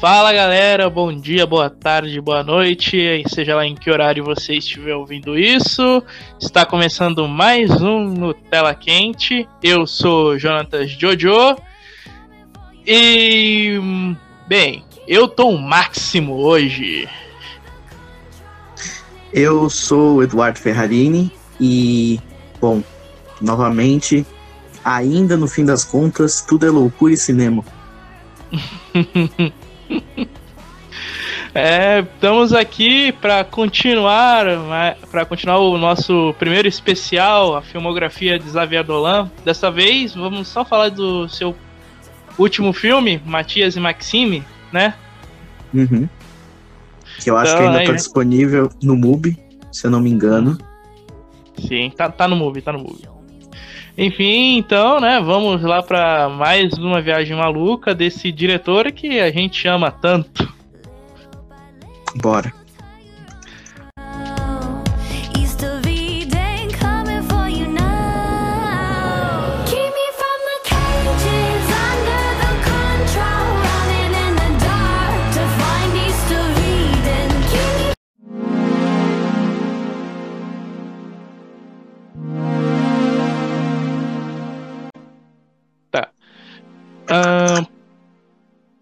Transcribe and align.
Fala 0.00 0.32
galera, 0.32 0.88
bom 0.88 1.12
dia, 1.14 1.46
boa 1.46 1.68
tarde, 1.68 2.18
boa 2.22 2.42
noite, 2.42 3.22
seja 3.28 3.54
lá 3.54 3.66
em 3.66 3.74
que 3.74 3.90
horário 3.90 4.24
você 4.24 4.54
estiver 4.54 4.94
ouvindo 4.94 5.38
isso. 5.38 6.02
Está 6.40 6.64
começando 6.64 7.28
mais 7.28 7.70
um 7.82 8.04
Nutella 8.04 8.74
Quente. 8.74 9.46
Eu 9.62 9.86
sou 9.86 10.38
Jonatas 10.38 10.90
Jojo. 10.92 11.54
E. 12.86 13.78
Bem, 14.48 14.82
eu 15.06 15.28
tô 15.28 15.50
um 15.50 15.58
máximo 15.58 16.34
hoje. 16.36 17.06
Eu 19.32 19.68
sou 19.68 20.16
o 20.16 20.22
Eduardo 20.22 20.58
Ferrarini 20.58 21.30
e, 21.60 22.18
bom, 22.58 22.82
novamente, 23.38 24.24
ainda 24.96 25.36
no 25.36 25.46
fim 25.46 25.64
das 25.64 25.84
contas, 25.84 26.40
tudo 26.42 26.66
é 26.66 26.70
loucura 26.70 27.12
e 27.12 27.16
cinema. 27.16 27.64
É, 31.52 31.98
estamos 32.00 32.52
aqui 32.52 33.10
para 33.10 33.42
continuar, 33.42 34.46
para 35.10 35.24
continuar 35.24 35.58
o 35.58 35.76
nosso 35.76 36.32
primeiro 36.38 36.68
especial, 36.68 37.56
a 37.56 37.62
filmografia 37.62 38.38
de 38.38 38.48
Xavier 38.48 38.84
Dolan. 38.84 39.28
Dessa 39.44 39.68
vez, 39.68 40.14
vamos 40.14 40.46
só 40.46 40.64
falar 40.64 40.90
do 40.90 41.28
seu 41.28 41.56
último 42.38 42.72
filme, 42.72 43.20
Matias 43.26 43.74
e 43.74 43.80
Maxime, 43.80 44.44
né? 44.72 44.94
Uhum. 45.74 46.08
Que 47.18 47.28
eu 47.28 47.36
acho 47.36 47.50
Então, 47.50 47.62
que 47.62 47.66
ainda 47.66 47.80
aí, 47.80 47.86
tá 47.86 47.92
né? 47.92 47.98
disponível 47.98 48.70
no 48.80 48.94
MUBI, 48.96 49.36
se 49.72 49.88
eu 49.88 49.90
não 49.90 49.98
me 50.00 50.08
engano. 50.08 50.56
Sim, 51.66 51.90
tá, 51.96 52.08
tá 52.08 52.28
no 52.28 52.36
movie, 52.36 52.62
tá 52.62 52.72
no 52.72 52.78
movie. 52.78 53.09
Enfim, 53.96 54.56
então, 54.56 55.00
né, 55.00 55.20
vamos 55.20 55.62
lá 55.62 55.82
para 55.82 56.28
mais 56.28 56.72
uma 56.74 57.00
viagem 57.00 57.36
maluca 57.36 57.94
desse 57.94 58.32
diretor 58.32 58.90
que 58.92 59.20
a 59.20 59.30
gente 59.30 59.66
ama 59.68 59.90
tanto. 59.90 60.52
Bora. 62.16 62.59
Ahn, 87.10 87.66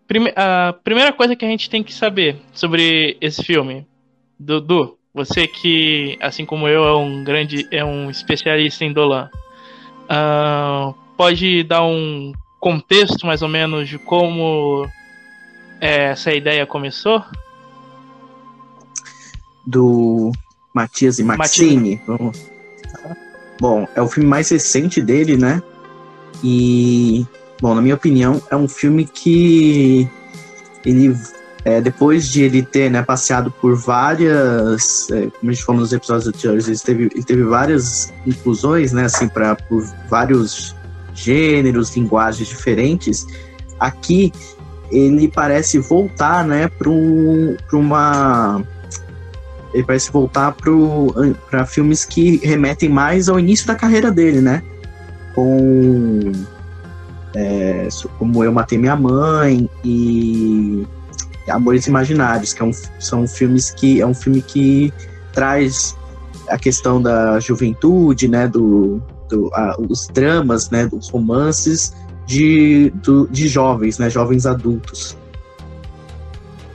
prime- 0.07 0.33
a 0.37 0.75
primeira 0.85 1.13
coisa 1.13 1.35
que 1.35 1.45
a 1.45 1.49
gente 1.49 1.71
tem 1.71 1.83
que 1.83 1.95
saber 1.95 2.37
sobre 2.53 3.17
esse 3.21 3.43
filme, 3.43 3.87
Dudu, 4.39 4.99
você 5.15 5.47
que, 5.47 6.17
assim 6.21 6.45
como 6.45 6.69
eu, 6.69 6.85
é 6.85 6.97
um 6.97 7.25
grande, 7.25 7.67
é 7.71 7.85
um 7.85 8.11
especialista 8.11 8.85
em 8.85 8.93
Dolan, 8.93 9.31
ahn, 10.09 10.93
pode 11.17 11.65
dar 11.65 11.83
um 11.85 12.33
contexto 12.61 13.27
mais 13.27 13.43
ou 13.43 13.49
menos 13.49 13.89
de 13.89 13.99
como 13.99 14.87
é, 15.81 16.11
essa 16.11 16.33
ideia 16.33 16.67
começou? 16.67 17.25
Do 19.67 20.33
Matias 20.73 21.19
e. 21.19 21.25
Vamos. 22.07 22.51
Bom, 23.61 23.89
é 23.95 24.01
o 24.01 24.09
filme 24.09 24.29
mais 24.29 24.49
recente 24.51 25.03
dele, 25.03 25.37
né? 25.37 25.63
E, 26.45 27.27
bom, 27.61 27.75
na 27.75 27.83
minha 27.83 27.95
opinião, 27.95 28.41
é 28.51 28.57
um 28.57 28.69
filme 28.69 29.05
que 29.05 30.09
ele, 30.85 31.17
é, 31.65 31.81
depois 31.81 32.29
de 32.29 32.43
ele 32.43 32.63
ter 32.63 32.91
né, 32.91 33.03
passeado 33.03 33.51
por 33.51 33.77
várias, 33.77 35.11
é, 35.11 35.29
como 35.39 35.51
a 35.51 35.53
gente 35.53 35.65
falou 35.65 35.81
nos 35.81 35.93
episódios 35.93 36.29
anteriores, 36.29 36.69
ele 36.69 36.79
teve, 36.79 37.05
ele 37.15 37.25
teve 37.25 37.43
várias 37.45 38.13
inclusões, 38.27 38.93
né, 38.93 39.05
assim, 39.05 39.29
para 39.29 39.57
por 39.57 39.85
vários 40.09 40.75
gêneros, 41.15 41.95
linguagens 41.97 42.49
diferentes. 42.49 43.27
Aqui 43.79 44.33
ele 44.91 45.29
parece 45.29 45.79
voltar, 45.79 46.45
né, 46.45 46.69
para 46.69 46.89
uma 46.91 48.65
ele 49.75 49.85
parece 49.85 50.11
voltar 50.11 50.55
para 51.51 51.67
filmes 51.67 52.05
que 52.05 52.39
remetem 52.39 52.89
mais 52.89 53.29
ao 53.29 53.39
início 53.39 53.67
da 53.67 53.75
carreira 53.75 54.11
dele, 54.11 54.41
né? 54.41 54.63
Com 55.35 56.33
é, 57.35 57.89
como 58.19 58.43
Eu 58.45 58.53
Matei 58.53 58.79
Minha 58.79 58.97
Mãe 58.97 59.69
e 59.85 60.87
Amores 61.49 61.87
Imaginários, 61.87 62.53
que 62.53 62.63
é 62.63 62.65
um- 62.65 62.73
são 63.01 63.27
filmes 63.27 63.71
que 63.71 64.01
é 64.01 64.07
um 64.07 64.15
filme 64.15 64.43
que 64.43 64.93
traz 65.33 65.97
a 66.49 66.59
questão 66.59 67.01
da 67.01 67.39
juventude, 67.41 68.29
né? 68.29 68.47
Do, 68.49 69.01
do- 69.29 69.51
a- 69.55 69.77
os 69.79 70.09
dramas, 70.09 70.71
né? 70.71 70.87
Dos 70.87 71.09
romances 71.11 71.95
de, 72.27 72.91
do- 73.03 73.27
de 73.29 73.49
jovens, 73.49 73.99
né? 73.99 74.11
Jovens 74.11 74.45
adultos. 74.47 75.17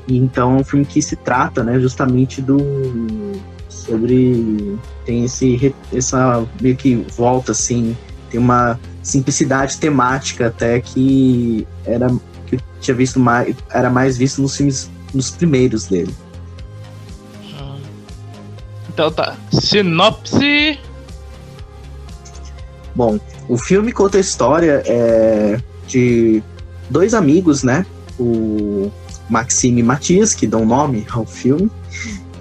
Então 0.08 0.58
é 0.58 0.60
um 0.62 0.64
filme 0.64 0.86
que 0.86 1.02
se 1.02 1.16
trata, 1.16 1.64
né, 1.64 1.80
justamente 1.80 2.42
do 2.42 2.58
sobre 3.70 4.78
tem 5.06 5.24
esse 5.26 5.74
essa 5.94 6.46
meio 6.62 6.76
que 6.76 6.96
volta 7.16 7.52
assim, 7.54 7.96
tem 8.30 8.40
uma 8.40 8.80
simplicidade 9.04 9.78
temática 9.78 10.48
até 10.48 10.80
que 10.80 11.68
era 11.86 12.08
que 12.48 12.56
eu 12.56 12.60
tinha 12.80 12.96
visto 12.96 13.20
mais 13.20 13.56
era 13.70 13.90
mais 13.90 14.18
visto 14.18 14.42
nos 14.42 14.56
filmes 14.56 14.90
nos 15.14 15.30
primeiros 15.30 15.86
dele. 15.86 16.16
Então 18.90 19.12
tá, 19.12 19.36
sinopse. 19.52 20.80
Bom, 22.96 23.20
o 23.50 23.58
filme 23.58 23.92
conta 23.92 24.18
a 24.18 24.22
história 24.22 24.84
é, 24.86 25.60
de 25.88 26.44
dois 26.90 27.14
amigos, 27.14 27.64
né? 27.64 27.86
O 28.20 28.92
Maxime 29.28 29.82
e 29.82 29.84
Matias, 29.84 30.36
que 30.36 30.46
dão 30.46 30.64
nome 30.64 31.06
ao 31.12 31.26
filme. 31.26 31.72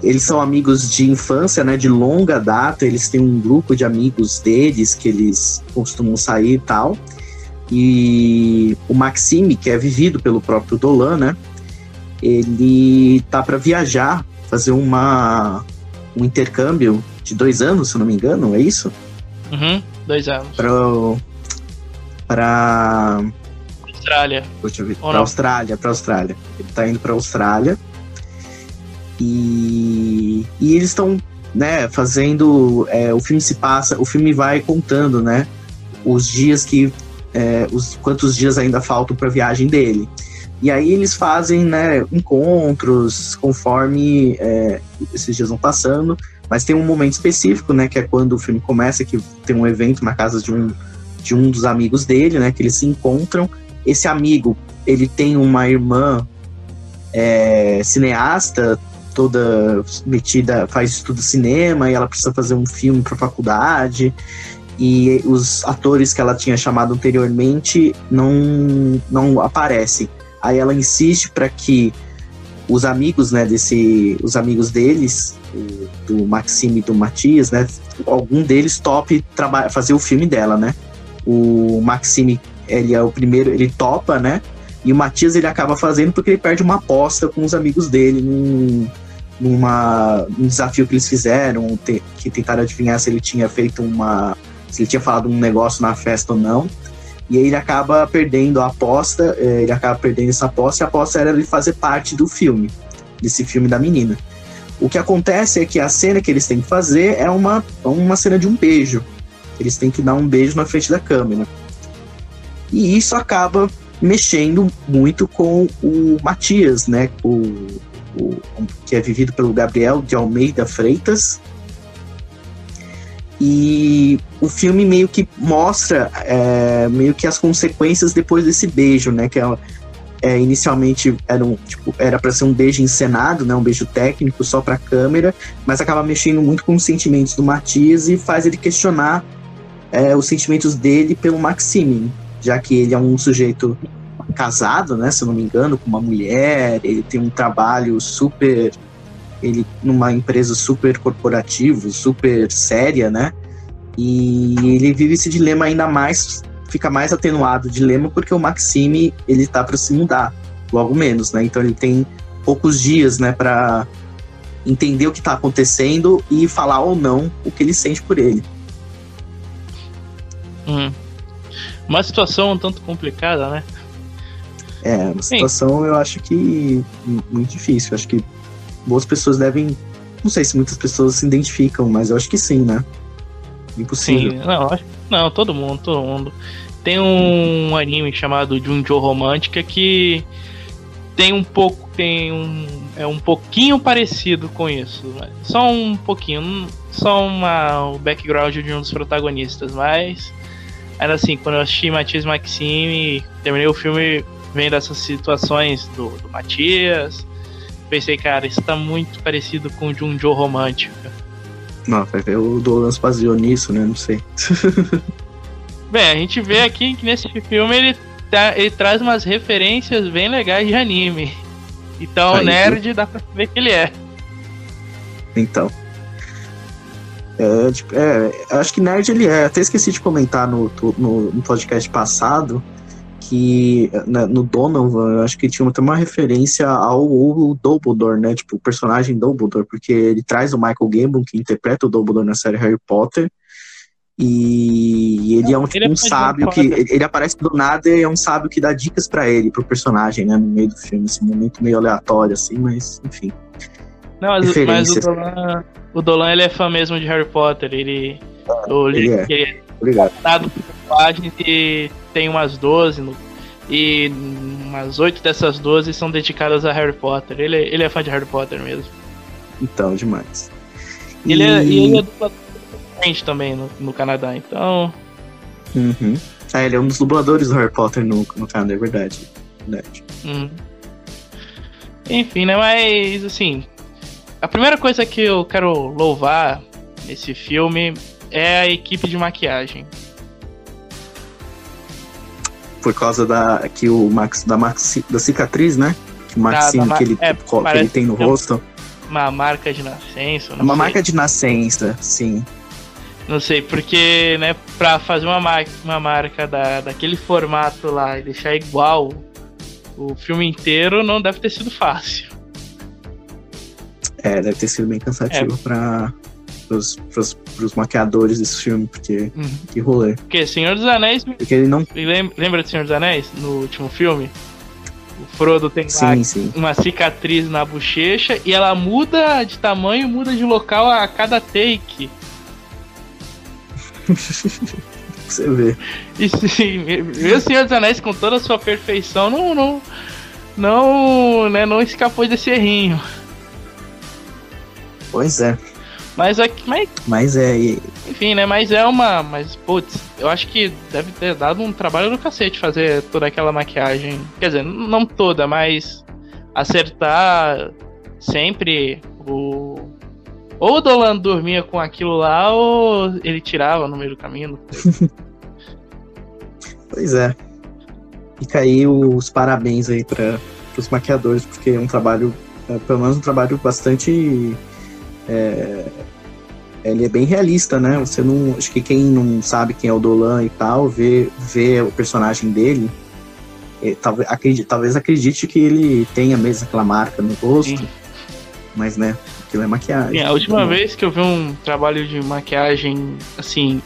Eles 0.03 0.23
são 0.23 0.41
amigos 0.41 0.91
de 0.91 1.09
infância, 1.09 1.63
né? 1.63 1.77
De 1.77 1.87
longa 1.87 2.39
data. 2.39 2.85
Eles 2.85 3.07
têm 3.09 3.21
um 3.21 3.39
grupo 3.39 3.75
de 3.75 3.85
amigos 3.85 4.39
deles 4.39 4.93
que 4.93 5.07
eles 5.07 5.63
costumam 5.73 6.17
sair 6.17 6.55
e 6.55 6.59
tal. 6.59 6.97
E 7.71 8.77
o 8.87 8.93
Maxime, 8.93 9.55
que 9.55 9.69
é 9.69 9.77
vivido 9.77 10.19
pelo 10.19 10.41
próprio 10.41 10.77
Dolan, 10.77 11.17
né? 11.17 11.37
Ele 12.21 13.21
tá 13.31 13.41
para 13.41 13.57
viajar, 13.57 14.25
fazer 14.49 14.71
uma 14.71 15.65
um 16.15 16.23
intercâmbio 16.23 17.03
de 17.23 17.33
dois 17.33 17.61
anos, 17.61 17.89
se 17.89 17.95
eu 17.95 17.99
não 17.99 18.05
me 18.05 18.13
engano, 18.13 18.55
é 18.55 18.59
isso? 18.59 18.91
Uhum, 19.51 19.81
dois 20.05 20.27
anos. 20.27 20.55
Pro, 20.55 21.17
pra. 22.27 23.23
Austrália. 23.87 24.43
Deixa 24.61 24.81
eu 24.81 24.87
ver. 24.87 24.95
Pra? 24.97 25.17
Austrália, 25.17 25.77
pra 25.77 25.89
Austrália. 25.89 26.35
Ele 26.59 26.69
tá 26.73 26.87
indo 26.87 26.99
pra 26.99 27.13
Austrália. 27.13 27.77
E, 29.23 30.45
e 30.59 30.75
eles 30.75 30.89
estão, 30.89 31.17
né, 31.55 31.87
fazendo. 31.87 32.85
é, 32.89 33.13
o 33.13 33.19
filme 33.21 33.41
se 33.41 33.55
passa, 33.55 33.99
o 33.99 34.05
filme 34.05 34.33
vai 34.33 34.59
contando, 34.59 35.21
né? 35.21 35.47
Os 36.03 36.27
dias 36.27 36.65
que. 36.65 36.91
é, 37.33 37.65
os, 37.71 37.97
quantos 38.01 38.35
dias 38.35 38.57
ainda 38.57 38.81
faltam 38.81 39.15
pra 39.15 39.29
viagem 39.29 39.67
dele. 39.67 40.09
E 40.61 40.69
aí 40.69 40.91
eles 40.91 41.13
fazem, 41.13 41.65
né, 41.65 42.05
encontros 42.11 43.35
conforme 43.35 44.37
é, 44.39 44.79
esses 45.13 45.35
dias 45.35 45.49
vão 45.49 45.57
passando. 45.57 46.17
Mas 46.49 46.63
tem 46.63 46.75
um 46.75 46.85
momento 46.85 47.13
específico, 47.13 47.73
né, 47.73 47.87
que 47.87 47.97
é 47.97 48.03
quando 48.03 48.33
o 48.33 48.39
filme 48.39 48.59
começa, 48.59 49.03
que 49.03 49.17
tem 49.45 49.55
um 49.55 49.65
evento 49.65 50.03
na 50.03 50.13
casa 50.13 50.41
de 50.41 50.53
um, 50.53 50.71
de 51.21 51.33
um 51.33 51.49
dos 51.49 51.65
amigos 51.65 52.05
dele, 52.05 52.39
né, 52.39 52.51
que 52.51 52.61
eles 52.61 52.75
se 52.75 52.85
encontram. 52.85 53.49
Esse 53.85 54.07
amigo, 54.07 54.55
ele 54.85 55.07
tem 55.07 55.35
uma 55.35 55.67
irmã 55.67 56.25
é, 57.11 57.81
cineasta, 57.83 58.79
toda 59.13 59.83
metida, 60.05 60.67
faz 60.67 60.91
estudo 60.91 61.21
cinema 61.21 61.89
e 61.89 61.93
ela 61.93 62.07
precisa 62.07 62.33
fazer 62.33 62.55
um 62.55 62.65
filme 62.65 63.01
para 63.01 63.15
faculdade. 63.15 64.13
E 64.77 65.21
os 65.25 65.63
atores 65.65 66.13
que 66.13 66.19
ela 66.19 66.35
tinha 66.35 66.57
chamado 66.57 66.93
anteriormente 66.93 67.95
não, 68.09 69.01
não 69.09 69.39
aparecem. 69.39 70.09
Aí 70.41 70.57
ela 70.57 70.73
insiste 70.73 71.29
para 71.29 71.47
que 71.47 71.93
os 72.67 72.85
amigos, 72.85 73.31
né, 73.31 73.45
desse, 73.45 74.17
os 74.23 74.35
amigos 74.35 74.71
deles, 74.71 75.37
do 76.07 76.25
Maxime 76.25 76.79
e 76.79 76.81
do 76.81 76.93
Matias, 76.93 77.51
né, 77.51 77.67
algum 78.05 78.41
deles 78.41 78.79
tope 78.79 79.23
fazer 79.69 79.93
o 79.93 79.99
filme 79.99 80.25
dela, 80.25 80.57
né? 80.57 80.73
O 81.25 81.79
Maxime, 81.81 82.39
ele 82.67 82.93
é 82.93 83.01
o 83.01 83.11
primeiro, 83.11 83.51
ele 83.51 83.69
topa, 83.69 84.19
né? 84.19 84.41
E 84.83 84.91
o 84.91 84.95
Matias 84.95 85.35
ele 85.35 85.47
acaba 85.47 85.77
fazendo 85.77 86.11
porque 86.11 86.31
ele 86.31 86.37
perde 86.37 86.63
uma 86.63 86.75
aposta 86.75 87.27
com 87.27 87.43
os 87.43 87.53
amigos 87.53 87.87
dele 87.87 88.21
num, 88.21 88.87
numa, 89.43 90.25
num 90.37 90.47
desafio 90.47 90.87
que 90.87 90.93
eles 90.93 91.07
fizeram, 91.07 91.77
te- 91.77 92.01
que 92.17 92.29
tentaram 92.29 92.63
adivinhar 92.63 92.97
se 92.99 93.09
ele 93.09 93.19
tinha 93.19 93.49
feito 93.49 93.83
uma. 93.83 94.37
se 94.71 94.81
ele 94.81 94.89
tinha 94.89 95.01
falado 95.01 95.27
um 95.27 95.37
negócio 95.37 95.81
na 95.81 95.93
festa 95.93 96.33
ou 96.33 96.39
não. 96.39 96.69
E 97.29 97.37
ele 97.37 97.55
acaba 97.55 98.07
perdendo 98.07 98.61
a 98.61 98.67
aposta, 98.67 99.35
é, 99.37 99.63
ele 99.63 99.71
acaba 99.71 99.97
perdendo 99.99 100.29
essa 100.29 100.45
aposta, 100.45 100.83
e 100.83 100.85
a 100.85 100.87
aposta 100.87 101.19
era 101.19 101.29
ele 101.31 101.43
fazer 101.43 101.73
parte 101.73 102.15
do 102.15 102.27
filme, 102.27 102.69
desse 103.21 103.43
filme 103.43 103.67
da 103.67 103.79
menina. 103.79 104.17
O 104.79 104.89
que 104.89 104.97
acontece 104.97 105.59
é 105.61 105.65
que 105.65 105.79
a 105.79 105.87
cena 105.89 106.21
que 106.21 106.29
eles 106.29 106.45
têm 106.45 106.61
que 106.61 106.67
fazer 106.67 107.17
é 107.19 107.29
uma, 107.29 107.63
uma 107.83 108.15
cena 108.15 108.37
de 108.37 108.47
um 108.47 108.55
beijo. 108.55 109.03
Eles 109.59 109.77
têm 109.77 109.89
que 109.89 110.01
dar 110.01 110.13
um 110.13 110.27
beijo 110.27 110.55
na 110.55 110.65
frente 110.65 110.89
da 110.89 110.99
câmera. 110.99 111.47
E 112.71 112.97
isso 112.97 113.15
acaba 113.15 113.69
mexendo 114.01 114.67
muito 114.87 115.27
com 115.27 115.67
o 115.81 116.17
Matias, 116.21 116.87
né? 116.87 117.09
O, 117.23 117.67
o, 118.19 118.37
que 118.85 118.95
é 118.95 119.01
vivido 119.01 119.33
pelo 119.33 119.53
Gabriel 119.53 120.01
de 120.01 120.15
Almeida 120.15 120.65
Freitas. 120.65 121.39
E 123.39 124.19
o 124.39 124.47
filme 124.47 124.85
meio 124.85 125.07
que 125.07 125.27
mostra 125.37 126.09
é, 126.23 126.87
meio 126.89 127.13
que 127.13 127.27
as 127.27 127.37
consequências 127.37 128.13
depois 128.13 128.45
desse 128.45 128.67
beijo, 128.67 129.11
né? 129.11 129.27
Que 129.27 129.39
é, 129.39 129.57
é, 130.21 130.39
inicialmente 130.39 131.15
era 131.27 131.43
um, 131.43 131.57
tipo, 131.67 131.93
era 131.99 132.17
para 132.17 132.31
ser 132.31 132.45
um 132.45 132.53
beijo 132.53 132.81
encenado, 132.81 133.45
né? 133.45 133.53
Um 133.53 133.61
beijo 133.61 133.85
técnico 133.85 134.43
só 134.43 134.61
para 134.61 134.77
câmera, 134.77 135.35
mas 135.65 135.81
acaba 135.81 136.01
mexendo 136.01 136.41
muito 136.41 136.63
com 136.63 136.75
os 136.75 136.83
sentimentos 136.83 137.35
do 137.35 137.43
Matias 137.43 138.07
e 138.07 138.15
faz 138.15 138.45
ele 138.45 138.55
questionar 138.55 139.25
é, 139.91 140.15
os 140.15 140.25
sentimentos 140.25 140.75
dele 140.75 141.13
pelo 141.13 141.37
Maxime, 141.37 142.09
já 142.41 142.57
que 142.59 142.75
ele 142.75 142.93
é 142.93 142.97
um 142.97 143.17
sujeito 143.17 143.77
casado, 144.33 144.95
né, 144.95 145.11
se 145.11 145.23
eu 145.23 145.27
não 145.27 145.33
me 145.33 145.43
engano, 145.43 145.77
com 145.77 145.87
uma 145.87 146.01
mulher, 146.01 146.79
ele 146.83 147.03
tem 147.03 147.19
um 147.19 147.29
trabalho 147.29 147.99
super 147.99 148.71
ele 149.43 149.65
numa 149.83 150.11
empresa 150.11 150.55
super 150.55 150.97
corporativo, 150.97 151.91
super 151.91 152.49
séria, 152.49 153.11
né? 153.11 153.33
E 153.97 154.55
ele 154.57 154.93
vive 154.93 155.13
esse 155.13 155.29
dilema 155.29 155.65
ainda 155.65 155.85
mais, 155.85 156.41
fica 156.69 156.89
mais 156.89 157.11
atenuado 157.11 157.67
o 157.67 157.71
dilema 157.71 158.09
porque 158.09 158.33
o 158.33 158.39
Maxime, 158.39 159.13
ele 159.27 159.45
tá 159.45 159.63
para 159.63 159.75
se 159.77 159.93
mudar, 159.93 160.33
logo 160.71 160.95
menos, 160.95 161.33
né? 161.33 161.43
Então 161.43 161.61
ele 161.61 161.73
tem 161.73 162.05
poucos 162.43 162.81
dias, 162.81 163.19
né, 163.19 163.31
para 163.31 163.85
entender 164.65 165.07
o 165.07 165.11
que 165.11 165.21
tá 165.21 165.33
acontecendo 165.33 166.23
e 166.31 166.47
falar 166.47 166.79
ou 166.79 166.95
não 166.95 167.31
o 167.45 167.51
que 167.51 167.63
ele 167.63 167.73
sente 167.73 168.01
por 168.01 168.17
ele. 168.17 168.41
Hum. 170.65 170.91
Uma 171.87 172.01
situação 172.01 172.53
um 172.53 172.57
tanto 172.57 172.81
complicada, 172.81 173.49
né? 173.49 173.63
É, 174.83 174.97
uma 174.97 175.23
situação 175.23 175.85
eu 175.85 175.95
acho 175.95 176.19
que 176.19 176.83
muito 177.31 177.51
difícil. 177.51 177.95
Acho 177.95 178.07
que 178.07 178.23
boas 178.85 179.05
pessoas 179.05 179.37
devem. 179.37 179.77
Não 180.23 180.29
sei 180.29 180.43
se 180.43 180.55
muitas 180.55 180.77
pessoas 180.77 181.15
se 181.15 181.25
identificam, 181.25 181.89
mas 181.89 182.09
eu 182.09 182.17
acho 182.17 182.29
que 182.29 182.37
sim, 182.37 182.59
né? 182.59 182.83
Impossível. 183.77 184.31
Sim, 184.31 184.37
não, 184.37 184.67
acho, 184.67 184.83
não, 185.09 185.31
todo 185.31 185.53
mundo, 185.53 185.81
todo 185.81 186.01
mundo. 186.01 186.33
Tem 186.83 186.99
um 186.99 187.77
anime 187.77 188.13
chamado 188.13 188.61
Junjo 188.61 188.97
Romântica 188.99 189.63
que 189.63 190.23
tem 191.15 191.31
um 191.31 191.43
pouco, 191.43 191.89
tem 191.95 192.31
um 192.31 192.83
é 192.95 193.07
um 193.07 193.19
pouquinho 193.19 193.79
parecido 193.79 194.49
com 194.49 194.69
isso, 194.69 195.15
só 195.43 195.71
um 195.71 195.95
pouquinho, 195.95 196.67
só 196.91 197.25
uma 197.25 197.89
o 197.89 197.97
background 197.97 198.55
de 198.55 198.73
um 198.73 198.81
dos 198.81 198.91
protagonistas, 198.91 199.73
mas 199.73 200.33
ainda 200.99 201.13
assim, 201.13 201.35
quando 201.37 201.55
eu 201.55 201.61
assisti 201.61 201.89
Matias 201.89 202.25
Maxime, 202.25 203.23
terminei 203.43 203.67
o 203.67 203.73
filme 203.73 204.23
vendo 204.53 204.75
essas 204.75 204.97
situações 204.97 205.87
do, 205.95 206.09
do 206.17 206.29
Matias, 206.29 207.25
pensei, 207.89 208.17
cara, 208.17 208.47
isso 208.47 208.61
tá 208.61 208.75
muito 208.75 209.21
parecido 209.21 209.69
com 209.71 209.87
o 209.87 209.93
Junjo 209.93 210.31
romântico. 210.31 210.95
Não, 211.87 212.05
vai 212.05 212.21
ver 212.21 212.37
o 212.37 212.59
Dolan 212.59 212.91
se 212.91 212.99
baseou 212.99 213.35
nisso, 213.35 213.73
né? 213.73 213.81
Não 213.81 213.95
sei. 213.95 214.21
Bem, 215.91 216.09
a 216.09 216.15
gente 216.15 216.41
vê 216.41 216.61
aqui 216.61 216.95
que 216.95 217.05
nesse 217.05 217.27
filme 217.41 217.75
ele, 217.75 217.97
tá, 218.31 218.57
ele 218.57 218.71
traz 218.71 219.01
umas 219.01 219.23
referências 219.23 220.07
bem 220.09 220.27
legais 220.27 220.67
de 220.67 220.73
anime. 220.73 221.31
Então, 221.99 222.35
Aí, 222.35 222.45
nerd 222.45 222.93
dá 222.93 223.05
pra 223.05 223.21
ver 223.35 223.47
que 223.47 223.59
ele 223.59 223.69
é. 223.69 223.91
Então. 225.35 225.69
É, 227.37 227.71
tipo, 227.71 227.93
é, 227.95 228.31
acho 228.57 228.73
que 228.73 228.81
nerd 228.81 229.11
ele 229.11 229.27
é. 229.27 229.45
Até 229.45 229.61
esqueci 229.61 229.91
de 229.91 229.99
comentar 229.99 230.47
no, 230.47 230.71
no, 230.97 231.31
no 231.31 231.41
podcast 231.43 231.87
passado 231.91 232.63
que 233.33 233.89
né, 234.05 234.27
no 234.27 234.43
Donovan, 234.43 235.13
eu 235.13 235.23
acho 235.23 235.39
que 235.39 235.49
tinha 235.49 235.67
até 235.67 235.81
uma 235.81 235.95
referência 235.95 236.69
ao, 236.69 237.01
ao 237.01 237.55
Dumbledore, 237.55 238.21
né? 238.21 238.35
Tipo, 238.35 238.57
o 238.57 238.59
personagem 238.59 239.17
Dumbledore, 239.17 239.65
porque 239.65 239.91
ele 239.91 240.21
traz 240.21 240.53
o 240.53 240.57
Michael 240.57 240.87
Gambon, 240.87 241.23
que 241.25 241.39
interpreta 241.39 241.87
o 241.87 241.89
Dumbledore 241.89 242.27
na 242.27 242.35
série 242.35 242.57
Harry 242.57 242.77
Potter. 242.85 243.27
E 244.19 245.39
ele 245.39 245.51
é 245.51 245.57
um, 245.57 245.65
tipo, 245.65 245.89
um 245.89 245.95
sábio 245.95 246.47
que. 246.51 246.59
Ele 246.59 247.03
aparece 247.03 247.35
do 247.35 247.49
nada 247.49 247.89
e 247.89 248.03
é 248.03 248.07
um 248.07 248.15
sábio 248.15 248.47
que 248.47 248.61
dá 248.61 248.71
dicas 248.71 249.07
para 249.07 249.27
ele, 249.27 249.49
pro 249.49 249.65
personagem, 249.65 250.27
né? 250.27 250.37
No 250.37 250.45
meio 250.45 250.67
do 250.67 250.77
filme, 250.77 251.05
esse 251.07 251.25
momento 251.25 251.63
meio 251.63 251.79
aleatório, 251.79 252.33
assim, 252.33 252.59
mas 252.59 253.01
enfim. 253.03 253.31
Não, 254.21 254.29
mas, 254.29 254.55
mas 254.55 254.91
o 254.91 254.99
Dolan, 254.99 255.63
o 255.91 256.01
Dolan 256.03 256.31
ele 256.31 256.43
é 256.43 256.49
fã 256.49 256.69
mesmo 256.69 256.99
de 256.99 257.07
Harry 257.07 257.25
Potter. 257.25 257.73
Ele. 257.73 258.19
Ah, 258.47 258.65
ele, 258.67 258.97
ele, 258.99 259.09
é. 259.09 259.25
ele 259.27 259.62
é 259.73 259.81
Obrigado. 259.81 260.11
páginas 260.87 261.33
e 261.39 261.89
tem 262.13 262.29
umas 262.29 262.57
12 262.57 263.01
no, 263.01 263.15
e 263.69 264.11
umas 264.65 264.99
8 264.99 265.21
dessas 265.23 265.59
12 265.59 265.93
são 265.93 266.11
dedicadas 266.11 266.65
a 266.65 266.71
Harry 266.71 266.93
Potter. 266.93 267.39
Ele, 267.39 267.57
ele 267.57 267.83
é 267.83 267.89
fã 267.89 268.03
de 268.03 268.09
Harry 268.09 268.25
Potter 268.25 268.61
mesmo. 268.61 268.91
Então, 269.61 269.95
demais. 269.95 270.51
Ele 271.25 271.43
é, 271.43 271.63
e 271.63 271.85
ele 271.85 271.97
é 271.99 272.01
dublador 272.01 272.37
também 273.25 273.55
no, 273.55 273.69
no 273.79 273.93
Canadá, 273.93 274.35
então. 274.35 274.93
Uhum. 275.75 276.17
Ah, 276.53 276.63
ele 276.63 276.75
é 276.75 276.79
um 276.79 276.87
dos 276.87 276.99
dubladores 276.99 277.49
do 277.49 277.55
Harry 277.55 277.71
Potter 277.71 278.03
no, 278.03 278.25
no 278.35 278.47
Canadá, 278.47 278.73
é 278.73 278.77
verdade. 278.77 279.27
verdade. 279.67 280.03
Uhum. 280.25 280.49
Enfim, 282.09 282.45
né? 282.45 282.55
Mas 282.57 283.23
assim. 283.23 283.63
A 284.41 284.47
primeira 284.47 284.77
coisa 284.77 285.05
que 285.05 285.21
eu 285.21 285.45
quero 285.45 285.71
louvar 285.71 286.61
nesse 287.05 287.33
filme 287.33 287.93
é 288.33 288.61
a 288.61 288.67
equipe 288.67 289.07
de 289.07 289.17
maquiagem. 289.17 289.85
Por 292.81 292.93
causa 292.93 293.25
da 293.25 293.69
que 293.73 293.87
o 293.87 294.09
Max 294.09 294.43
da 294.43 294.57
Max 294.57 294.97
da 295.09 295.19
cicatriz, 295.19 295.77
né? 295.77 295.95
Que 296.27 296.37
o 296.37 296.39
Maxine 296.41 296.85
da, 296.85 296.93
da, 296.93 296.97
que, 296.97 297.03
ele, 297.03 297.17
é, 297.21 297.33
que 297.33 297.77
ele 297.77 297.89
tem 297.89 298.05
no 298.05 298.15
rosto. 298.15 298.61
Uma 299.09 299.31
marca 299.31 299.71
de 299.71 299.83
nascença. 299.83 300.53
uma 300.55 300.65
sei. 300.65 300.75
marca 300.75 301.03
de 301.03 301.15
nascença, 301.15 301.95
sim. 302.01 302.43
Não 303.27 303.39
sei, 303.39 303.61
porque, 303.61 304.37
né, 304.39 304.55
pra 304.77 304.99
fazer 304.99 305.25
uma, 305.25 305.39
mar 305.39 305.65
uma 305.83 305.99
marca 305.99 306.45
da, 306.45 306.81
daquele 306.81 307.15
formato 307.15 307.89
lá 307.89 308.19
e 308.19 308.23
deixar 308.23 308.53
igual 308.55 309.13
o 309.97 310.15
filme 310.15 310.45
inteiro 310.45 311.03
não 311.03 311.21
deve 311.21 311.39
ter 311.39 311.49
sido 311.49 311.71
fácil. 311.71 312.31
É, 314.17 314.41
deve 314.41 314.57
ter 314.57 314.67
sido 314.67 314.87
bem 314.87 314.99
cansativo 314.99 315.53
é. 315.53 315.57
pra, 315.57 316.13
pros, 316.67 316.95
pros, 317.11 317.33
pros 317.55 317.75
maquiadores 317.75 318.39
desse 318.39 318.61
filme, 318.61 318.87
porque 318.87 319.31
uhum. 319.35 319.49
que 319.71 319.79
rolê. 319.79 320.15
Porque 320.15 320.45
Senhor 320.47 320.75
dos 320.75 320.85
Anéis. 320.85 321.23
Porque 321.23 321.53
ele 321.53 321.67
não. 321.67 321.85
Lembra 322.37 322.63
do 322.63 322.69
Senhor 322.69 322.83
dos 322.83 322.91
Anéis? 322.91 323.27
No 323.37 323.61
último 323.61 323.89
filme? 323.89 324.29
O 325.21 325.37
Frodo 325.37 325.69
tem 325.69 325.87
sim, 325.87 326.23
sim. 326.23 326.51
uma 326.55 326.73
cicatriz 326.73 327.49
na 327.49 327.63
bochecha 327.63 328.39
e 328.43 328.51
ela 328.51 328.73
muda 328.73 329.43
de 329.43 329.57
tamanho, 329.57 330.07
muda 330.07 330.35
de 330.35 330.43
local 330.43 330.89
a 330.89 331.07
cada 331.07 331.39
take. 331.39 332.09
Você 335.27 335.49
vê. 335.49 335.77
E 336.19 336.29
sim, 336.29 336.85
o 337.35 337.41
Senhor 337.41 337.63
dos 337.63 337.71
Anéis 337.71 337.99
com 337.99 338.13
toda 338.13 338.35
a 338.35 338.39
sua 338.39 338.59
perfeição 338.59 339.29
não 339.29 339.55
não 339.55 339.81
não, 340.55 341.49
né, 341.49 341.65
não 341.65 341.81
escapou 341.81 342.27
desse 342.27 342.49
errinho. 342.49 343.01
Pois 345.11 345.41
é. 345.41 345.57
Mas 346.15 346.37
é 346.37 346.49
mas, 346.67 346.89
mas 347.07 347.35
é. 347.35 347.57
Enfim, 348.07 348.35
né? 348.35 348.45
Mas 348.45 348.71
é 348.71 348.85
uma. 348.85 349.23
Mas, 349.23 349.55
putz, 349.55 349.99
eu 350.19 350.29
acho 350.29 350.47
que 350.47 350.71
deve 350.91 351.11
ter 351.13 351.33
dado 351.33 351.61
um 351.61 351.73
trabalho 351.73 352.11
do 352.11 352.17
cacete 352.17 352.59
fazer 352.59 353.01
toda 353.03 353.27
aquela 353.27 353.51
maquiagem. 353.51 354.19
Quer 354.39 354.47
dizer, 354.47 354.63
não 354.63 355.05
toda, 355.05 355.47
mas 355.47 356.05
acertar 356.53 357.71
sempre 358.19 359.01
o. 359.27 359.89
Ou 360.59 360.77
o 360.77 360.81
Dolan 360.81 361.17
dormia 361.17 361.63
com 361.63 361.79
aquilo 361.79 362.17
lá, 362.17 362.53
ou 362.53 363.15
ele 363.23 363.41
tirava 363.41 363.87
no 363.87 363.97
meio 363.97 364.11
do 364.11 364.17
caminho. 364.17 364.59
pois 366.89 367.13
é. 367.15 367.35
Fica 368.39 368.59
aí 368.59 368.85
os 368.85 369.29
parabéns 369.29 369.89
aí 369.89 370.05
para 370.05 370.39
os 370.77 370.89
maquiadores, 370.89 371.45
porque 371.45 371.71
é 371.71 371.79
um 371.79 371.87
trabalho, 371.87 372.33
é, 372.69 372.77
pelo 372.77 372.99
menos 372.99 373.17
um 373.17 373.21
trabalho 373.21 373.59
bastante 373.61 374.55
é, 375.27 375.85
ele 376.83 377.05
é 377.05 377.09
bem 377.09 377.25
realista, 377.25 377.79
né? 377.79 377.97
Você 377.97 378.21
não. 378.21 378.55
Acho 378.57 378.71
que 378.71 378.81
quem 378.81 378.99
não 378.99 379.41
sabe 379.41 379.73
quem 379.73 379.89
é 379.89 379.93
o 379.93 379.99
Dolan 379.99 380.43
e 380.43 380.49
tal, 380.49 380.89
vê, 380.89 381.29
vê 381.39 381.81
o 381.81 381.91
personagem 381.91 382.51
dele, 382.51 382.89
é, 383.81 383.95
talvez, 384.01 384.29
acredite, 384.29 384.65
talvez 384.65 384.95
acredite 384.95 385.47
que 385.47 385.59
ele 385.59 386.07
tenha 386.13 386.37
mesmo 386.37 386.67
aquela 386.67 386.83
marca 386.83 387.21
no 387.21 387.33
rosto. 387.35 387.77
Sim. 387.77 387.87
Mas, 388.75 388.97
né, 388.97 389.15
aquilo 389.47 389.63
é 389.63 389.67
maquiagem. 389.67 390.19
Sim, 390.19 390.25
a 390.25 390.31
última 390.31 390.65
vez 390.65 390.95
que 390.95 391.05
eu 391.05 391.11
vi 391.11 391.21
um 391.21 391.55
trabalho 391.63 392.07
de 392.07 392.21
maquiagem, 392.23 393.17
assim, 393.37 393.81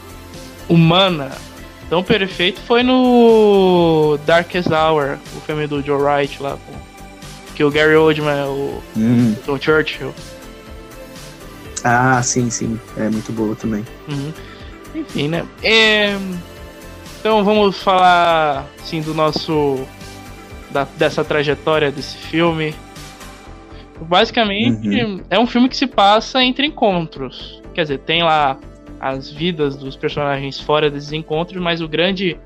humana, 0.68 1.30
tão 1.90 2.02
perfeito 2.02 2.58
foi 2.66 2.82
no 2.82 4.18
Darkest 4.24 4.70
Hour, 4.70 5.18
o 5.36 5.40
filme 5.40 5.66
do 5.66 5.82
Joe 5.82 6.00
Wright 6.00 6.42
lá, 6.42 6.56
que 7.54 7.62
o 7.62 7.70
Gary 7.70 7.96
Oldman 7.96 8.38
é 8.38 8.44
o 8.44 8.80
Hum. 8.96 9.34
Tom 9.44 9.58
Churchill. 9.60 10.14
Ah, 11.84 12.22
sim, 12.22 12.50
sim. 12.50 12.78
É 12.96 13.08
muito 13.08 13.32
boa 13.32 13.54
também. 13.54 13.84
Uhum. 14.08 14.32
Enfim, 14.94 15.28
né? 15.28 15.46
É, 15.62 16.16
Então 17.20 17.44
vamos 17.44 17.80
falar 17.82 18.66
assim 18.80 19.00
do 19.02 19.12
nosso 19.14 19.84
da- 20.70 20.84
dessa 20.96 21.24
trajetória 21.24 21.90
desse 21.90 22.16
filme. 22.16 22.74
Basicamente 24.00 25.24
é 25.28 25.38
um 25.38 25.46
filme 25.46 25.68
que 25.68 25.76
se 25.76 25.86
passa 25.86 26.42
entre 26.42 26.66
encontros. 26.66 27.60
Quer 27.74 27.82
dizer, 27.82 27.98
tem 27.98 28.22
lá 28.22 28.56
as 29.00 29.30
vidas 29.30 29.76
dos 29.76 29.96
personagens 29.96 30.60
fora 30.60 30.90
desses 30.90 31.12
encontros, 31.12 31.60
mas 31.62 31.80
o 31.80 31.88
grande 31.88 32.36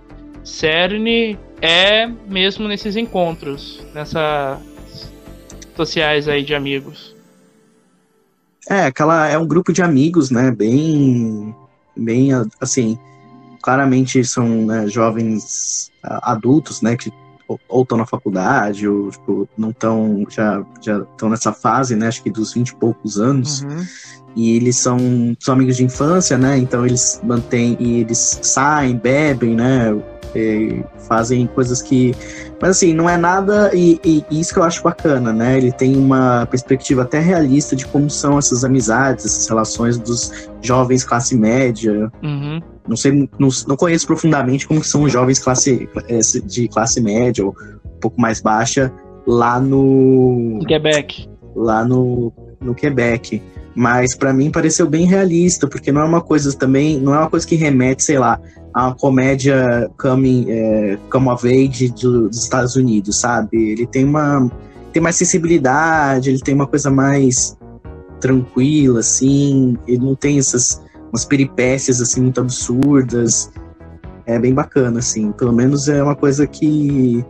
cerne 0.42 1.38
é 1.60 2.06
mesmo 2.28 2.66
nesses 2.66 2.96
encontros, 2.96 3.80
nessas 3.94 4.58
sociais 5.76 6.28
aí 6.28 6.42
de 6.42 6.54
amigos. 6.54 7.11
É, 8.68 8.86
aquela 8.86 9.26
é 9.26 9.36
um 9.36 9.46
grupo 9.46 9.72
de 9.72 9.82
amigos, 9.82 10.30
né? 10.30 10.50
Bem, 10.50 11.54
bem 11.96 12.30
assim, 12.60 12.98
claramente 13.60 14.24
são 14.24 14.46
né, 14.66 14.86
jovens 14.86 15.90
adultos, 16.02 16.80
né? 16.82 16.96
Que 16.96 17.12
ou 17.68 17.82
estão 17.82 17.98
na 17.98 18.06
faculdade 18.06 18.88
ou 18.88 19.10
tipo, 19.10 19.48
não 19.58 19.70
estão 19.70 20.24
já 20.30 20.64
já 20.80 20.98
estão 20.98 21.28
nessa 21.28 21.52
fase, 21.52 21.96
né? 21.96 22.08
Acho 22.08 22.22
que 22.22 22.30
dos 22.30 22.54
20 22.54 22.68
e 22.68 22.76
poucos 22.76 23.18
anos. 23.20 23.62
E 24.34 24.56
eles 24.56 24.78
são, 24.78 24.98
são 25.38 25.54
amigos 25.54 25.76
de 25.76 25.84
infância, 25.84 26.38
né? 26.38 26.56
Então 26.56 26.86
eles 26.86 27.20
mantêm 27.22 27.76
e 27.78 28.00
eles 28.00 28.38
saem, 28.42 28.96
bebem, 28.96 29.54
né? 29.54 29.90
E 30.34 30.82
fazem 31.08 31.46
coisas 31.46 31.82
que. 31.82 32.14
Mas 32.60 32.70
assim, 32.70 32.92
não 32.94 33.08
é 33.08 33.16
nada. 33.16 33.70
E, 33.74 34.00
e 34.04 34.40
isso 34.40 34.52
que 34.52 34.58
eu 34.58 34.62
acho 34.62 34.82
bacana, 34.82 35.32
né? 35.32 35.56
Ele 35.56 35.72
tem 35.72 35.96
uma 35.96 36.46
perspectiva 36.46 37.02
até 37.02 37.18
realista 37.18 37.74
de 37.76 37.86
como 37.86 38.08
são 38.08 38.38
essas 38.38 38.64
amizades, 38.64 39.26
essas 39.26 39.48
relações 39.48 39.98
dos 39.98 40.48
jovens 40.60 41.04
classe 41.04 41.36
média. 41.36 42.10
Uhum. 42.22 42.60
Não 42.86 42.96
sei, 42.96 43.28
não, 43.38 43.48
não 43.66 43.76
conheço 43.76 44.06
profundamente 44.06 44.66
como 44.66 44.82
são 44.82 45.02
os 45.04 45.12
jovens 45.12 45.38
classe, 45.38 45.88
de 46.44 46.68
classe 46.68 47.00
média 47.00 47.44
ou 47.44 47.54
um 47.84 48.00
pouco 48.00 48.20
mais 48.20 48.40
baixa 48.40 48.92
lá 49.26 49.60
no 49.60 50.60
Quebec. 50.66 51.28
lá 51.54 51.84
no, 51.84 52.32
no 52.60 52.74
Quebec. 52.74 53.42
Mas 53.74 54.14
pra 54.14 54.32
mim 54.32 54.50
pareceu 54.50 54.86
bem 54.88 55.06
realista, 55.06 55.66
porque 55.66 55.90
não 55.90 56.02
é 56.02 56.04
uma 56.04 56.20
coisa 56.20 56.52
também, 56.56 57.00
não 57.00 57.14
é 57.14 57.18
uma 57.18 57.30
coisa 57.30 57.46
que 57.46 57.54
remete, 57.54 58.02
sei 58.04 58.18
lá, 58.18 58.38
a 58.74 58.86
uma 58.88 58.94
comédia 58.94 59.90
coming, 59.98 60.46
é, 60.48 60.98
come 61.10 61.28
of 61.28 61.46
age 61.46 61.88
do- 61.88 62.28
dos 62.28 62.42
Estados 62.42 62.76
Unidos, 62.76 63.20
sabe? 63.20 63.70
Ele 63.72 63.86
tem 63.86 64.04
uma 64.04 64.50
tem 64.92 65.02
mais 65.02 65.16
sensibilidade, 65.16 66.28
ele 66.28 66.38
tem 66.40 66.54
uma 66.54 66.66
coisa 66.66 66.90
mais 66.90 67.56
tranquila, 68.20 69.00
assim, 69.00 69.76
ele 69.88 70.04
não 70.04 70.14
tem 70.14 70.38
essas 70.38 70.82
umas 71.12 71.24
peripécias 71.24 72.00
assim 72.00 72.22
muito 72.22 72.40
absurdas. 72.40 73.50
É 74.24 74.38
bem 74.38 74.54
bacana, 74.54 75.00
assim. 75.00 75.32
Pelo 75.32 75.52
menos 75.52 75.88
é 75.88 76.02
uma 76.02 76.14
coisa 76.14 76.46
que 76.46 77.24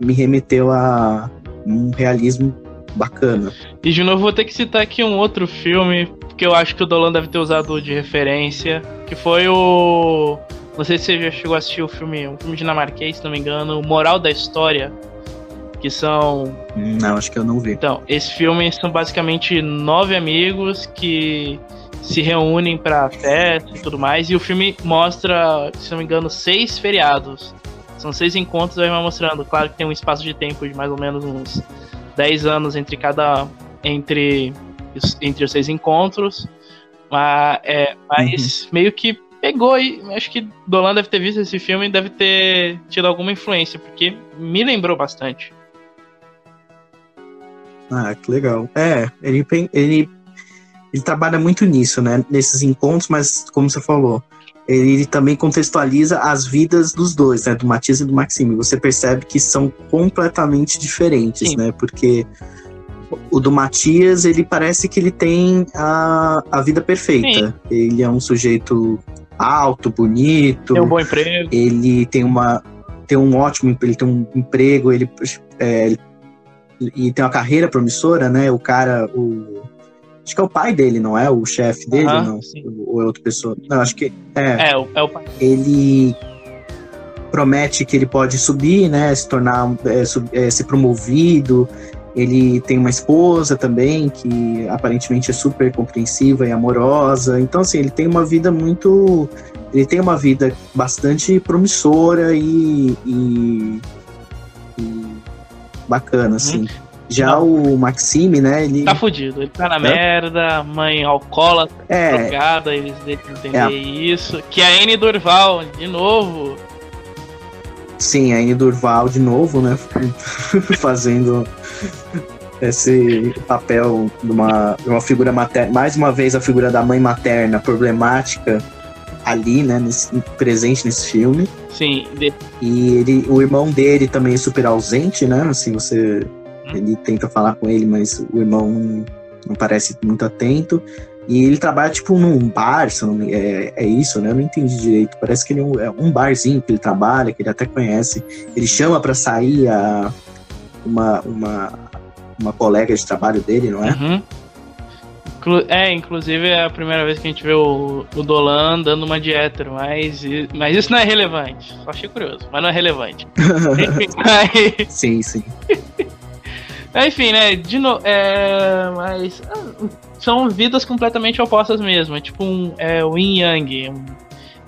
me 0.00 0.12
remeteu 0.12 0.70
a 0.70 1.30
um 1.66 1.90
realismo 1.90 2.54
bacana. 2.94 3.52
E 3.82 3.92
de 3.92 4.02
novo 4.02 4.22
vou 4.22 4.32
ter 4.32 4.44
que 4.44 4.54
citar 4.54 4.82
aqui 4.82 5.02
um 5.02 5.16
outro 5.16 5.46
filme 5.46 6.12
que 6.36 6.46
eu 6.46 6.54
acho 6.54 6.74
que 6.74 6.82
o 6.82 6.86
Dolan 6.86 7.12
deve 7.12 7.28
ter 7.28 7.38
usado 7.38 7.80
de 7.80 7.92
referência, 7.92 8.82
que 9.06 9.14
foi 9.14 9.46
o 9.48 10.38
não 10.76 10.84
sei 10.84 10.96
se 10.96 11.04
você 11.04 11.20
já 11.20 11.30
chegou 11.30 11.54
a 11.54 11.58
assistir 11.58 11.82
o 11.82 11.88
filme, 11.88 12.26
um 12.26 12.38
filme 12.38 12.56
dinamarquês, 12.56 13.18
se 13.18 13.24
não 13.24 13.30
me 13.30 13.38
engano, 13.38 13.78
o 13.78 13.86
Moral 13.86 14.18
da 14.18 14.30
História, 14.30 14.90
que 15.80 15.90
são 15.90 16.56
Não, 16.74 17.16
acho 17.16 17.30
que 17.30 17.38
eu 17.38 17.44
não 17.44 17.60
vi. 17.60 17.72
Então, 17.72 18.02
esse 18.08 18.32
filme 18.32 18.70
são 18.72 18.90
basicamente 18.90 19.60
nove 19.60 20.16
amigos 20.16 20.86
que 20.86 21.60
se 22.02 22.22
reúnem 22.22 22.78
pra 22.78 23.10
festa 23.10 23.70
e 23.76 23.80
tudo 23.80 23.98
mais. 23.98 24.30
E 24.30 24.34
o 24.34 24.40
filme 24.40 24.76
mostra, 24.82 25.70
se 25.78 25.90
não 25.90 25.98
me 25.98 26.04
engano, 26.04 26.30
seis 26.30 26.78
feriados. 26.78 27.54
São 27.98 28.12
seis 28.12 28.34
encontros, 28.34 28.78
aí 28.78 28.88
vai 28.88 29.02
mostrando. 29.02 29.44
Claro 29.44 29.68
que 29.68 29.76
tem 29.76 29.86
um 29.86 29.92
espaço 29.92 30.22
de 30.22 30.32
tempo 30.32 30.66
de 30.66 30.74
mais 30.74 30.90
ou 30.90 30.98
menos 30.98 31.24
uns 31.24 31.62
10 32.20 32.44
anos 32.44 32.76
entre 32.76 32.96
cada. 32.98 33.48
entre, 33.82 34.52
os- 34.94 35.16
entre 35.22 35.42
os 35.42 35.50
seis 35.50 35.68
encontros. 35.70 36.46
Mas, 37.10 37.58
é, 37.64 37.96
mas 38.08 38.68
meio 38.70 38.92
que 38.92 39.18
pegou 39.40 39.78
e 39.78 40.02
acho 40.14 40.30
que 40.30 40.46
Dolan 40.66 40.94
deve 40.94 41.08
ter 41.08 41.18
visto 41.18 41.40
esse 41.40 41.58
filme 41.58 41.86
e 41.86 41.90
deve 41.90 42.10
ter 42.10 42.78
tido 42.90 43.06
alguma 43.08 43.32
influência, 43.32 43.78
porque 43.78 44.14
me 44.38 44.62
lembrou 44.62 44.96
bastante. 44.98 45.50
Ah, 47.90 48.14
que 48.14 48.30
legal. 48.30 48.68
É, 48.74 49.10
ele, 49.22 49.44
ele, 49.72 50.08
ele 50.92 51.02
trabalha 51.02 51.38
muito 51.38 51.64
nisso, 51.64 52.02
né? 52.02 52.22
Nesses 52.30 52.60
encontros, 52.62 53.08
mas 53.08 53.46
como 53.50 53.68
você 53.70 53.80
falou, 53.80 54.22
ele 54.70 55.04
também 55.04 55.34
contextualiza 55.34 56.20
as 56.20 56.46
vidas 56.46 56.92
dos 56.92 57.14
dois, 57.14 57.44
né? 57.46 57.54
Do 57.54 57.66
Matias 57.66 58.00
e 58.00 58.04
do 58.04 58.12
Maxime. 58.12 58.54
Você 58.54 58.78
percebe 58.78 59.26
que 59.26 59.40
são 59.40 59.72
completamente 59.90 60.78
diferentes, 60.78 61.48
Sim. 61.50 61.56
né? 61.56 61.72
Porque 61.72 62.24
o 63.30 63.40
do 63.40 63.50
Matias, 63.50 64.24
ele 64.24 64.44
parece 64.44 64.88
que 64.88 65.00
ele 65.00 65.10
tem 65.10 65.66
a, 65.74 66.42
a 66.50 66.62
vida 66.62 66.80
perfeita. 66.80 67.54
Ele 67.70 68.02
é 68.02 68.08
um 68.08 68.20
sujeito 68.20 68.98
alto, 69.36 69.90
bonito. 69.90 70.74
Tem 70.74 70.82
um 70.82 70.86
bom 70.86 71.00
emprego. 71.00 71.48
ele 71.52 72.06
tem 72.06 72.22
uma 72.22 72.62
tem 73.06 73.18
um 73.18 73.36
ótimo 73.36 73.76
ele 73.82 73.96
tem 73.96 74.06
um 74.06 74.24
emprego 74.36 74.92
ele, 74.92 75.10
é, 75.58 75.86
ele- 75.86 75.98
e 76.94 77.12
tem 77.12 77.24
uma 77.24 77.30
carreira 77.30 77.66
promissora 77.66 78.28
né 78.28 78.52
o 78.52 78.58
cara 78.58 79.10
o 79.12 79.62
acho 80.30 80.34
que 80.36 80.40
é 80.40 80.44
o 80.44 80.48
pai 80.48 80.72
dele 80.72 81.00
não 81.00 81.18
é? 81.18 81.28
O 81.28 81.44
chefe 81.44 81.88
dele 81.90 82.04
não? 82.06 82.40
sim. 82.40 82.62
ou 82.86 83.02
é 83.02 83.04
outra 83.06 83.22
pessoa? 83.22 83.56
Não 83.68 83.80
acho 83.80 83.96
que 83.96 84.12
é, 84.36 84.70
É, 84.70 84.76
o- 84.76 84.88
é 84.94 85.02
o 85.02 85.08
pai. 85.08 85.24
ele 85.40 86.14
promete 87.32 87.84
que 87.84 87.96
ele 87.96 88.06
pode 88.06 88.38
subir 88.38 88.88
né? 88.88 89.14
Se 89.14 89.28
tornar 89.28 89.72
é, 89.84 90.04
sub- 90.04 90.28
é, 90.32 90.48
ser 90.50 90.64
promovido. 90.64 91.68
Ele 92.14 92.60
tem 92.62 92.76
uma 92.76 92.90
esposa 92.90 93.56
também 93.56 94.08
que 94.08 94.66
aparentemente 94.68 95.30
é 95.30 95.34
super 95.34 95.72
compreensiva 95.72 96.46
e 96.46 96.50
amorosa. 96.52 97.40
Então 97.40 97.60
assim 97.60 97.78
ele 97.78 97.90
tem 97.90 98.06
uma 98.06 98.24
vida 98.24 98.50
muito 98.50 99.28
ele 99.72 99.86
tem 99.86 100.00
uma 100.00 100.16
vida 100.16 100.52
bastante 100.74 101.38
promissora 101.40 102.34
e, 102.34 102.96
e- 103.06 103.80
e 104.78 105.06
bacana, 105.88 106.36
assim. 106.36 106.66
Já 107.10 107.38
o 107.38 107.76
Maxime, 107.76 108.40
né, 108.40 108.64
ele... 108.64 108.84
Tá 108.84 108.94
fudido. 108.94 109.42
Ele 109.42 109.50
tá 109.50 109.68
na 109.68 109.76
É? 109.76 109.80
merda, 109.80 110.62
mãe 110.62 111.02
alcoólatra, 111.04 111.76
É, 111.88 112.16
drogada, 112.28 112.74
eles 112.74 112.94
devem 113.04 113.18
entender 113.36 113.58
É. 113.58 113.70
isso. 113.70 114.40
Que 114.48 114.62
a 114.62 114.68
Anne 114.82 114.96
Durval, 114.96 115.62
de 115.76 115.86
novo. 115.88 116.56
sim, 117.98 118.32
a 118.32 118.36
Anne 118.36 118.54
Durval 118.54 119.08
de 119.08 119.18
novo, 119.18 119.60
né, 119.60 119.76
fazendo 120.78 121.46
esse 122.62 123.34
papel 123.46 124.10
de 124.22 124.30
uma, 124.30 124.76
de 124.82 124.88
uma 124.88 125.00
figura 125.00 125.32
materna, 125.32 125.72
mais 125.72 125.96
uma 125.96 126.12
vez 126.12 126.34
a 126.34 126.40
figura 126.40 126.70
da 126.70 126.82
mãe 126.82 127.00
materna 127.00 127.58
problemática 127.58 128.58
ali, 129.24 129.62
né, 129.62 129.78
nesse- 129.78 130.08
presente 130.38 130.84
nesse 130.84 131.10
filme. 131.10 131.48
Sim, 131.70 132.06
de- 132.18 132.32
E 132.60 132.96
ele, 132.96 133.26
o 133.28 133.40
irmão 133.40 133.70
dele 133.70 134.06
também 134.06 134.34
é 134.34 134.36
super 134.36 134.66
ausente, 134.66 135.26
né? 135.26 135.46
Assim, 135.48 135.72
você. 135.72 136.26
Ele 136.74 136.96
tenta 136.96 137.28
falar 137.28 137.54
com 137.54 137.68
ele, 137.68 137.86
mas 137.86 138.24
o 138.32 138.38
irmão 138.38 138.70
não, 138.70 139.04
não 139.48 139.54
parece 139.54 139.96
muito 140.04 140.24
atento. 140.24 140.82
E 141.28 141.44
ele 141.44 141.58
trabalha, 141.58 141.92
tipo, 141.92 142.18
num 142.18 142.48
bar, 142.48 142.90
se 142.90 143.04
não 143.04 143.18
é, 143.22 143.72
é 143.76 143.86
isso, 143.86 144.20
né? 144.20 144.30
Eu 144.30 144.34
não 144.34 144.40
entendi 144.42 144.76
direito. 144.78 145.16
Parece 145.20 145.44
que 145.46 145.52
ele 145.52 145.60
é 145.60 145.64
um, 145.64 145.80
é 145.80 145.90
um 145.90 146.10
barzinho 146.10 146.60
que 146.60 146.72
ele 146.72 146.78
trabalha, 146.78 147.32
que 147.32 147.42
ele 147.42 147.50
até 147.50 147.66
conhece. 147.66 148.24
Ele 148.56 148.66
chama 148.66 148.98
pra 149.00 149.14
sair 149.14 149.68
a, 149.68 150.12
uma, 150.84 151.20
uma, 151.20 151.72
uma 152.40 152.52
colega 152.52 152.94
de 152.94 153.06
trabalho 153.06 153.40
dele, 153.42 153.70
não 153.70 153.84
é? 153.84 153.90
Uhum. 153.90 154.22
É, 155.68 155.90
inclusive 155.90 156.48
é 156.48 156.64
a 156.64 156.70
primeira 156.70 157.04
vez 157.04 157.18
que 157.18 157.26
a 157.26 157.30
gente 157.30 157.42
vê 157.42 157.54
o, 157.54 158.04
o 158.14 158.22
Dolan 158.22 158.82
dando 158.82 159.06
uma 159.06 159.18
de 159.18 159.32
hétero, 159.32 159.72
mas, 159.72 160.22
mas 160.54 160.76
isso 160.76 160.92
não 160.92 160.98
é 160.98 161.04
relevante. 161.04 161.74
Só 161.82 161.90
achei 161.90 162.08
curioso, 162.10 162.46
mas 162.52 162.62
não 162.62 162.68
é 162.68 162.72
relevante. 162.72 163.26
Aí- 164.18 164.86
sim, 164.88 165.22
sim. 166.92 167.06
Enfim, 167.06 167.32
né? 167.32 167.56
De 167.56 167.78
no... 167.78 168.00
é, 168.04 168.90
mas 168.96 169.42
ah, 169.48 169.88
são 170.18 170.48
vidas 170.48 170.84
completamente 170.84 171.40
opostas 171.40 171.80
mesmo. 171.80 172.16
É 172.16 172.20
tipo 172.20 172.44
um 172.44 172.74
é, 172.78 173.04
o 173.04 173.16
Yin 173.16 173.40
Yang. 173.40 173.92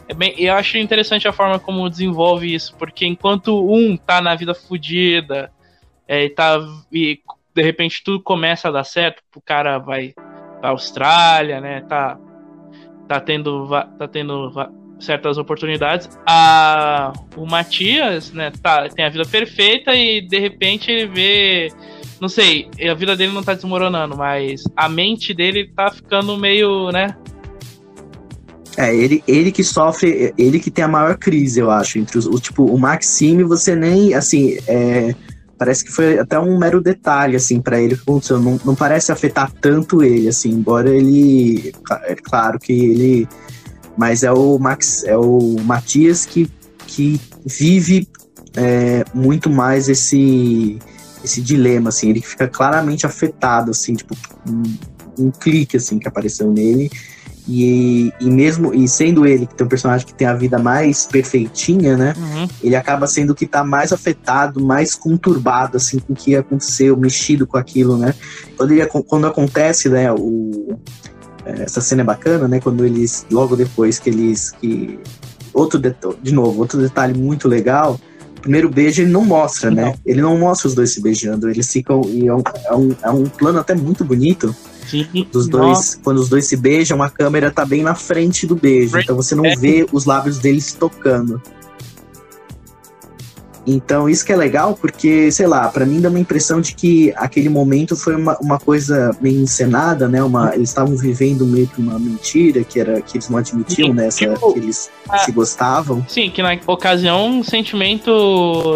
é 0.08 0.14
bem, 0.14 0.34
eu 0.38 0.54
acho 0.54 0.78
interessante 0.78 1.26
a 1.28 1.32
forma 1.32 1.58
como 1.58 1.88
desenvolve 1.88 2.52
isso, 2.52 2.74
porque 2.76 3.06
enquanto 3.06 3.64
um 3.68 3.96
tá 3.96 4.20
na 4.20 4.34
vida 4.34 4.54
fodida, 4.54 5.50
é, 6.06 6.24
e 6.24 6.30
tá 6.30 6.58
e 6.92 7.20
de 7.54 7.62
repente 7.62 8.02
tudo 8.04 8.22
começa 8.22 8.68
a 8.68 8.72
dar 8.72 8.84
certo, 8.84 9.22
o 9.36 9.40
cara 9.40 9.78
vai 9.78 10.14
pra 10.60 10.70
Austrália, 10.70 11.60
né? 11.60 11.82
Tá 11.82 12.18
tá 13.08 13.20
tendo 13.20 13.68
tá 13.68 14.08
tendo 14.08 14.50
certas 15.02 15.36
oportunidades. 15.36 16.08
A, 16.26 17.12
o 17.36 17.44
Matias, 17.44 18.32
né, 18.32 18.50
tá, 18.62 18.88
tem 18.88 19.04
a 19.04 19.08
vida 19.08 19.24
perfeita 19.24 19.94
e 19.94 20.20
de 20.20 20.38
repente 20.38 20.90
ele 20.90 21.06
vê. 21.06 21.68
Não 22.22 22.28
sei, 22.28 22.68
a 22.88 22.94
vida 22.94 23.16
dele 23.16 23.32
não 23.32 23.42
tá 23.42 23.52
desmoronando, 23.52 24.16
mas 24.16 24.62
a 24.76 24.88
mente 24.88 25.34
dele 25.34 25.68
tá 25.74 25.90
ficando 25.90 26.38
meio, 26.38 26.92
né? 26.92 27.16
É, 28.76 28.94
ele, 28.94 29.24
ele 29.26 29.50
que 29.50 29.64
sofre, 29.64 30.32
ele 30.38 30.60
que 30.60 30.70
tem 30.70 30.84
a 30.84 30.88
maior 30.88 31.18
crise, 31.18 31.58
eu 31.58 31.68
acho, 31.68 31.98
entre 31.98 32.16
os, 32.16 32.26
o 32.26 32.38
tipo, 32.38 32.64
o 32.64 32.78
Maxime, 32.78 33.42
você 33.42 33.74
nem, 33.74 34.14
assim, 34.14 34.56
é, 34.68 35.16
parece 35.58 35.84
que 35.84 35.90
foi 35.90 36.16
até 36.16 36.38
um 36.38 36.56
mero 36.56 36.80
detalhe, 36.80 37.34
assim, 37.34 37.60
para 37.60 37.80
ele 37.80 37.96
que 37.96 38.02
aconteceu, 38.02 38.38
não, 38.38 38.56
não 38.64 38.76
parece 38.76 39.10
afetar 39.10 39.50
tanto 39.60 40.00
ele, 40.00 40.28
assim, 40.28 40.50
embora 40.50 40.90
ele, 40.90 41.74
é 42.04 42.14
claro 42.14 42.56
que 42.60 42.72
ele, 42.72 43.28
mas 43.98 44.22
é 44.22 44.30
o 44.30 44.60
Max, 44.60 45.02
é 45.02 45.16
o 45.16 45.56
Matias 45.64 46.24
que, 46.24 46.48
que 46.86 47.20
vive 47.44 48.06
é, 48.56 49.02
muito 49.12 49.50
mais 49.50 49.88
esse, 49.88 50.78
esse 51.24 51.40
dilema, 51.40 51.88
assim, 51.88 52.10
ele 52.10 52.20
fica 52.20 52.48
claramente 52.48 53.06
afetado, 53.06 53.70
assim, 53.70 53.94
tipo, 53.94 54.16
um, 54.48 54.62
um 55.18 55.30
clique, 55.30 55.76
assim, 55.76 55.98
que 55.98 56.08
apareceu 56.08 56.50
nele, 56.50 56.90
e, 57.48 58.12
e 58.20 58.30
mesmo 58.30 58.72
e 58.72 58.86
sendo 58.86 59.26
ele 59.26 59.46
que 59.46 59.54
tem 59.54 59.66
um 59.66 59.68
personagem 59.68 60.06
que 60.06 60.14
tem 60.14 60.28
a 60.28 60.34
vida 60.34 60.58
mais 60.58 61.06
perfeitinha, 61.06 61.96
né? 61.96 62.14
Uhum. 62.16 62.48
Ele 62.62 62.76
acaba 62.76 63.06
sendo 63.08 63.30
o 63.30 63.34
que 63.34 63.46
tá 63.46 63.64
mais 63.64 63.92
afetado, 63.92 64.64
mais 64.64 64.94
conturbado, 64.94 65.76
assim, 65.76 65.98
com 65.98 66.12
o 66.12 66.16
que 66.16 66.36
aconteceu, 66.36 66.96
mexido 66.96 67.44
com 67.46 67.56
aquilo, 67.56 67.96
né? 67.96 68.14
Quando, 68.56 68.70
ele, 68.70 68.86
quando 68.86 69.26
acontece, 69.26 69.88
né, 69.88 70.12
o, 70.12 70.78
essa 71.44 71.80
cena 71.80 72.02
é 72.02 72.04
bacana, 72.04 72.46
né? 72.46 72.60
Quando 72.60 72.84
eles, 72.84 73.26
logo 73.30 73.56
depois 73.56 73.98
que 73.98 74.10
eles. 74.10 74.52
Que, 74.52 74.98
outro 75.52 75.80
de 76.22 76.32
novo, 76.32 76.60
outro 76.60 76.80
detalhe 76.80 77.18
muito 77.18 77.48
legal. 77.48 77.98
Primeiro 78.42 78.68
beijo 78.68 79.02
ele 79.02 79.10
não 79.10 79.24
mostra, 79.24 79.70
né? 79.70 79.86
Não. 79.86 79.94
Ele 80.04 80.20
não 80.20 80.38
mostra 80.38 80.68
os 80.68 80.74
dois 80.74 80.92
se 80.92 81.00
beijando. 81.00 81.48
Eles 81.48 81.72
ficam. 81.72 82.02
E 82.04 82.28
é, 82.28 82.34
um, 82.34 82.42
é, 82.66 82.74
um, 82.74 82.96
é 83.02 83.10
um 83.10 83.24
plano 83.24 83.58
até 83.58 83.74
muito 83.74 84.04
bonito 84.04 84.54
Sim, 84.86 85.26
dos 85.32 85.48
dois, 85.48 85.98
quando 86.02 86.18
os 86.18 86.28
dois 86.28 86.46
se 86.46 86.56
beijam, 86.56 87.02
a 87.02 87.08
câmera 87.08 87.50
tá 87.50 87.64
bem 87.64 87.82
na 87.82 87.94
frente 87.94 88.46
do 88.46 88.54
beijo, 88.54 88.98
então 88.98 89.16
você 89.16 89.34
não 89.34 89.44
vê 89.56 89.86
os 89.92 90.04
lábios 90.04 90.38
deles 90.38 90.72
tocando. 90.72 91.40
Então 93.66 94.08
isso 94.08 94.24
que 94.24 94.32
é 94.32 94.36
legal, 94.36 94.74
porque, 94.74 95.30
sei 95.30 95.46
lá, 95.46 95.68
pra 95.68 95.86
mim 95.86 96.00
dá 96.00 96.08
uma 96.08 96.18
impressão 96.18 96.60
de 96.60 96.74
que 96.74 97.12
aquele 97.16 97.48
momento 97.48 97.96
foi 97.96 98.16
uma, 98.16 98.36
uma 98.38 98.58
coisa 98.58 99.16
meio 99.20 99.40
encenada, 99.40 100.08
né? 100.08 100.22
Uma, 100.22 100.54
eles 100.54 100.68
estavam 100.68 100.96
vivendo 100.96 101.46
meio 101.46 101.66
que 101.68 101.80
uma 101.80 101.98
mentira, 101.98 102.64
que 102.64 102.80
era 102.80 103.00
que 103.00 103.16
eles 103.16 103.28
não 103.28 103.38
admitiam, 103.38 103.88
Sim, 103.88 103.94
né? 103.94 104.06
Essa, 104.06 104.34
tipo, 104.34 104.52
que 104.52 104.58
eles 104.58 104.90
ah. 105.08 105.18
se 105.18 105.32
gostavam. 105.32 106.04
Sim, 106.08 106.30
que 106.30 106.42
na 106.42 106.58
ocasião 106.66 107.40
o 107.40 107.44
sentimento 107.44 108.10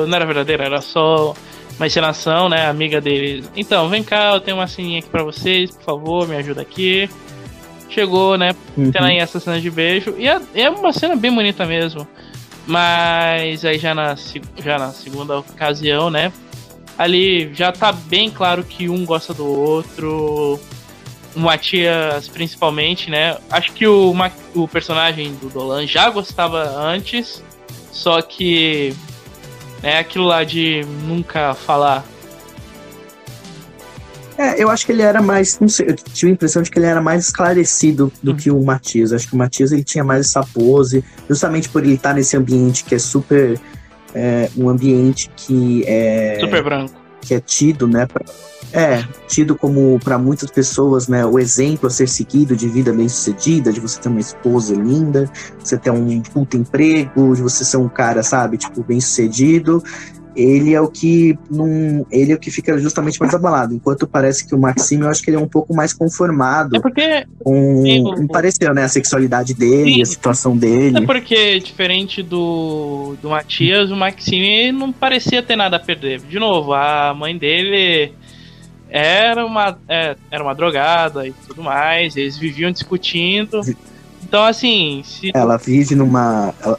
não 0.07 0.17
era 0.17 0.25
verdadeiro, 0.25 0.63
era 0.63 0.81
só 0.81 1.35
uma 1.77 1.87
encenação, 1.87 2.49
né? 2.49 2.69
Amiga 2.69 3.01
dele. 3.01 3.45
Então, 3.57 3.89
vem 3.89 4.03
cá, 4.03 4.35
eu 4.35 4.41
tenho 4.41 4.57
uma 4.57 4.67
sininha 4.67 5.01
aqui 5.01 5.09
pra 5.09 5.23
vocês, 5.23 5.71
por 5.71 5.83
favor, 5.83 6.29
me 6.29 6.37
ajuda 6.37 6.63
aqui. 6.63 7.09
Chegou, 7.89 8.37
né? 8.37 8.55
Uhum. 8.77 8.91
Tem 8.91 9.03
aí 9.03 9.19
essa 9.19 9.39
cena 9.39 9.61
de 9.61 9.71
beijo. 9.71 10.15
E 10.19 10.29
é, 10.29 10.41
é 10.55 10.71
uma 10.71 10.93
cena 10.93 11.15
bem 11.15 11.33
bonita 11.33 11.65
mesmo. 11.65 12.07
Mas 12.67 13.65
aí 13.65 13.79
já 13.79 13.95
na, 13.95 14.17
já 14.59 14.79
na 14.79 14.91
segunda 14.91 15.39
ocasião, 15.39 16.11
né? 16.11 16.33
Ali 16.99 17.55
já 17.55 17.71
tá 17.71 17.93
bem 17.93 18.31
claro 18.31 18.65
que 18.65 18.89
um 18.89 19.05
gosta 19.05 19.33
do 19.33 19.47
outro. 19.47 20.59
O 21.35 21.41
Matias, 21.41 22.29
principalmente, 22.29 23.11
né? 23.11 23.37
Acho 23.51 23.73
que 23.73 23.87
o, 23.87 24.15
o 24.55 24.67
personagem 24.67 25.35
do 25.35 25.49
Dolan 25.49 25.87
já 25.87 26.09
gostava 26.11 26.65
antes. 26.65 27.45
Só 27.93 28.21
que 28.23 28.95
é 29.83 29.99
aquilo 29.99 30.25
lá 30.25 30.45
de 30.45 30.85
nunca 31.05 31.55
falar. 31.55 32.05
É, 34.39 34.63
eu 34.63 34.69
acho 34.69 34.85
que 34.85 34.93
ele 34.93 35.03
era 35.03 35.23
mais, 35.23 35.59
não 35.59 35.69
sei, 35.69 35.89
eu 35.89 35.95
tive 35.95 36.31
a 36.31 36.35
impressão 36.35 36.61
de 36.63 36.71
que 36.71 36.79
ele 36.79 36.87
era 36.87 37.01
mais 37.01 37.25
esclarecido 37.25 38.13
do 38.23 38.33
Uhum. 38.33 38.37
que 38.37 38.51
o 38.51 38.63
Matias. 38.63 39.13
Acho 39.13 39.29
que 39.29 39.35
o 39.35 39.39
Matias 39.39 39.73
ele 39.73 39.83
tinha 39.83 40.05
mais 40.05 40.27
essa 40.27 40.43
pose, 40.43 41.03
justamente 41.29 41.69
por 41.69 41.83
ele 41.83 41.95
estar 41.95 42.13
nesse 42.15 42.37
ambiente 42.37 42.85
que 42.85 42.95
é 42.95 42.99
super, 42.99 43.59
é, 44.15 44.51
um 44.57 44.69
ambiente 44.69 45.31
que 45.37 45.85
é, 45.87 46.37
Super 46.41 46.63
branco. 46.63 46.95
que 47.23 47.35
é 47.35 47.41
tido, 47.41 47.89
né, 47.89 48.07
pra- 48.07 48.25
é 48.73 49.03
tido 49.27 49.55
como 49.57 49.99
para 50.01 50.19
muitas 50.19 50.51
pessoas, 50.51 51.09
né, 51.09 51.25
o 51.25 51.39
exemplo 51.39 51.87
a 51.87 51.91
ser 51.91 52.09
seguido 52.09 52.55
de 52.57 52.69
vida 52.69 52.93
bem 52.93 53.09
sucedida, 53.09 53.73
de 53.73 53.81
você 53.81 53.99
ter 54.01 54.09
uma 54.09 54.21
esposa 54.21 54.75
linda, 54.75 55.31
você 55.59 55.79
ter 55.79 55.91
um 55.91 56.21
puto 56.21 56.57
emprego, 56.57 57.35
de 57.35 57.41
você 57.43 57.65
ser 57.65 57.77
um 57.79 57.89
cara, 57.89 58.23
sabe, 58.23 58.59
tipo 58.59 58.83
bem 58.83 59.01
sucedido 59.01 59.83
ele 60.37 60.75
é 60.75 60.81
o 60.81 60.89
que 60.89 61.37
não, 61.51 62.07
ele 62.11 62.33
é 62.33 62.35
o 62.35 62.39
que 62.39 62.51
fica 62.51 62.79
justamente 62.79 63.19
mais 63.19 63.35
abalado, 63.35 63.75
enquanto 63.75 64.07
parece 64.07 64.47
que 64.47 64.55
o 64.55 64.59
Maxime, 64.59 65.03
eu 65.03 65.09
acho 65.09 65.23
que 65.23 65.31
ele 65.31 65.39
é 65.39 65.41
um 65.41 65.49
pouco 65.49 65.75
mais 65.75 65.93
conformado 65.93 66.77
É 66.77 66.81
porque 66.81 67.27
com, 67.43 67.83
Sim, 67.83 68.27
pareceu, 68.27 68.75
né, 68.75 68.85
a 68.85 68.89
sexualidade 68.89 69.55
dele, 69.55 69.95
Sim. 69.95 70.03
a 70.03 70.07
situação 70.07 70.57
dele. 70.57 70.99
É 70.99 71.01
porque, 71.01 71.59
diferente 71.59 72.23
do, 72.23 73.17
do 73.23 73.31
Matias, 73.31 73.91
o 73.91 73.97
Maxime 73.97 74.71
não 74.73 74.93
parecia 74.93 75.43
ter 75.43 75.57
nada 75.57 75.77
a 75.77 75.81
perder. 75.81 76.21
De 76.21 76.39
novo, 76.39 76.75
a 76.75 77.15
mãe 77.15 77.37
dele 77.37 78.13
era 78.89 79.45
uma, 79.45 79.79
é, 79.89 80.17
era 80.31 80.43
uma 80.43 80.55
drogada 80.55 81.27
e 81.27 81.33
tudo 81.47 81.63
mais, 81.63 82.17
eles 82.17 82.37
viviam 82.37 82.71
discutindo. 82.71 83.61
Então, 84.23 84.45
assim, 84.45 85.03
se. 85.05 85.31
Ela 85.35 85.57
vive 85.57 85.95
numa 85.95 86.53
ela, 86.63 86.79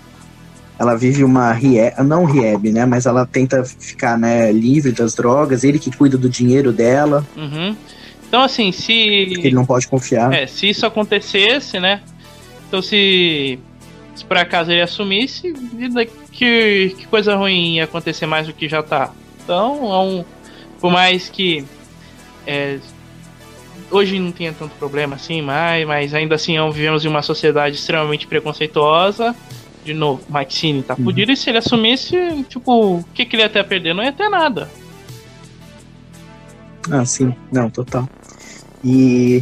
ela 0.80 0.96
vive 0.96 1.24
uma 1.24 1.52
rehab, 1.52 2.04
não 2.04 2.26
rehab, 2.26 2.72
né, 2.72 2.86
mas 2.86 3.06
ela 3.06 3.26
tenta 3.26 3.64
ficar, 3.64 4.18
né, 4.18 4.52
livre 4.52 4.92
das 4.92 5.16
drogas, 5.16 5.64
ele 5.64 5.80
que 5.80 5.96
cuida 5.96 6.18
do 6.18 6.30
dinheiro 6.30 6.72
dela, 6.72 7.26
Uhum. 7.36 7.76
Então, 8.28 8.42
assim, 8.42 8.72
se. 8.72 8.94
ele 8.94 9.56
não 9.56 9.66
pode 9.66 9.88
confiar. 9.88 10.34
É, 10.34 10.46
se 10.48 10.70
isso 10.70 10.86
acontecesse, 10.86 11.80
né? 11.80 12.02
Então, 12.68 12.82
se. 12.82 13.60
Se 14.16 14.26
por 14.26 14.36
acaso 14.36 14.72
ele 14.72 14.82
assumisse, 14.82 15.54
que, 16.32 16.96
que 16.98 17.08
coisa 17.08 17.36
ruim 17.36 17.76
ia 17.76 17.84
acontecer 17.84 18.26
mais 18.26 18.48
do 18.48 18.54
que 18.54 18.68
já 18.68 18.82
tá. 18.82 19.12
Então, 19.44 19.94
é 19.94 20.00
um, 20.00 20.26
por 20.82 20.92
mais 20.92 21.30
que. 21.30 21.64
é, 22.46 22.80
hoje 23.92 24.20
não 24.20 24.32
tenha 24.32 24.52
tanto 24.52 24.76
problema 24.76 25.16
assim, 25.16 25.42
mas, 25.42 25.88
mas 25.88 26.14
ainda 26.14 26.36
assim 26.36 26.58
é 26.58 26.70
vivemos 26.70 27.06
em 27.06 27.08
uma 27.08 27.22
sociedade 27.22 27.76
extremamente 27.78 28.28
preconceituosa. 28.28 29.36
De 29.88 29.94
novo, 29.94 30.22
Maxine 30.28 30.84
tá 30.84 30.96
Uhum. 30.98 31.06
fudido, 31.06 31.32
e 31.32 31.38
se 31.38 31.50
ele 31.50 31.60
assumisse, 31.60 32.44
tipo, 32.50 32.96
o 32.98 33.06
que, 33.14 33.24
que 33.26 33.38
ele 33.38 33.44
ia 33.44 33.48
ter 33.50 33.60
a 33.60 33.64
perder? 33.64 33.96
Não 33.96 34.04
ia 34.04 34.12
ter 34.12 34.28
nada. 34.28 34.68
Ah, 36.92 37.06
sim, 37.06 37.34
não, 37.50 37.70
total. 37.70 38.06
E 38.84 39.42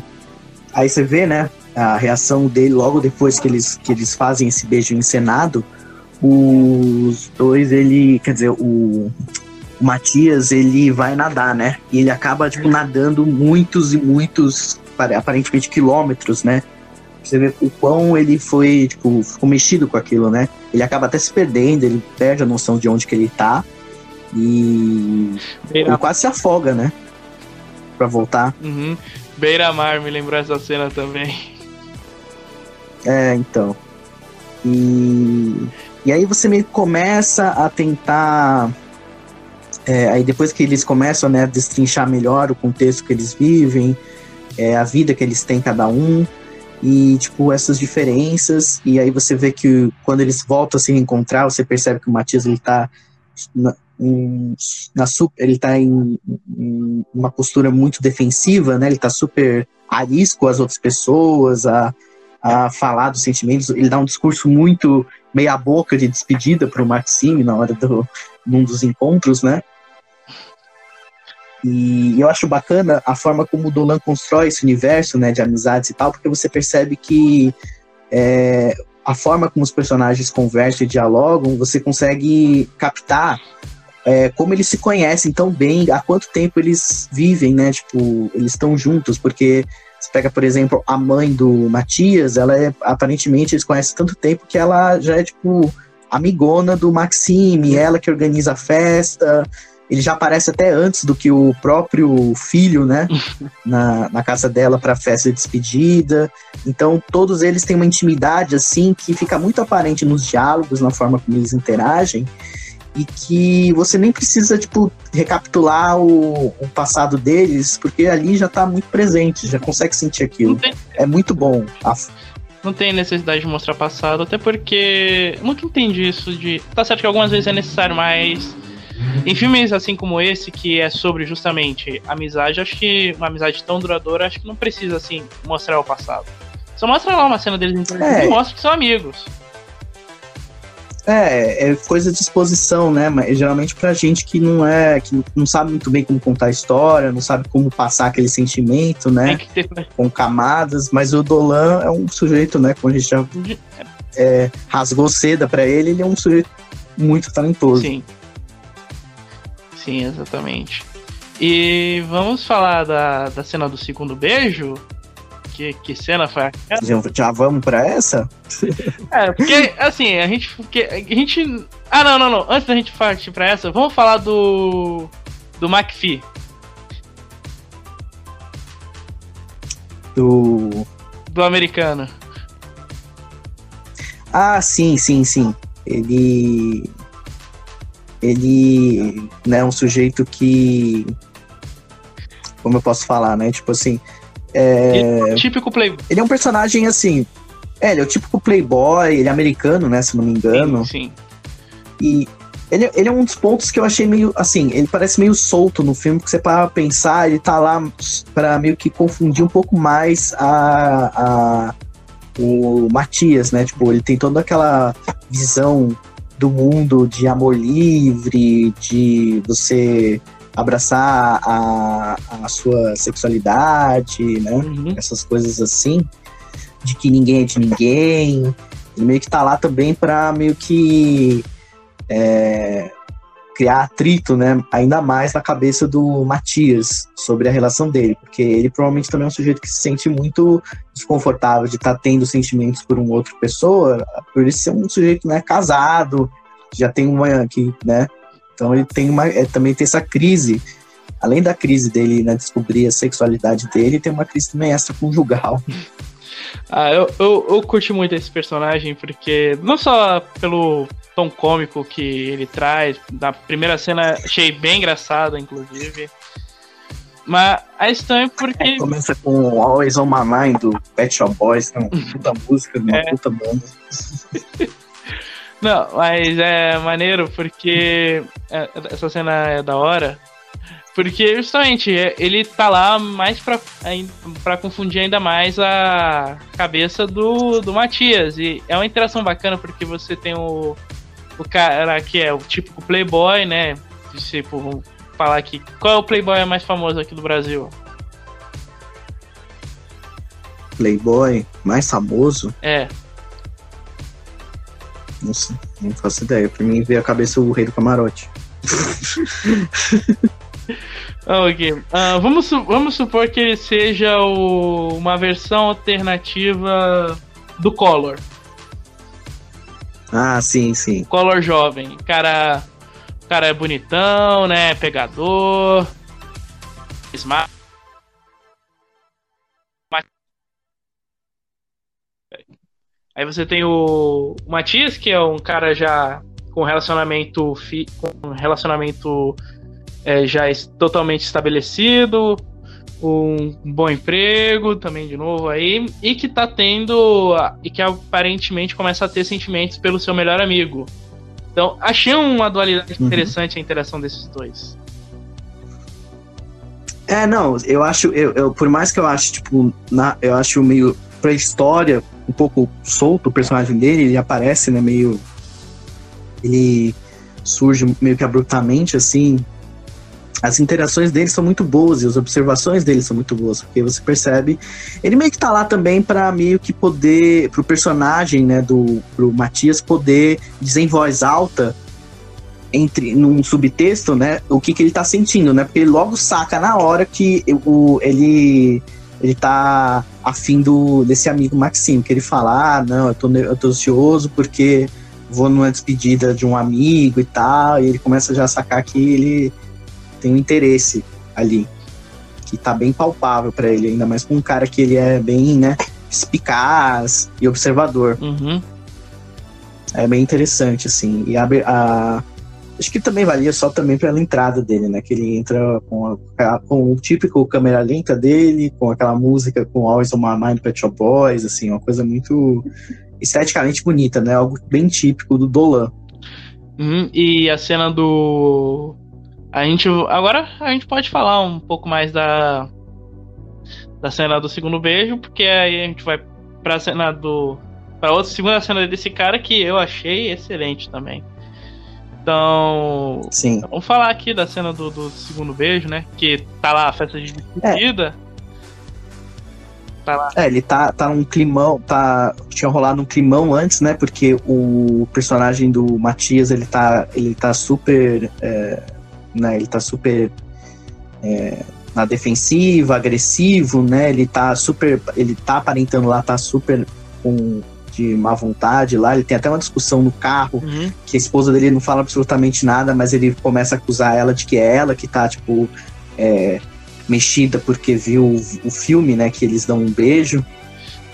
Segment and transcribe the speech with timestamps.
[0.71, 4.67] aí você vê, né, a reação dele logo depois que eles, que eles fazem esse
[4.67, 5.65] beijo encenado.
[6.21, 9.11] Os dois, ele, quer dizer, o, o
[9.81, 11.77] Matias, ele vai nadar, né?
[11.91, 16.61] E ele acaba, tipo, nadando muitos e muitos, pare- aparentemente, quilômetros, né?
[17.25, 20.47] Você vê o quão ele foi, tipo, ficou mexido com aquilo, né?
[20.73, 23.63] Ele acaba até se perdendo, ele perde a noção de onde que ele tá.
[24.33, 25.35] E
[25.73, 26.91] ele quase se afoga, né?
[27.97, 28.53] Pra voltar.
[28.61, 28.95] Uhum.
[29.37, 31.55] Beira-mar me lembrou essa cena também.
[33.05, 33.75] É, então.
[34.63, 35.67] E,
[36.05, 38.71] e aí você meio que começa a tentar.
[39.85, 43.95] é, aí depois que eles começam né, a destrinchar melhor o contexto que eles vivem,
[44.57, 46.25] é, a vida que eles têm cada um,
[46.81, 48.81] e tipo, essas diferenças.
[48.85, 52.11] E aí você vê que quando eles voltam a se encontrar, você percebe que o
[52.11, 52.89] Matias ele tá
[53.53, 54.55] na, em-
[54.93, 55.05] na
[55.37, 56.19] ele tá em,
[56.57, 58.87] em uma postura muito defensiva, né?
[58.87, 61.93] Ele tá super arisco às outras pessoas, a,
[62.41, 63.69] a falar dos sentimentos.
[63.69, 68.07] Ele dá um discurso muito meia boca de despedida para o Maxime na hora do
[68.45, 69.63] num dos encontros, né?
[71.63, 75.89] E eu acho bacana a forma como o Dolan constrói esse universo, né, de amizades
[75.89, 77.53] e tal, porque você percebe que
[78.11, 83.39] é, a forma como os personagens conversam e dialogam, você consegue captar
[84.05, 87.71] é, como eles se conhecem tão bem, há quanto tempo eles vivem, né?
[87.71, 89.65] Tipo, eles estão juntos, porque
[89.99, 94.45] você pega, por exemplo, a mãe do Matias, ela é, aparentemente, eles conhecem tanto tempo
[94.47, 95.73] que ela já é, tipo,
[96.09, 99.43] amigona do Maxime, ela que organiza a festa,
[99.89, 103.07] ele já aparece até antes do que o próprio filho, né?
[103.65, 106.31] na, na casa dela para a festa de despedida.
[106.65, 111.19] Então, todos eles têm uma intimidade, assim, que fica muito aparente nos diálogos, na forma
[111.19, 112.25] como eles interagem
[112.95, 118.65] e que você nem precisa, tipo, recapitular o, o passado deles, porque ali já tá
[118.65, 120.59] muito presente, já consegue sentir aquilo.
[120.93, 121.65] É muito bom.
[121.83, 121.93] A-
[122.63, 126.59] não tem necessidade de mostrar passado, até porque eu nunca entendi isso de.
[126.73, 128.55] Tá certo que algumas vezes é necessário, mas.
[129.25, 133.79] Em filmes assim como esse, que é sobre justamente amizade, acho que uma amizade tão
[133.79, 136.25] duradoura, acho que não precisa, assim, mostrar o passado.
[136.75, 138.25] Só mostra lá uma cena deles interagindo É.
[138.25, 139.25] e mostra que são amigos.
[141.07, 143.09] É, é coisa de exposição, né?
[143.09, 146.49] Mas geralmente pra gente que não é, que não sabe muito bem como contar a
[146.49, 149.37] história, não sabe como passar aquele sentimento, Tem né?
[149.37, 149.69] que ter.
[149.95, 152.73] Com camadas, mas o Dolan é um sujeito, né?
[152.73, 153.23] Como a gente já
[154.17, 156.49] é, rasgou seda pra ele, ele é um sujeito
[156.97, 157.83] muito talentoso.
[157.83, 158.03] Sim.
[159.85, 160.83] Sim, exatamente.
[161.39, 164.73] E vamos falar da, da cena do segundo beijo?
[165.53, 166.81] Que, que cena foi aquela?
[166.81, 168.27] Já, já vamos pra essa?
[169.11, 170.49] É, porque, assim, a gente.
[170.55, 171.65] Porque, a gente.
[171.91, 172.45] Ah, não, não, não.
[172.49, 175.07] Antes da gente partir pra essa, vamos falar do.
[175.59, 176.21] Do McPhee.
[180.15, 180.85] Do
[181.31, 182.07] Do americano.
[184.33, 185.55] Ah, sim, sim, sim.
[185.85, 186.89] Ele.
[188.25, 191.05] Ele né, é um sujeito que.
[192.61, 193.51] Como eu posso falar, né?
[193.51, 193.99] Tipo assim.
[194.53, 195.97] É, Típico playboy.
[196.09, 197.25] ele é um personagem assim.
[197.81, 200.01] É, ele é o típico playboy, ele é americano, né?
[200.01, 200.85] Se não me engano.
[200.85, 201.11] Sim, sim.
[202.01, 202.27] E
[202.71, 204.33] ele, ele é um dos pontos que eu achei meio.
[204.35, 207.83] Assim, ele parece meio solto no filme, porque você para pensar, ele tá lá
[208.33, 211.75] para meio que confundir um pouco mais a, a,
[212.39, 213.65] o Matias, né?
[213.65, 214.95] Tipo, ele tem toda aquela
[215.29, 215.95] visão
[216.45, 220.21] do mundo de amor livre, de você
[220.55, 224.51] abraçar a, a sua sexualidade, né?
[224.51, 224.93] Uhum.
[224.95, 226.07] essas coisas assim,
[226.83, 228.55] de que ninguém é de ninguém.
[228.95, 231.43] Ele meio que tá lá também pra meio que
[232.07, 232.91] é,
[233.55, 234.61] criar atrito, né?
[234.71, 239.27] Ainda mais na cabeça do Matias sobre a relação dele, porque ele provavelmente também é
[239.27, 240.61] um sujeito que se sente muito
[240.93, 245.41] desconfortável de estar tendo sentimentos por uma outra pessoa, por ele ser um sujeito, né,
[245.41, 246.29] casado,
[246.73, 248.07] já tem uma que, né?
[248.53, 250.61] Então ele tem uma, é, também tem essa crise
[251.21, 255.61] além da crise dele né, descobrir a sexualidade dele, tem uma crise também extraconjugal.
[256.69, 262.01] Ah, eu, eu, eu curti muito esse personagem, porque não só pelo tom cômico que
[262.29, 266.09] ele traz, na primeira cena achei bem engraçado, inclusive.
[267.25, 268.77] Mas a também porque.
[268.77, 272.79] Começa com Always On My Mind do Pet Shop Boys, que é uma puta música,
[272.79, 273.09] uma É.
[273.09, 273.65] puta banda.
[275.61, 280.19] Não, mas é maneiro porque é, essa cena é da hora.
[280.95, 283.59] Porque justamente é, ele tá lá mais pra,
[284.41, 288.37] pra confundir ainda mais a cabeça do, do Matias.
[288.37, 290.73] E é uma interação bacana porque você tem o,
[291.37, 293.75] o cara que é o típico playboy, né?
[294.15, 294.81] Tipo,
[295.17, 295.61] falar aqui.
[295.81, 297.69] Qual é o playboy mais famoso aqui do Brasil?
[300.77, 302.87] Playboy, mais famoso, É,
[305.25, 306.47] não sei, não faço ideia.
[306.47, 308.29] Pra mim veio a cabeça o Rei do Camarote.
[311.27, 311.83] Ah, ok.
[311.91, 317.17] Ah, vamos, su- vamos supor que ele seja o- uma versão alternativa
[317.59, 318.19] do Collor.
[320.13, 321.03] Ah, sim, sim.
[321.03, 321.87] Collor jovem.
[321.93, 322.63] O cara,
[323.23, 324.75] o cara é bonitão, né?
[324.75, 325.87] Pegador.
[327.13, 327.49] Smart.
[333.15, 338.29] Aí você tem o, o Matias, que é um cara já com relacionamento fi, com
[338.31, 339.35] relacionamento
[340.05, 340.43] é, já
[340.77, 342.37] totalmente estabelecido,
[343.01, 349.03] um bom emprego também de novo aí, e que tá tendo e que aparentemente começa
[349.05, 350.85] a ter sentimentos pelo seu melhor amigo.
[351.51, 353.07] Então, achei uma dualidade Uhum.
[353.07, 354.77] interessante a interação desses dois.
[357.07, 360.61] É, não, eu acho, eu, eu- por mais que eu acho, tipo, na, eu acho
[360.63, 365.19] meio pra história um pouco solto o personagem dele, ele aparece, né, meio.
[366.43, 366.93] Ele
[367.43, 369.37] surge meio que abruptamente, assim.
[370.41, 374.01] As interações dele são muito boas e as observações dele são muito boas, porque você
[374.01, 374.59] percebe.
[375.03, 379.31] Ele meio que tá lá também para meio que poder, pro personagem, né, do pro
[379.31, 381.75] Matias poder dizer em voz alta
[382.73, 385.63] entre num subtexto, né, o que que ele tá sentindo, né?
[385.63, 388.83] Porque ele logo saca na hora que o ele
[389.21, 393.55] ele tá afim do, desse amigo Maxime, que ele fala: "Ah, não, eu tô, eu
[393.55, 394.89] tô ansioso porque
[395.29, 398.99] vou numa despedida de um amigo e tal", e ele começa já a sacar que
[398.99, 399.53] ele
[400.25, 401.67] tem um interesse ali
[402.47, 405.55] que tá bem palpável pra ele, ainda mais com um cara que ele é bem,
[405.55, 405.77] né,
[406.09, 408.17] espicaz e observador.
[408.19, 408.59] Uhum.
[409.93, 411.23] É bem interessante, assim.
[411.27, 412.23] E a, a-
[412.79, 414.99] acho que também valia só também pela entrada dele, né?
[415.01, 419.87] Que ele entra com, a- com o típico câmera lenta dele, com aquela música com
[419.87, 422.63] Always on My Mind Pet Shop Boys, assim, uma coisa muito
[423.21, 424.33] esteticamente bonita, né?
[424.33, 425.91] Algo bem típico do Dolan.
[426.77, 428.95] Uhum, E a cena do.
[429.55, 429.87] A gente.
[429.87, 432.67] Agora a gente pode falar um pouco mais da.
[434.01, 436.21] Da cena do segundo beijo, porque aí a gente vai
[436.61, 437.57] pra cena do.
[438.01, 441.23] Pra outra segunda cena desse cara que eu achei excelente também.
[442.21, 443.21] Então.
[443.31, 443.61] Sim.
[443.61, 446.05] Vamos falar aqui da cena do, do segundo beijo, né?
[446.17, 448.13] Que tá lá a festa de despedida.
[450.03, 450.31] Tá lá.
[450.35, 452.35] É, ele tá, tá num climão, tá.
[452.49, 453.93] Tinha rolado um climão antes, né?
[453.93, 458.29] Porque o personagem do Matias, ele tá, ele tá super.
[458.41, 458.94] é,
[459.35, 460.31] né, ele tá super.
[461.23, 461.63] é,
[461.95, 464.09] na defensiva, agressivo, né?
[464.09, 465.01] Ele tá super.
[465.15, 466.85] Ele tá aparentando lá, tá super
[467.23, 467.61] com
[467.93, 469.15] de má vontade lá.
[469.15, 470.91] Ele tem até uma discussão no carro Uhum.
[471.05, 474.45] que a esposa dele não fala absolutamente nada, mas ele começa a acusar ela de
[474.45, 475.69] que é ela que tá, tipo,
[476.17, 476.59] é,
[477.07, 479.29] mexida porque viu o, filme, né?
[479.29, 480.45] Que eles dão um beijo.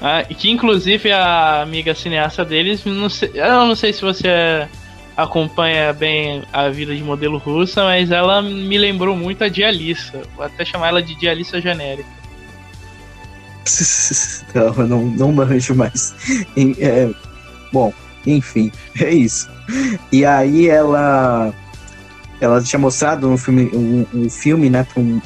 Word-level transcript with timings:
Ah, 0.01 0.25
e 0.27 0.33
que 0.33 0.49
inclusive 0.49 1.11
a 1.11 1.61
amiga 1.61 1.93
cineasta 1.93 2.43
deles, 2.43 2.83
não 2.85 3.07
sei, 3.07 3.29
eu 3.35 3.67
não 3.67 3.75
sei 3.75 3.93
se 3.93 4.01
você 4.01 4.67
acompanha 5.15 5.93
bem 5.93 6.43
a 6.51 6.69
vida 6.69 6.95
de 6.95 7.03
modelo 7.03 7.37
russa, 7.37 7.83
mas 7.83 8.11
ela 8.11 8.41
me 8.41 8.77
lembrou 8.77 9.15
muito 9.15 9.43
a 9.43 9.49
Dialissa. 9.49 10.21
Vou 10.35 10.45
até 10.45 10.65
chamar 10.65 10.89
ela 10.89 11.01
de 11.01 11.15
Dialissa 11.15 11.59
genérica. 11.61 12.09
não, 14.53 14.87
não, 14.87 15.05
não 15.05 15.31
manjo 15.31 15.75
mais. 15.75 16.13
É, 16.79 17.09
bom, 17.71 17.93
enfim, 18.25 18.71
é 18.99 19.09
isso. 19.11 19.49
E 20.11 20.25
aí 20.25 20.67
ela. 20.67 21.53
Ela 22.39 22.59
tinha 22.59 22.79
mostrado 22.79 23.29
um 23.29 23.37
filme, 23.37 23.69
um, 23.71 24.03
um 24.15 24.27
filme 24.27 24.67
né, 24.67 24.83
para 24.83 24.99
um, 24.99 25.21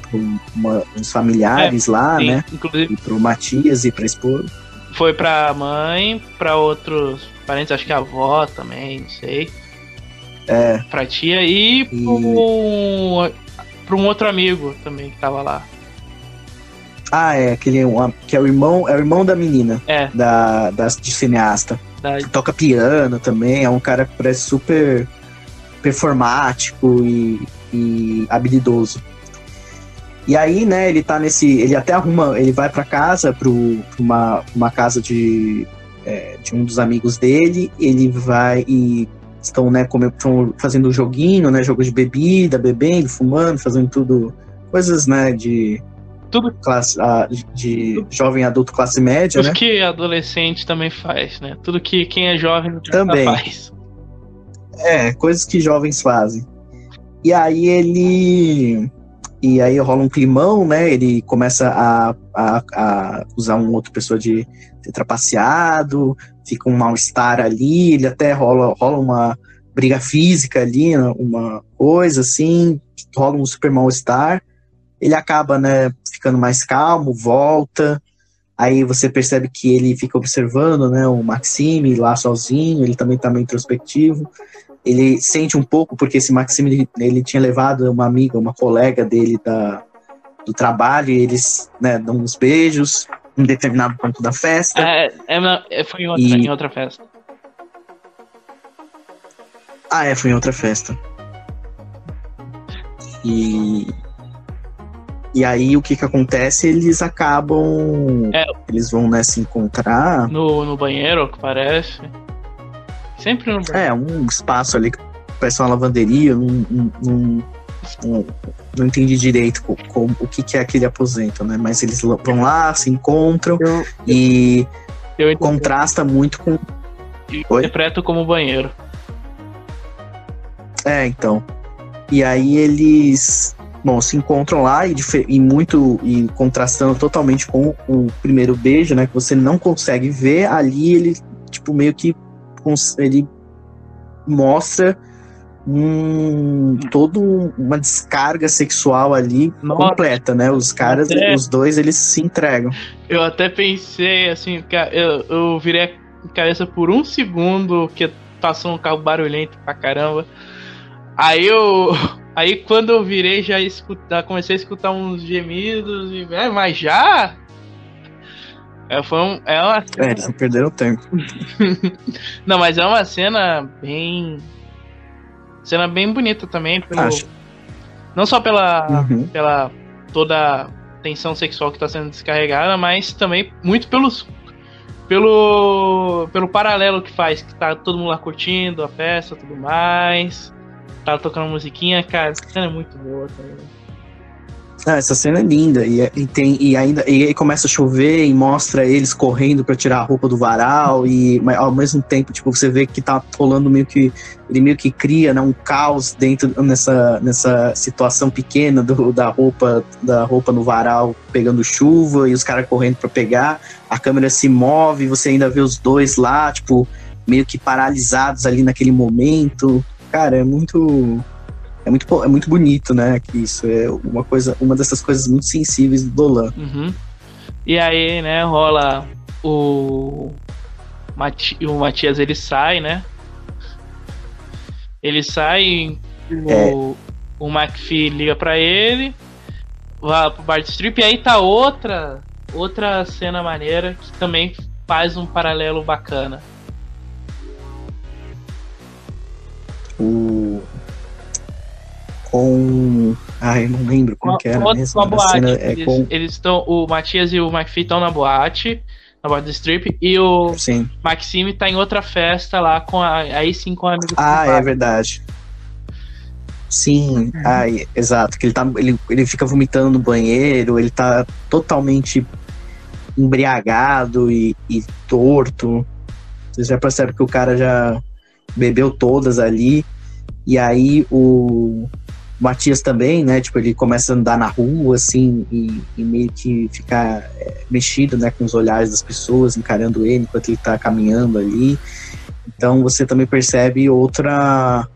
uns 0.97 1.13
familiares 1.13 1.87
lá, 1.87 2.17
Sim, 2.17 2.27
né? 2.27 2.43
Inclusive 2.51 2.93
E 2.93 2.97
pro 2.97 3.17
Matias 3.17 3.85
e 3.85 3.91
pra 3.91 4.05
esposa. 4.05 4.51
foi 4.91 5.13
pra 5.13 5.53
mãe, 5.53 6.21
pra 6.37 6.57
outros 6.57 7.21
parentes, 7.47 7.71
acho 7.71 7.85
que 7.85 7.93
a 7.93 7.99
avó 7.99 8.45
também, 8.45 8.99
não 8.99 9.09
sei. 9.09 9.49
É. 10.47 10.79
Pra 10.91 11.05
tia 11.05 11.41
e 11.41 11.81
E- 11.81 11.85
pro, 11.85 13.31
pra 13.85 13.95
um 13.95 14.05
outro 14.05 14.27
amigo 14.27 14.75
também 14.83 15.09
que 15.11 15.17
tava 15.17 15.41
lá. 15.41 15.63
Ah, 17.11 17.35
é, 17.35 17.53
aquele 17.53 17.85
um- 17.85 18.11
que 18.27 18.35
é 18.35 18.39
o 18.39 18.45
irmão, 18.47 18.89
é 18.89 18.95
o 18.95 18.97
irmão 18.97 19.23
da 19.23 19.35
menina, 19.35 19.81
É, 19.87 20.07
da, 20.13 20.71
da 20.71 20.87
de 20.87 21.11
cineasta. 21.13 21.79
da, 22.01 22.19
toca 22.31 22.51
piano 22.51 23.19
também, 23.19 23.63
é 23.63 23.69
um 23.69 23.79
cara 23.79 24.05
que 24.05 24.15
parece 24.17 24.41
super 24.41 25.07
performático 25.81 27.03
e, 27.05 27.39
e 27.73 28.27
habilidoso. 28.29 29.01
E 30.27 30.35
aí, 30.35 30.65
né, 30.65 30.89
ele 30.89 31.03
tá 31.03 31.19
nesse. 31.19 31.59
Ele 31.61 31.75
até 31.75 31.93
arruma. 31.93 32.39
Ele 32.39 32.51
vai 32.51 32.67
pra 32.67 32.83
casa, 32.83 33.31
pro, 33.31 33.77
pra 33.91 34.01
uma, 34.03 34.43
uma 34.55 34.71
casa 34.71 34.99
de, 34.99 35.67
é, 36.03 36.37
de 36.43 36.55
um 36.55 36.65
dos 36.65 36.79
amigos 36.79 37.17
dele. 37.19 37.71
Ele 37.79 38.09
vai 38.09 38.65
e 38.67 39.07
estão, 39.47 39.69
né, 39.71 39.87
estão 40.11 40.53
fazendo 40.59 40.91
joguinho, 40.91 41.49
né? 41.51 41.63
Jogo 41.63 41.83
de 41.83 41.91
bebida, 41.91 42.57
bebendo, 42.57 43.07
fumando, 43.09 43.57
fazendo 43.59 43.89
tudo. 43.89 44.33
Coisas, 44.71 45.07
né, 45.07 45.31
de. 45.31 45.81
Tudo- 46.31 46.51
Classe, 46.61 46.99
ah, 46.99 47.27
de- 47.53 48.05
jovem 48.09 48.43
adulto 48.43 48.73
classe 48.73 48.99
média, 48.99 49.39
tudo 49.41 49.47
né? 49.49 49.53
que 49.53 49.79
adolescente 49.81 50.65
também 50.65 50.89
faz, 50.89 51.39
né? 51.39 51.55
Tudo 51.63 51.79
que 51.79 52.05
quem 52.05 52.27
é 52.27 52.37
jovem 52.37 52.77
Também. 52.91 53.23
faz. 53.25 53.71
É, 54.79 55.13
coisas 55.13 55.45
que 55.45 55.61
jovens 55.61 56.01
fazem. 56.01 56.43
E 57.23 57.31
aí 57.31 57.67
ele. 57.67 58.91
E 59.41 59.61
aí 59.61 59.77
rola 59.79 60.03
um 60.03 60.09
climão, 60.09 60.67
né? 60.67 60.91
Ele 60.91 61.21
começa 61.21 61.69
a, 61.69 62.15
a, 62.35 62.63
a 62.73 63.17
acusar 63.21 63.57
um 63.57 63.71
outro 63.73 63.91
pessoa 63.91 64.19
de 64.19 64.45
ter 64.81 64.91
trapaceado, 64.91 66.17
fica 66.45 66.69
um 66.69 66.77
mal-estar 66.77 67.39
ali, 67.39 67.93
ele 67.93 68.07
até 68.07 68.33
rola, 68.33 68.75
rola 68.79 68.97
uma 68.99 69.39
briga 69.73 69.99
física 69.99 70.61
ali, 70.61 70.95
uma 70.97 71.63
coisa 71.77 72.21
assim, 72.21 72.79
rola 73.15 73.37
um 73.37 73.45
super 73.45 73.71
mal-estar. 73.71 74.41
Ele 74.99 75.13
acaba, 75.13 75.59
né, 75.59 75.91
ficando 76.11 76.37
mais 76.37 76.63
calmo, 76.63 77.13
volta. 77.13 78.01
Aí 78.57 78.83
você 78.83 79.09
percebe 79.09 79.49
que 79.53 79.75
ele 79.75 79.97
fica 79.97 80.17
observando, 80.17 80.89
né, 80.89 81.05
o 81.05 81.21
Maxime 81.21 81.95
lá 81.95 82.15
sozinho, 82.15 82.83
ele 82.83 82.95
também 82.95 83.17
tá 83.17 83.29
meio 83.29 83.43
introspectivo 83.43 84.29
ele 84.85 85.19
sente 85.19 85.57
um 85.57 85.63
pouco 85.63 85.97
porque 85.97 86.19
esse 86.19 86.31
Maxime 86.31 86.71
ele, 86.71 86.89
ele 86.99 87.23
tinha 87.23 87.41
levado 87.41 87.91
uma 87.91 88.05
amiga, 88.05 88.37
uma 88.37 88.53
colega 88.53 89.03
dele 89.03 89.39
da, 89.43 89.83
do 90.45 90.53
trabalho, 90.53 91.09
eles 91.09 91.71
né, 91.81 91.97
dão 91.97 92.17
uns 92.17 92.35
beijos 92.35 93.07
em 93.37 93.43
determinado 93.43 93.95
ponto 93.97 94.21
da 94.21 94.31
festa. 94.31 94.81
É, 94.81 95.07
é, 95.27 95.63
é, 95.69 95.83
foi 95.83 96.01
em 96.03 96.07
outra, 96.07 96.23
E- 96.23 96.33
em 96.45 96.49
outra 96.49 96.69
festa. 96.69 97.03
Ah, 99.91 100.05
é, 100.05 100.15
foi 100.15 100.31
em 100.31 100.33
outra 100.33 100.51
festa. 100.53 100.97
E 103.23 103.87
e 105.33 105.43
aí 105.43 105.75
o 105.75 105.81
que 105.81 105.97
que 105.97 106.05
acontece? 106.05 106.67
Eles 106.69 107.01
acabam, 107.01 108.29
É. 108.33 108.45
eles 108.69 108.89
vão 108.91 109.09
né, 109.09 109.21
se 109.21 109.41
encontrar. 109.41 110.29
No, 110.29 110.63
no 110.63 110.77
banheiro, 110.77 111.27
que 111.29 111.37
parece. 111.39 111.99
Sempre 113.17 113.51
no 113.51 113.61
banheiro. 113.61 113.77
É, 113.77 113.93
um 113.93 114.25
espaço 114.25 114.77
ali 114.77 114.91
que 114.91 114.97
parece 115.37 115.61
uma 115.61 115.69
lavanderia, 115.69 116.31
eu 116.31 116.37
não, 116.39 116.91
não, 117.03 117.43
não, 118.03 118.25
não- 118.77 118.85
entendi 118.85 119.17
direito 119.17 119.63
co- 119.63 119.77
como, 119.89 120.15
o 120.19 120.27
que, 120.27 120.43
que 120.43 120.57
é 120.57 120.59
aquele 120.61 120.85
aposento, 120.85 121.43
né? 121.43 121.57
Mas 121.57 121.81
eles 121.83 122.01
vão 122.01 122.41
lá, 122.41 122.73
se 122.73 122.89
encontram 122.89 123.57
Eu, 123.61 123.85
e 124.07 124.67
eu 125.17 125.37
contrasta 125.37 126.03
muito 126.03 126.39
com. 126.39 126.57
Oi? 127.49 127.59
interpreto 127.59 128.03
como 128.03 128.25
banheiro. 128.25 128.69
É, 130.85 131.05
então. 131.07 131.43
E 132.11 132.23
aí 132.23 132.57
eles, 132.57 133.55
bom, 133.83 133.99
se 133.99 134.15
encontram 134.15 134.61
lá 134.61 134.85
e, 134.85 134.95
e 135.27 135.39
muito 135.39 135.99
e 136.03 136.27
contrastando 136.35 136.95
totalmente 136.95 137.47
com 137.47 137.73
o 137.87 138.07
primeiro 138.21 138.55
beijo, 138.55 138.93
né? 138.93 139.07
Que 139.07 139.13
você 139.13 139.33
não 139.35 139.57
consegue 139.57 140.09
ver 140.09 140.45
ali 140.45 140.93
ele 140.93 141.17
tipo 141.49 141.73
meio 141.73 141.93
que 141.93 142.15
ele 142.99 143.27
mostra 144.27 144.97
um 145.67 146.77
todo 146.91 147.21
um- 147.21 147.51
uma 147.57 147.79
descarga 147.79 148.47
sexual 148.47 149.13
ali 149.13 149.53
Nossa. 149.61 149.81
completa, 149.89 150.35
né? 150.35 150.51
Os 150.51 150.71
caras, 150.71 151.09
Até- 151.09 151.33
os 151.33 151.47
dois, 151.47 151.77
eles 151.77 151.95
se 151.95 152.21
entregam. 152.21 152.71
Eu 153.09 153.23
até 153.23 153.49
pensei 153.49 154.29
assim, 154.29 154.63
eu, 154.91 155.25
eu 155.29 155.59
virei 155.59 155.81
a 155.83 156.27
cabeça 156.33 156.65
por 156.65 156.89
um 156.89 157.03
segundo 157.03 157.89
que 157.95 158.11
passou 158.39 158.73
um 158.75 158.77
carro 158.77 158.99
barulhento 158.99 159.57
pra 159.65 159.73
caramba. 159.73 160.25
Aí 161.17 161.45
eu, 161.45 161.89
Aí 162.35 162.57
quando 162.57 162.89
eu 162.89 163.01
virei, 163.01 163.41
já 163.41 163.61
escutar, 163.61 164.23
comecei 164.23 164.55
a 164.55 164.59
escutar 164.59 164.91
uns 164.91 165.21
gemidos 165.21 166.11
e. 166.11 166.27
É, 166.31 166.49
mas 166.49 166.77
já? 166.77 167.33
É, 168.89 169.01
foi 169.01 169.17
um, 169.19 169.41
é 169.45 169.61
uma 169.61 169.83
É, 169.97 170.11
eles 170.11 170.29
perderam 170.37 170.69
tempo. 170.69 171.01
Não, 172.45 172.59
mas 172.59 172.77
é 172.77 172.85
uma 172.85 173.05
cena 173.05 173.61
bem. 173.81 174.37
Cena 175.65 175.87
bem 175.87 176.13
bonita 176.13 176.47
também. 176.47 176.79
Pelo, 176.79 177.01
Acho. 177.01 177.27
Não 178.15 178.25
só 178.25 178.39
pela, 178.39 178.87
Uhum. 179.09 179.27
pela 179.27 179.69
toda 180.13 180.61
a 180.61 180.67
tensão 181.03 181.35
sexual 181.35 181.71
que 181.71 181.75
está 181.75 181.89
sendo 181.89 182.09
descarregada, 182.09 182.77
mas 182.77 183.11
também 183.11 183.51
muito 183.61 183.89
pelos. 183.89 184.25
Pelo, 185.07 186.27
pelo 186.33 186.47
paralelo 186.47 186.99
que 187.01 187.11
faz, 187.11 187.43
que 187.43 187.53
tá 187.55 187.75
todo 187.75 187.95
mundo 187.97 188.07
lá 188.09 188.17
curtindo 188.17 188.83
a 188.83 188.87
festa 188.87 189.35
tudo 189.35 189.55
mais. 189.55 190.51
Tá 191.03 191.15
tocando 191.17 191.47
musiquinha, 191.49 192.01
cara, 192.01 192.29
essa 192.31 192.49
cena 192.49 192.65
é 192.65 192.69
muito 192.69 192.97
boa 192.97 193.27
também. 193.37 193.55
Ah, 194.85 194.97
essa 194.97 195.15
cena 195.15 195.39
é 195.39 195.41
linda. 195.41 195.83
E, 195.83 196.01
e 196.15 196.27
tem 196.27 196.57
e 196.61 196.77
ainda 196.77 197.03
e 197.09 197.33
começa 197.33 197.65
a 197.65 197.69
chover 197.69 198.23
e 198.23 198.33
mostra 198.33 198.85
eles 198.85 199.15
correndo 199.15 199.65
pra 199.65 199.75
tirar 199.75 199.99
a 199.99 200.03
roupa 200.03 200.27
do 200.27 200.37
varal 200.37 201.07
e 201.07 201.41
ao 201.57 201.71
mesmo 201.71 202.03
tempo 202.03 202.31
tipo 202.31 202.53
você 202.53 202.69
vê 202.69 202.85
que 202.85 203.01
tá 203.01 203.23
rolando 203.35 203.67
meio 203.67 203.85
que 203.85 204.13
ele 204.47 204.61
meio 204.61 204.77
que 204.77 204.91
cria 204.91 205.33
né, 205.33 205.41
um 205.41 205.51
caos 205.51 206.13
dentro 206.13 206.61
nessa 206.61 207.19
nessa 207.19 207.73
situação 207.73 208.29
pequena 208.29 208.83
do, 208.83 209.11
da 209.11 209.29
roupa 209.29 209.83
da 210.03 210.23
roupa 210.23 210.51
no 210.51 210.61
varal 210.61 211.15
pegando 211.31 211.63
chuva 211.63 212.29
e 212.29 212.33
os 212.33 212.43
caras 212.43 212.67
correndo 212.69 212.97
pra 212.97 213.09
pegar. 213.09 213.59
A 213.89 213.97
câmera 213.97 214.29
se 214.29 214.47
move 214.47 215.07
você 215.07 215.29
ainda 215.29 215.49
vê 215.49 215.61
os 215.61 215.79
dois 215.79 216.15
lá 216.15 216.51
tipo 216.51 216.87
meio 217.25 217.43
que 217.43 217.57
paralisados 217.57 218.45
ali 218.45 218.61
naquele 218.61 218.91
momento. 218.91 219.83
Cara 220.11 220.37
é 220.37 220.43
muito 220.43 221.23
é 221.85 221.89
muito, 221.89 222.23
é 222.23 222.27
muito 222.27 222.49
bonito, 222.49 222.93
né? 222.93 223.19
Que 223.19 223.37
isso 223.37 223.67
é 223.67 223.89
uma 223.89 224.23
coisa, 224.23 224.57
uma 224.59 224.75
dessas 224.75 225.01
coisas 225.01 225.27
muito 225.27 225.45
sensíveis 225.45 226.03
do 226.03 226.09
Dolan. 226.09 226.51
Uhum. 226.57 226.93
E 227.65 227.79
aí, 227.79 228.21
né, 228.21 228.43
rola 228.43 229.07
o. 229.43 230.31
Mati... 231.15 231.57
O 231.65 231.79
Matias 231.79 232.19
ele 232.19 232.35
sai, 232.35 232.79
né? 232.79 233.03
Ele 235.01 235.21
sai, 235.23 235.97
o, 236.31 236.49
É. 236.49 236.73
o 237.39 237.49
McPhee 237.49 238.09
liga 238.09 238.35
pra 238.35 238.57
ele, 238.57 239.13
vai 240.01 240.29
pro 240.31 240.43
bar 240.43 240.59
de 240.59 240.69
strip, 240.69 240.99
e 240.99 241.03
aí 241.03 241.17
tá 241.19 241.37
outra, 241.37 242.21
outra 242.53 243.05
cena 243.05 243.43
maneira 243.43 243.95
que 244.01 244.11
também 244.13 244.55
faz 244.87 245.15
um 245.15 245.25
paralelo 245.25 245.83
bacana. 245.83 246.41
Com, 252.35 253.15
ai, 253.39 253.65
eu 253.65 253.69
não 253.69 253.85
lembro 253.85 254.17
como 254.17 254.37
que 254.37 254.49
era 254.49 254.59
mesmo. 254.73 254.99
uma 254.99 255.07
boate. 255.07 255.31
cena 255.31 255.51
é 255.51 255.71
eles, 255.71 255.85
com, 255.85 256.07
eles 256.09 256.31
estão. 256.33 256.65
O 256.67 256.85
Matias 256.85 257.31
e 257.31 257.39
o 257.39 257.47
McPhee 257.47 257.83
estão 257.83 258.01
na 258.01 258.11
boate, 258.11 258.83
na 259.23 259.29
boate 259.29 259.45
do 259.45 259.51
strip, 259.51 259.97
e 260.01 260.19
o 260.19 260.53
sim. 260.57 260.89
Maxime 261.01 261.53
tá 261.53 261.69
em 261.69 261.77
outra 261.77 262.01
festa 262.01 262.59
lá 262.59 262.81
com 262.81 263.01
a, 263.01 263.19
aí 263.19 263.53
sim 263.53 263.73
com 263.73 263.87
a 263.87 263.93
amigo 263.93 264.13
Ah, 264.17 264.45
é 264.47 264.61
verdade. 264.61 265.23
Sim, 266.69 267.31
ai, 267.45 267.87
exato. 267.95 268.37
Que 268.37 268.47
ele 268.47 268.53
tá, 268.53 268.69
ele, 268.75 268.99
ele 269.09 269.25
fica 269.25 269.45
vomitando 269.45 269.91
no 269.91 269.99
banheiro, 269.99 270.77
ele 270.77 270.89
tá 270.89 271.25
totalmente 271.49 272.25
embriagado 273.17 274.29
e, 274.29 274.53
e 274.69 274.83
torto. 275.07 275.87
Você 276.51 276.65
já 276.65 276.77
percebe 276.77 277.13
que 277.13 277.23
o 277.23 277.27
cara 277.27 277.55
já 277.55 277.97
bebeu 278.57 278.91
todas 278.91 279.39
ali. 279.39 279.85
E 280.45 280.57
aí 280.57 281.07
o 281.09 281.87
Matias 282.39 282.81
também, 282.81 283.23
né? 283.23 283.39
Tipo, 283.39 283.59
ele 283.59 283.73
começa 283.73 284.13
a 284.13 284.15
andar 284.15 284.37
na 284.37 284.47
rua, 284.47 284.95
assim, 284.95 285.45
e, 285.51 285.81
e 285.97 286.03
meio 286.03 286.29
que 286.31 286.69
ficar 286.71 287.29
é, 287.37 287.63
mexido, 287.69 288.17
né? 288.17 288.29
Com 288.31 288.43
os 288.43 288.53
olhares 288.53 288.89
das 288.89 289.01
pessoas, 289.01 289.55
encarando 289.55 290.05
ele 290.05 290.23
enquanto 290.23 290.49
ele 290.49 290.57
tá 290.57 290.77
caminhando 290.77 291.37
ali. 291.37 291.79
Então 292.47 292.83
você 292.83 293.05
também 293.05 293.25
percebe 293.25 293.89
outra 293.89 294.87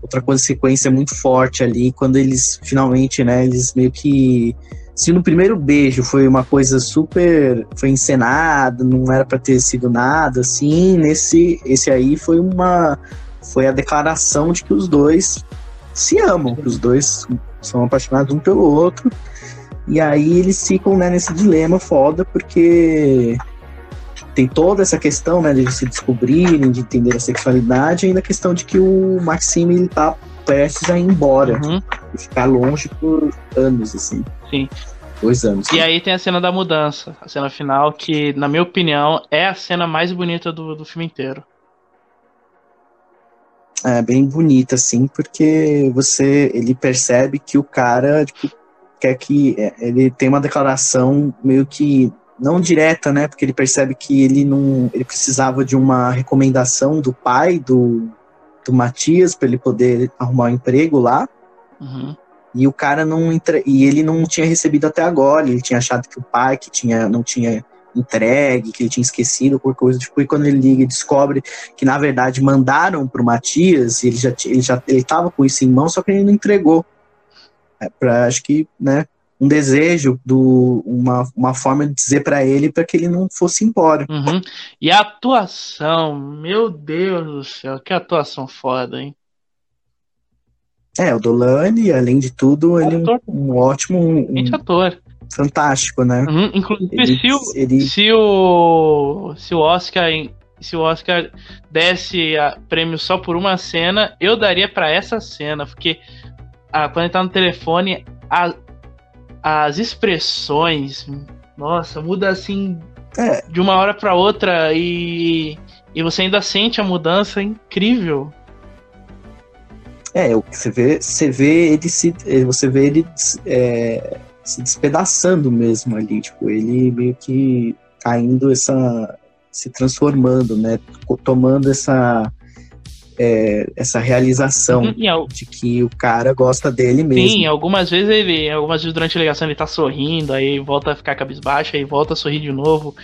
outra 0.00 0.22
consequência 0.22 0.90
muito 0.90 1.14
forte 1.14 1.62
ali 1.62 1.92
quando 1.92 2.16
eles 2.16 2.60
finalmente, 2.62 3.22
né? 3.24 3.44
Eles 3.44 3.74
meio 3.74 3.90
que 3.90 4.54
se 4.94 5.12
no 5.12 5.22
primeiro 5.22 5.56
beijo 5.56 6.02
foi 6.02 6.26
uma 6.26 6.44
coisa 6.44 6.80
super 6.80 7.66
foi 7.76 7.90
encenada, 7.90 8.82
não 8.82 9.12
era 9.12 9.24
pra 9.24 9.38
ter 9.38 9.60
sido 9.60 9.88
nada 9.88 10.40
assim, 10.40 10.96
nesse 10.96 11.60
esse 11.64 11.90
aí 11.90 12.16
foi 12.16 12.38
uma 12.40 12.98
foi 13.52 13.66
a 13.66 13.72
declaração 13.72 14.52
de 14.52 14.64
que 14.64 14.74
os 14.74 14.88
dois 14.88 15.44
se 15.98 16.18
amam, 16.20 16.56
os 16.64 16.78
dois 16.78 17.26
são 17.60 17.84
apaixonados 17.84 18.34
um 18.34 18.38
pelo 18.38 18.62
outro. 18.62 19.10
E 19.86 20.00
aí 20.00 20.38
eles 20.38 20.66
ficam 20.66 20.96
né, 20.96 21.08
nesse 21.10 21.32
dilema 21.32 21.78
foda, 21.78 22.24
porque 22.24 23.36
tem 24.34 24.46
toda 24.46 24.82
essa 24.82 24.98
questão 24.98 25.40
né, 25.40 25.52
de 25.54 25.70
se 25.72 25.86
descobrirem, 25.86 26.70
de 26.70 26.80
entender 26.80 27.16
a 27.16 27.20
sexualidade, 27.20 28.04
e 28.04 28.08
ainda 28.08 28.20
a 28.20 28.22
questão 28.22 28.52
de 28.54 28.64
que 28.64 28.78
o 28.78 29.18
Maxime 29.22 29.74
ele 29.74 29.88
tá 29.88 30.14
prestes 30.44 30.88
a 30.90 30.98
ir 30.98 31.02
embora 31.02 31.60
Uhum, 31.64 31.80
e 32.14 32.18
ficar 32.18 32.44
longe 32.44 32.88
por 33.00 33.30
anos, 33.56 33.94
assim. 33.94 34.24
sim. 34.50 34.68
Dois 35.20 35.44
anos. 35.44 35.66
E 35.72 35.80
aí 35.80 36.00
tem 36.00 36.12
a 36.12 36.18
cena 36.18 36.40
da 36.40 36.52
mudança, 36.52 37.16
a 37.20 37.28
cena 37.28 37.50
final, 37.50 37.92
que, 37.92 38.32
na 38.34 38.46
minha 38.46 38.62
opinião, 38.62 39.20
é 39.32 39.48
a 39.48 39.54
cena 39.54 39.84
mais 39.84 40.12
bonita 40.12 40.52
do, 40.52 40.76
do 40.76 40.84
filme 40.84 41.06
inteiro. 41.06 41.42
É 43.84 44.02
bem 44.02 44.24
bonita, 44.24 44.74
assim, 44.74 45.06
porque 45.06 45.90
você 45.94 46.50
ele 46.52 46.74
percebe 46.74 47.38
que 47.38 47.56
o 47.56 47.62
cara 47.62 48.24
tipo, 48.24 48.50
quer 48.98 49.14
que 49.14 49.54
é, 49.56 49.72
ele 49.78 50.10
tem 50.10 50.28
uma 50.28 50.40
declaração 50.40 51.32
meio 51.44 51.64
que 51.64 52.12
não 52.40 52.60
direta, 52.60 53.12
né? 53.12 53.28
Porque 53.28 53.44
ele 53.44 53.52
percebe 53.52 53.94
que 53.94 54.22
ele 54.22 54.44
não 54.44 54.90
ele 54.92 55.04
precisava 55.04 55.64
de 55.64 55.76
uma 55.76 56.10
recomendação 56.10 57.00
do 57.00 57.12
pai 57.12 57.58
do, 57.58 58.08
do 58.64 58.72
Matias 58.72 59.34
para 59.34 59.46
ele 59.46 59.58
poder 59.58 60.10
arrumar 60.18 60.46
um 60.46 60.54
emprego 60.54 60.98
lá. 60.98 61.28
Uhum. 61.80 62.16
E 62.54 62.66
o 62.66 62.72
cara 62.72 63.04
não 63.04 63.32
entre... 63.32 63.62
e 63.64 63.84
ele 63.84 64.02
não 64.02 64.24
tinha 64.24 64.46
recebido 64.46 64.86
até 64.86 65.02
agora. 65.02 65.48
Ele 65.48 65.62
tinha 65.62 65.78
achado 65.78 66.08
que 66.08 66.18
o 66.18 66.22
pai 66.22 66.56
que 66.56 66.70
tinha 66.70 67.08
não 67.08 67.22
tinha 67.22 67.64
entregue, 67.98 68.72
que 68.72 68.82
ele 68.82 68.90
tinha 68.90 69.02
esquecido 69.02 69.58
por 69.58 69.74
coisa. 69.74 69.98
Tipo, 69.98 70.20
e 70.20 70.26
quando 70.26 70.46
ele 70.46 70.58
liga 70.58 70.82
e 70.82 70.86
descobre 70.86 71.42
que 71.76 71.84
na 71.84 71.98
verdade 71.98 72.42
mandaram 72.42 73.06
pro 73.06 73.24
Matias, 73.24 74.04
ele 74.04 74.16
já 74.16 74.34
ele 74.44 74.60
já 74.60 74.82
ele 74.86 75.02
tava 75.02 75.30
com 75.30 75.44
isso 75.44 75.64
em 75.64 75.68
mão, 75.68 75.88
só 75.88 76.02
que 76.02 76.10
ele 76.10 76.24
não 76.24 76.32
entregou. 76.32 76.84
É 77.80 77.88
para 77.88 78.26
acho 78.26 78.42
que, 78.42 78.66
né, 78.78 79.06
um 79.40 79.46
desejo 79.46 80.20
do 80.24 80.82
uma, 80.84 81.28
uma 81.36 81.54
forma 81.54 81.86
de 81.86 81.94
dizer 81.94 82.22
para 82.22 82.44
ele 82.44 82.72
para 82.72 82.84
que 82.84 82.96
ele 82.96 83.08
não 83.08 83.28
fosse 83.30 83.64
embora. 83.64 84.04
Uhum. 84.08 84.40
E 84.80 84.90
a 84.90 85.00
atuação, 85.00 86.18
meu 86.18 86.68
Deus 86.68 87.24
do 87.24 87.44
céu, 87.44 87.78
que 87.78 87.92
atuação 87.92 88.48
foda, 88.48 89.00
hein? 89.00 89.14
É, 90.98 91.14
o 91.14 91.20
Dolane, 91.20 91.92
além 91.92 92.18
de 92.18 92.32
tudo, 92.32 92.80
ele 92.80 92.96
é 92.96 92.98
um, 92.98 93.20
um 93.28 93.56
ótimo, 93.56 94.00
um, 94.00 94.54
ator. 94.54 95.00
Fantástico, 95.32 96.04
né? 96.04 96.24
Uhum. 96.28 96.50
Inclusive, 96.54 96.90
Ele, 96.96 97.18
se 97.18 97.32
o, 97.32 97.40
ele 97.54 97.80
se 97.82 98.12
o 98.12 99.34
se 99.36 99.54
o 99.54 99.58
Oscar 99.60 100.08
se 100.60 100.74
o 100.76 100.80
Oscar 100.80 101.30
desse 101.70 102.34
prêmio 102.68 102.98
só 102.98 103.16
por 103.18 103.36
uma 103.36 103.56
cena, 103.56 104.16
eu 104.20 104.36
daria 104.36 104.68
pra 104.68 104.90
essa 104.90 105.20
cena, 105.20 105.64
porque 105.64 106.00
ah, 106.72 106.88
quando 106.88 107.04
ele 107.04 107.12
tá 107.12 107.22
no 107.22 107.28
telefone, 107.28 108.04
a- 108.28 108.54
as 109.42 109.78
expressões, 109.78 111.06
nossa, 111.56 112.00
muda 112.00 112.28
assim 112.28 112.78
É. 113.16 113.42
de 113.48 113.60
uma 113.60 113.76
hora 113.76 113.94
pra 113.94 114.14
outra 114.14 114.72
e 114.74 115.56
e 115.94 116.02
você 116.02 116.22
ainda 116.22 116.42
sente 116.42 116.80
a 116.80 116.84
mudança 116.84 117.40
incrível. 117.42 118.32
É, 120.14 120.34
o 120.34 120.42
que 120.42 120.56
você 120.56 120.70
vê, 120.70 121.00
você 121.00 121.30
vê 121.30 121.72
ele 121.72 121.88
se, 121.88 122.14
eh, 122.26 122.44
você 122.44 122.68
vê 122.68 122.86
ele 122.86 123.06
é, 123.46 124.18
se 124.48 124.62
despedaçando 124.62 125.52
mesmo 125.52 125.96
ali, 125.96 126.20
tipo, 126.20 126.48
ele 126.48 126.90
meio 126.90 127.14
que 127.14 127.76
caindo 128.00 128.50
essa, 128.50 129.18
se 129.52 129.68
transformando, 129.70 130.56
né, 130.56 130.78
tomando 131.22 131.70
essa, 131.70 132.32
é, 133.18 133.70
essa 133.76 133.98
realização 133.98 134.84
Uhum, 134.84 135.10
al- 135.10 135.26
de 135.28 135.44
que 135.44 135.82
o 135.82 135.90
cara 135.90 136.32
gosta 136.32 136.70
dele 136.72 137.02
mesmo. 137.02 137.28
Sim, 137.28 137.46
algumas 137.46 137.90
vezes 137.90 138.08
ele, 138.08 138.48
algumas 138.48 138.80
vezes 138.82 138.94
durante 138.94 139.18
a 139.18 139.20
ligação 139.20 139.46
ele 139.48 139.54
tá 139.54 139.66
sorrindo, 139.66 140.32
aí 140.32 140.58
volta 140.60 140.92
a 140.92 140.96
ficar 140.96 141.14
cabisbaixo, 141.14 141.76
aí 141.76 141.84
volta 141.84 142.14
a 142.14 142.16
sorrir 142.16 142.40
de 142.40 142.52
novo. 142.52 142.94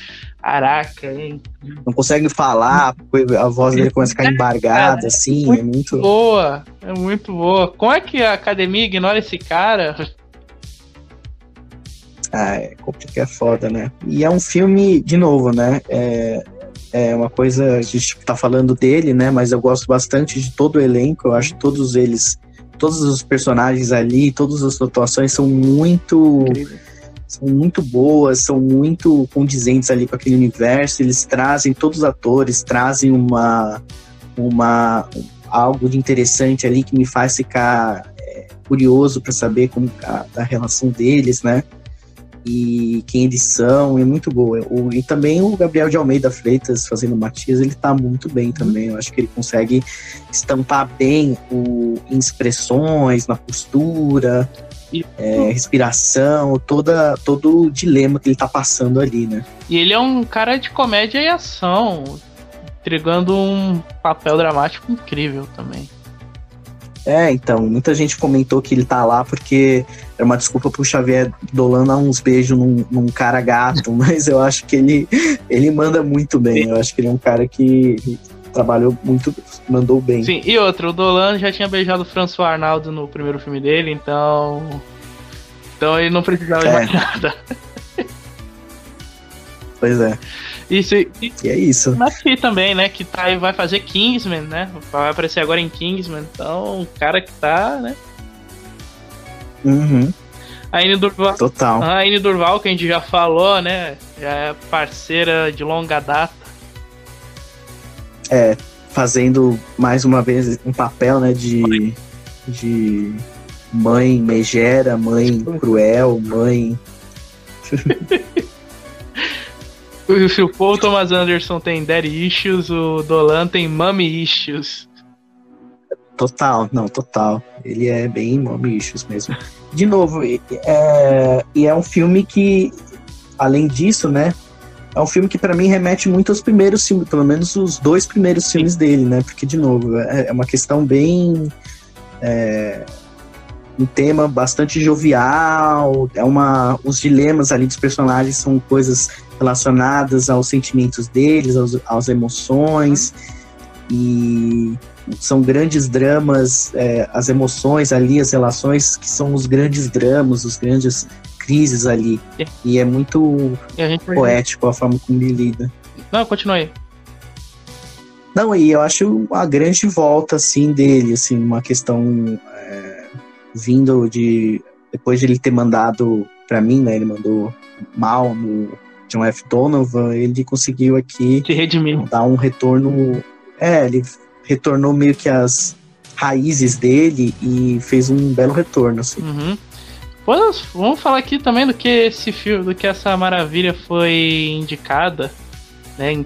Caraca, 0.40 1.12
hein? 1.12 1.40
Não 1.86 1.92
consegue 1.92 2.28
falar, 2.28 2.94
a 3.38 3.48
voz 3.48 3.74
dele 3.74 3.90
começa 3.90 4.12
a 4.12 4.16
ficar 4.16 4.32
embargada, 4.32 4.94
Cara, 4.96 5.06
assim, 5.08 5.44
muito 5.46 5.60
é 5.60 5.62
muito. 5.64 5.98
Boa, 5.98 6.64
é 6.82 6.92
muito 6.92 7.32
boa. 7.32 7.68
Como 7.68 7.92
é 7.92 8.00
que 8.00 8.22
a 8.22 8.34
academia 8.34 8.84
ignora 8.84 9.18
esse 9.18 9.36
cara? 9.36 9.96
Ah, 12.36 12.56
é 12.56 12.74
complicado, 12.82 13.24
é 13.24 13.26
foda, 13.26 13.70
né? 13.70 13.92
E 14.08 14.24
é 14.24 14.30
um 14.30 14.40
filme, 14.40 15.00
de 15.00 15.16
novo, 15.16 15.52
né? 15.52 15.80
É, 15.88 16.42
é 16.92 17.14
uma 17.14 17.30
coisa, 17.30 17.76
a 17.76 17.82
gente 17.82 18.18
tá 18.26 18.34
falando 18.34 18.74
dele, 18.74 19.14
né? 19.14 19.30
Mas 19.30 19.52
eu 19.52 19.60
gosto 19.60 19.86
bastante 19.86 20.40
de 20.40 20.50
todo 20.50 20.76
o 20.76 20.80
elenco, 20.80 21.28
eu 21.28 21.32
acho 21.32 21.54
todos 21.54 21.94
eles 21.94 22.36
todos 22.76 23.00
os 23.02 23.22
personagens 23.22 23.92
ali, 23.92 24.32
todas 24.32 24.64
as 24.64 24.80
atuações 24.82 25.32
são 25.32 25.46
muito 25.46 26.44
Incrível. 26.48 26.78
são 27.26 27.48
muito 27.48 27.80
boas, 27.80 28.40
são 28.40 28.60
muito 28.60 29.28
condizentes 29.32 29.92
ali 29.92 30.08
com 30.08 30.16
aquele 30.16 30.34
universo. 30.34 31.02
Eles 31.02 31.24
trazem, 31.24 31.72
todos 31.72 31.98
os 31.98 32.04
atores 32.04 32.64
trazem 32.64 33.12
uma, 33.12 33.80
uma 34.36 35.08
algo 35.48 35.88
de 35.88 35.96
interessante 35.96 36.66
ali 36.66 36.82
que 36.82 36.98
me 36.98 37.06
faz 37.06 37.36
ficar 37.36 38.12
é, 38.18 38.48
curioso 38.66 39.20
para 39.20 39.32
saber 39.32 39.68
como 39.68 39.88
a, 40.02 40.26
a 40.36 40.42
relação 40.42 40.88
deles, 40.88 41.44
né? 41.44 41.62
E 42.46 43.02
quem 43.06 43.24
eles 43.24 43.42
são, 43.42 43.98
é 43.98 44.04
muito 44.04 44.30
boa. 44.30 44.60
O, 44.70 44.92
e 44.92 45.02
também 45.02 45.40
o 45.40 45.56
Gabriel 45.56 45.88
de 45.88 45.96
Almeida 45.96 46.30
Freitas 46.30 46.86
fazendo 46.86 47.14
o 47.14 47.16
Matias, 47.16 47.60
ele 47.60 47.74
tá 47.74 47.94
muito 47.94 48.28
bem 48.28 48.52
também. 48.52 48.88
Eu 48.88 48.98
acho 48.98 49.12
que 49.12 49.22
ele 49.22 49.30
consegue 49.34 49.82
estampar 50.30 50.88
bem 50.98 51.38
o, 51.50 51.94
em 52.10 52.18
expressões, 52.18 53.26
na 53.26 53.36
postura, 53.36 54.48
é, 55.18 55.50
respiração, 55.50 56.58
toda, 56.58 57.16
todo 57.24 57.62
o 57.62 57.70
dilema 57.70 58.20
que 58.20 58.28
ele 58.28 58.36
tá 58.36 58.46
passando 58.46 59.00
ali, 59.00 59.26
né? 59.26 59.44
E 59.68 59.78
ele 59.78 59.92
é 59.92 59.98
um 59.98 60.22
cara 60.22 60.56
de 60.56 60.70
comédia 60.70 61.20
e 61.20 61.28
ação, 61.28 62.04
entregando 62.80 63.34
um 63.34 63.82
papel 64.02 64.36
dramático 64.36 64.92
incrível 64.92 65.48
também. 65.56 65.88
É, 67.06 67.30
então, 67.30 67.60
muita 67.60 67.94
gente 67.94 68.16
comentou 68.16 68.62
que 68.62 68.74
ele 68.74 68.84
tá 68.84 69.04
lá 69.04 69.24
porque 69.24 69.84
é 70.18 70.24
uma 70.24 70.36
desculpa 70.36 70.70
pro 70.70 70.84
Xavier 70.84 71.30
Dolan 71.52 71.84
dar 71.84 71.98
uns 71.98 72.18
beijos 72.18 72.58
num, 72.58 72.84
num 72.90 73.06
cara 73.08 73.40
gato, 73.42 73.92
mas 73.92 74.26
eu 74.26 74.40
acho 74.40 74.64
que 74.64 74.76
ele, 74.76 75.08
ele 75.50 75.70
manda 75.70 76.02
muito 76.02 76.40
bem. 76.40 76.68
Eu 76.68 76.76
acho 76.76 76.94
que 76.94 77.00
ele 77.02 77.08
é 77.08 77.10
um 77.10 77.18
cara 77.18 77.46
que 77.46 78.18
trabalhou 78.54 78.96
muito, 79.04 79.34
mandou 79.68 80.00
bem. 80.00 80.22
Sim, 80.22 80.40
e 80.44 80.56
outro, 80.56 80.90
o 80.90 80.92
Dolan 80.92 81.38
já 81.38 81.52
tinha 81.52 81.68
beijado 81.68 82.02
o 82.02 82.06
François 82.06 82.52
Arnaldo 82.52 82.90
no 82.90 83.06
primeiro 83.06 83.38
filme 83.38 83.60
dele, 83.60 83.90
então. 83.90 84.80
Então 85.76 85.98
ele 86.00 86.10
não 86.10 86.22
precisava 86.22 86.62
de 86.62 86.68
É. 86.68 86.72
mais 86.72 86.90
nada. 86.92 87.34
Pois 89.78 90.00
é, 90.00 90.18
Isso, 90.70 90.94
e 90.94 91.10
e 91.20 91.48
é 91.48 91.56
isso. 91.56 91.96
Aqui 92.02 92.36
também, 92.36 92.74
né? 92.74 92.88
Que 92.88 93.04
tá, 93.04 93.36
vai 93.36 93.52
fazer 93.52 93.80
Kingsman, 93.80 94.42
né? 94.42 94.70
Vai 94.90 95.10
aparecer 95.10 95.40
agora 95.40 95.60
em 95.60 95.68
Kingsman. 95.68 96.26
Então, 96.32 96.82
o 96.82 96.86
cara 96.98 97.20
que 97.20 97.30
tá, 97.32 97.76
né? 97.80 97.94
Uhum, 99.64 100.12
A 100.70 100.78
Anne 100.80 100.96
Durval, 100.96 101.34
total. 101.36 101.82
a 101.82 102.00
Anne 102.00 102.18
Durval, 102.18 102.60
que 102.60 102.68
a 102.68 102.70
gente 102.70 102.86
já 102.86 103.00
falou, 103.00 103.62
né? 103.62 103.96
Já 104.20 104.28
é 104.30 104.54
parceira 104.70 105.50
de 105.52 105.64
longa 105.64 106.00
data. 106.00 106.34
É, 108.30 108.56
fazendo 108.90 109.58
mais 109.78 110.04
uma 110.04 110.22
vez 110.22 110.58
um 110.64 110.72
papel, 110.72 111.20
né, 111.20 111.32
de, 111.32 111.94
de 112.48 113.14
mãe 113.72 114.18
megera, 114.18 114.96
mãe 114.96 115.40
cruel, 115.60 116.20
mãe. 116.22 116.78
O, 120.08 120.28
se 120.28 120.42
o 120.42 120.48
Paul 120.48 120.76
Thomas 120.78 121.12
Anderson 121.12 121.58
tem 121.60 121.84
Daddy 121.84 122.26
Issues, 122.26 122.68
o 122.70 123.02
Dolan 123.02 123.46
tem 123.46 123.68
Mommy 123.68 124.22
Issues. 124.22 124.88
Total, 126.16 126.68
não, 126.72 126.86
total. 126.88 127.42
Ele 127.64 127.88
é 127.88 128.06
bem 128.06 128.38
mommy 128.38 128.76
issues 128.76 129.04
mesmo. 129.04 129.36
De 129.72 129.84
novo, 129.84 130.22
e- 130.22 130.40
é, 130.64 131.44
e 131.54 131.66
é 131.66 131.74
um 131.74 131.82
filme 131.82 132.22
que, 132.24 132.72
além 133.36 133.66
disso, 133.66 134.08
né? 134.08 134.32
É 134.94 135.00
um 135.00 135.06
filme 135.08 135.28
que 135.28 135.36
pra 135.36 135.54
mim 135.54 135.66
remete 135.66 136.08
muito 136.08 136.30
aos 136.30 136.40
primeiros 136.40 136.86
filmes, 136.86 137.08
pelo 137.08 137.24
menos 137.24 137.56
os 137.56 137.78
dois 137.80 138.06
primeiros 138.06 138.52
filmes 138.52 138.76
dele, 138.76 139.04
né? 139.04 139.22
Porque, 139.22 139.44
de 139.44 139.56
novo, 139.56 139.98
é, 139.98 140.26
é 140.28 140.32
uma 140.32 140.44
questão 140.44 140.84
bem. 140.84 141.50
é, 142.22 142.84
um 143.76 143.86
tema 143.86 144.28
bastante 144.28 144.80
jovial, 144.80 146.08
é 146.14 146.22
uma, 146.22 146.78
os 146.84 147.00
dilemas 147.00 147.50
ali 147.50 147.66
dos 147.66 147.76
personagens 147.76 148.36
são 148.36 148.60
coisas 148.60 149.10
relacionadas 149.38 150.30
aos 150.30 150.48
sentimentos 150.48 151.08
deles, 151.08 151.56
aos, 151.56 151.78
às 151.86 152.08
emoções, 152.08 153.12
e 153.90 154.74
são 155.18 155.42
grandes 155.42 155.88
dramas, 155.88 156.72
é, 156.74 157.08
as 157.12 157.28
emoções 157.28 157.92
ali, 157.92 158.20
as 158.20 158.32
relações 158.32 158.96
que 158.96 159.08
são 159.08 159.34
os 159.34 159.46
grandes 159.46 159.90
dramas, 159.90 160.44
os 160.44 160.56
grandes 160.56 161.06
crises 161.38 161.86
ali. 161.86 162.20
É. 162.38 162.44
E 162.64 162.78
é 162.78 162.84
muito 162.84 163.58
a 163.72 164.14
poético 164.14 164.66
a 164.66 164.72
forma 164.72 164.98
como 164.98 165.20
ele 165.20 165.32
lida. 165.32 165.70
Não, 166.10 166.24
continua 166.24 166.56
aí. 166.56 166.70
Não, 168.34 168.54
e 168.54 168.70
eu 168.70 168.80
acho 168.80 169.28
a 169.30 169.46
grande 169.46 169.86
volta, 169.86 170.36
assim, 170.36 170.72
dele, 170.72 171.12
assim, 171.12 171.36
uma 171.36 171.62
questão 171.62 172.38
é, 172.52 173.04
vindo 173.54 174.08
de... 174.08 174.62
Depois 174.90 175.20
de 175.20 175.26
ele 175.26 175.38
ter 175.38 175.50
mandado 175.50 176.26
pra 176.48 176.60
mim, 176.60 176.80
né, 176.80 176.96
ele 176.96 177.04
mandou 177.04 177.52
mal 177.96 178.34
no 178.34 178.68
John 179.14 179.24
F. 179.24 179.44
Donovan, 179.48 180.14
ele 180.14 180.42
conseguiu 180.44 180.96
aqui 180.96 181.42
Se 181.46 181.52
redimir. 181.52 181.98
dar 182.08 182.22
um 182.24 182.34
retorno. 182.34 183.22
É, 183.60 183.86
ele 183.86 184.02
retornou 184.44 184.92
meio 184.92 185.14
que 185.14 185.28
as 185.28 185.76
raízes 186.16 186.76
dele 186.76 187.34
e 187.42 187.78
fez 187.80 188.10
um 188.10 188.32
belo 188.34 188.52
retorno, 188.52 189.00
assim. 189.00 189.22
Uhum. 189.22 189.56
Pô, 190.24 190.32
vamos 190.74 191.00
falar 191.00 191.18
aqui 191.18 191.38
também 191.38 191.66
do 191.66 191.74
que 191.74 191.88
esse 191.88 192.32
filme, 192.32 192.64
do 192.64 192.74
que 192.74 192.86
essa 192.86 193.16
maravilha 193.16 193.74
foi 193.74 194.56
indicada, 194.58 195.30
né? 195.98 196.24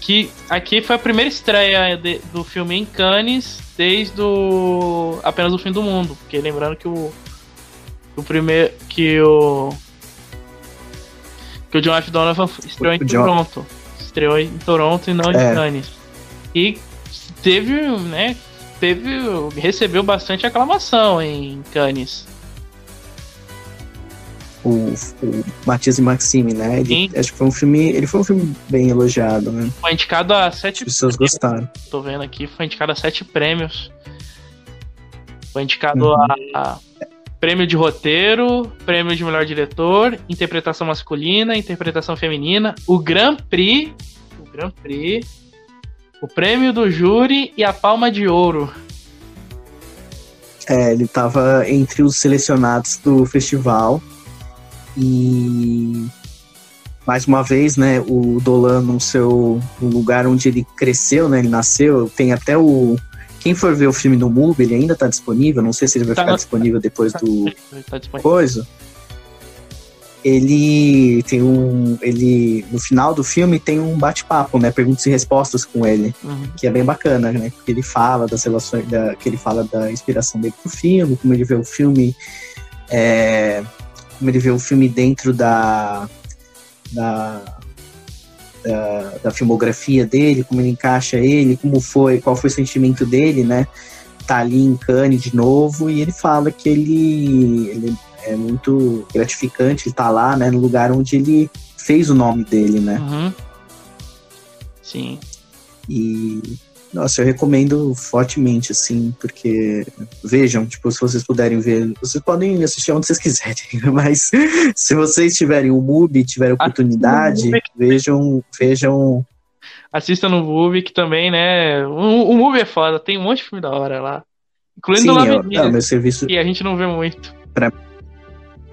Que 0.00 0.30
aqui 0.48 0.80
foi 0.82 0.96
a 0.96 0.98
primeira 0.98 1.28
estreia 1.28 1.96
de- 1.96 2.20
do 2.32 2.42
filme 2.44 2.74
em 2.76 2.84
Cannes 2.84 3.58
desde 3.76 4.20
o 4.20 5.18
apenas 5.22 5.52
o 5.52 5.58
fim 5.58 5.72
do 5.72 5.82
mundo, 5.82 6.16
porque 6.16 6.38
lembrando 6.38 6.76
que 6.76 6.88
o 6.88 7.10
o 8.16 8.22
primeiro 8.22 8.72
que 8.88 9.20
o 9.20 9.70
que 11.70 11.78
o 11.78 11.80
John 11.82 11.94
F. 11.96 12.10
Donovan 12.10 12.48
estreou 12.66 12.94
em 12.94 12.98
John- 13.04 13.22
Toronto, 13.24 13.66
estreou 13.98 14.38
em 14.38 14.50
Toronto 14.58 15.10
e 15.10 15.14
não 15.14 15.30
em 15.30 15.36
É. 15.36 15.54
Cannes. 15.54 15.90
E 16.54 16.78
teve, 17.42 17.80
né? 17.98 18.36
Teve, 18.80 19.10
recebeu 19.56 20.02
bastante 20.02 20.46
aclamação 20.46 21.20
em 21.20 21.62
Cannes. 21.72 22.26
O, 24.62 24.70
o 25.22 25.44
Matias 25.64 25.98
e 25.98 26.02
Maxime, 26.02 26.52
né? 26.52 26.80
Ele, 26.80 26.86
Sim. 26.86 27.10
acho 27.16 27.32
que 27.32 27.38
foi 27.38 27.46
um 27.46 27.52
filme. 27.52 27.90
Ele 27.92 28.06
foi 28.06 28.20
um 28.20 28.24
filme 28.24 28.54
bem 28.68 28.90
elogiado, 28.90 29.50
né? 29.50 29.70
Foi 29.80 29.92
indicado 29.92 30.34
a 30.34 30.50
sete 30.52 30.82
As 30.82 30.92
pessoas 30.92 31.16
gostaram. 31.16 31.66
tô 31.90 32.02
vendo 32.02 32.22
aqui, 32.22 32.46
foi 32.46 32.66
indicado 32.66 32.92
a 32.92 32.94
sete 32.94 33.24
prêmios. 33.24 33.90
Foi 35.52 35.62
indicado 35.62 36.04
Uhum. 36.04 36.14
a, 36.22 36.36
a 36.54 36.78
prêmio 37.40 37.66
de 37.66 37.74
roteiro, 37.74 38.70
prêmio 38.84 39.16
de 39.16 39.24
melhor 39.24 39.46
diretor, 39.46 40.18
interpretação 40.28 40.86
masculina, 40.86 41.56
interpretação 41.56 42.14
feminina, 42.14 42.74
o 42.86 42.98
Grand 42.98 43.36
Prix, 43.48 43.92
o 44.38 44.50
Grand 44.52 44.70
Prix, 44.82 45.26
o 46.20 46.28
prêmio 46.28 46.72
do 46.72 46.90
júri 46.90 47.52
e 47.56 47.64
a 47.64 47.72
palma 47.72 48.10
de 48.10 48.28
ouro. 48.28 48.70
É, 50.68 50.92
ele 50.92 51.08
tava 51.08 51.68
entre 51.68 52.02
os 52.02 52.18
selecionados 52.18 52.98
do 52.98 53.24
festival. 53.24 54.02
E 54.96 56.06
mais 57.06 57.26
uma 57.26 57.42
vez, 57.42 57.76
né, 57.76 58.00
o 58.00 58.38
Dolan 58.40 58.82
no 58.82 59.00
seu 59.00 59.60
no 59.80 59.88
lugar 59.88 60.26
onde 60.26 60.48
ele 60.48 60.66
cresceu, 60.76 61.28
né, 61.28 61.38
ele 61.38 61.48
nasceu, 61.48 62.10
tem 62.14 62.32
até 62.32 62.56
o 62.56 62.96
quem 63.40 63.54
for 63.54 63.74
ver 63.74 63.88
o 63.88 63.92
filme 63.92 64.16
no 64.16 64.30
MUBI, 64.30 64.62
ele 64.64 64.74
ainda 64.76 64.94
tá 64.94 65.08
disponível, 65.08 65.62
não 65.62 65.72
sei 65.72 65.88
se 65.88 65.98
ele 65.98 66.04
vai 66.04 66.14
Tá 66.14 66.22
ficar 66.22 66.32
no- 66.32 66.36
disponível 66.36 66.78
depois 66.80 67.12
do 67.14 67.46
Tá 67.90 67.98
disponível. 67.98 68.22
coisa. 68.30 68.66
Ele 70.22 71.22
tem 71.22 71.40
um, 71.42 71.96
ele 72.02 72.62
no 72.70 72.78
final 72.78 73.14
do 73.14 73.24
filme 73.24 73.58
tem 73.58 73.80
um 73.80 73.96
bate-papo, 73.96 74.58
né, 74.58 74.70
perguntas 74.70 75.06
e 75.06 75.10
respostas 75.10 75.64
com 75.64 75.86
ele 75.86 76.14
Uhum. 76.22 76.46
que 76.58 76.66
é 76.66 76.70
bem 76.70 76.84
bacana, 76.84 77.32
né? 77.32 77.50
Porque 77.56 77.70
ele 77.72 77.82
fala 77.82 78.26
das 78.26 78.44
relações, 78.44 78.86
da, 78.86 79.16
que 79.16 79.26
ele 79.30 79.38
fala 79.38 79.64
da 79.64 79.90
inspiração 79.90 80.38
dele 80.38 80.52
pro 80.62 80.70
filme, 80.70 81.16
como 81.16 81.32
ele 81.32 81.44
vê 81.44 81.54
o 81.54 81.64
filme, 81.64 82.14
é, 82.90 83.64
como 84.18 84.30
ele 84.30 84.38
vê 84.38 84.50
o 84.50 84.58
filme 84.58 84.90
dentro 84.90 85.32
da, 85.32 86.06
da, 86.92 87.40
da, 88.62 89.14
da 89.24 89.30
filmografia 89.30 90.06
dele, 90.06 90.44
como 90.44 90.60
ele 90.60 90.70
encaixa 90.70 91.16
ele, 91.16 91.56
como 91.56 91.80
foi, 91.80 92.20
qual 92.20 92.36
foi 92.36 92.48
o 92.48 92.52
sentimento 92.52 93.04
dele, 93.06 93.44
né? 93.44 93.66
Tá 94.26 94.38
ali 94.38 94.64
em 94.64 94.76
Cannes 94.76 95.22
de 95.22 95.34
novo 95.34 95.90
e 95.90 96.00
ele 96.00 96.12
fala 96.12 96.50
que 96.50 96.68
ele, 96.68 97.68
ele 97.68 97.96
é 98.24 98.36
muito 98.36 99.06
gratificante 99.12 99.88
ele 99.88 99.94
tá 99.94 100.10
lá, 100.10 100.36
né? 100.36 100.50
No 100.50 100.58
lugar 100.58 100.92
onde 100.92 101.16
ele 101.16 101.50
fez 101.76 102.10
o 102.10 102.14
nome 102.14 102.44
dele, 102.44 102.80
né? 102.80 102.98
Uhum. 102.98 103.32
Sim. 104.82 105.18
E 105.88 106.42
nossa, 106.92 107.22
eu 107.22 107.26
recomendo 107.26 107.94
fortemente, 107.94 108.72
assim, 108.72 109.14
porque 109.20 109.86
vejam, 110.24 110.66
tipo, 110.66 110.90
se 110.90 111.00
vocês 111.00 111.22
puderem 111.22 111.60
ver, 111.60 111.92
vocês 112.00 112.22
podem 112.22 112.62
assistir 112.64 112.90
onde 112.90 113.06
vocês 113.06 113.18
quiserem, 113.18 113.56
mas 113.92 114.30
se 114.74 114.94
vocês 114.94 115.34
tiverem 115.34 115.70
o 115.70 115.80
MUBI, 115.80 116.24
tiverem 116.24 116.54
oportunidade, 116.54 117.50
vejam, 117.76 118.42
vejam. 118.58 119.24
Assista 119.92 120.28
no 120.28 120.42
MUBI, 120.42 120.82
que 120.82 120.92
também, 120.92 121.30
né? 121.30 121.86
O, 121.86 122.30
o 122.30 122.36
MUBI 122.36 122.60
é 122.60 122.64
foda, 122.64 122.98
tem 122.98 123.16
um 123.16 123.22
monte 123.22 123.38
de 123.38 123.44
filme 123.44 123.62
da 123.62 123.70
hora 123.70 124.00
lá. 124.00 124.24
Incluindo 124.76 125.02
Sim, 125.02 125.10
o 125.10 125.38
o 125.38 125.42
Video, 125.42 125.70
meu 125.70 125.82
serviço. 125.82 126.26
que 126.26 126.38
a 126.38 126.44
gente 126.44 126.64
não 126.64 126.76
vê 126.76 126.86
muito. 126.86 127.34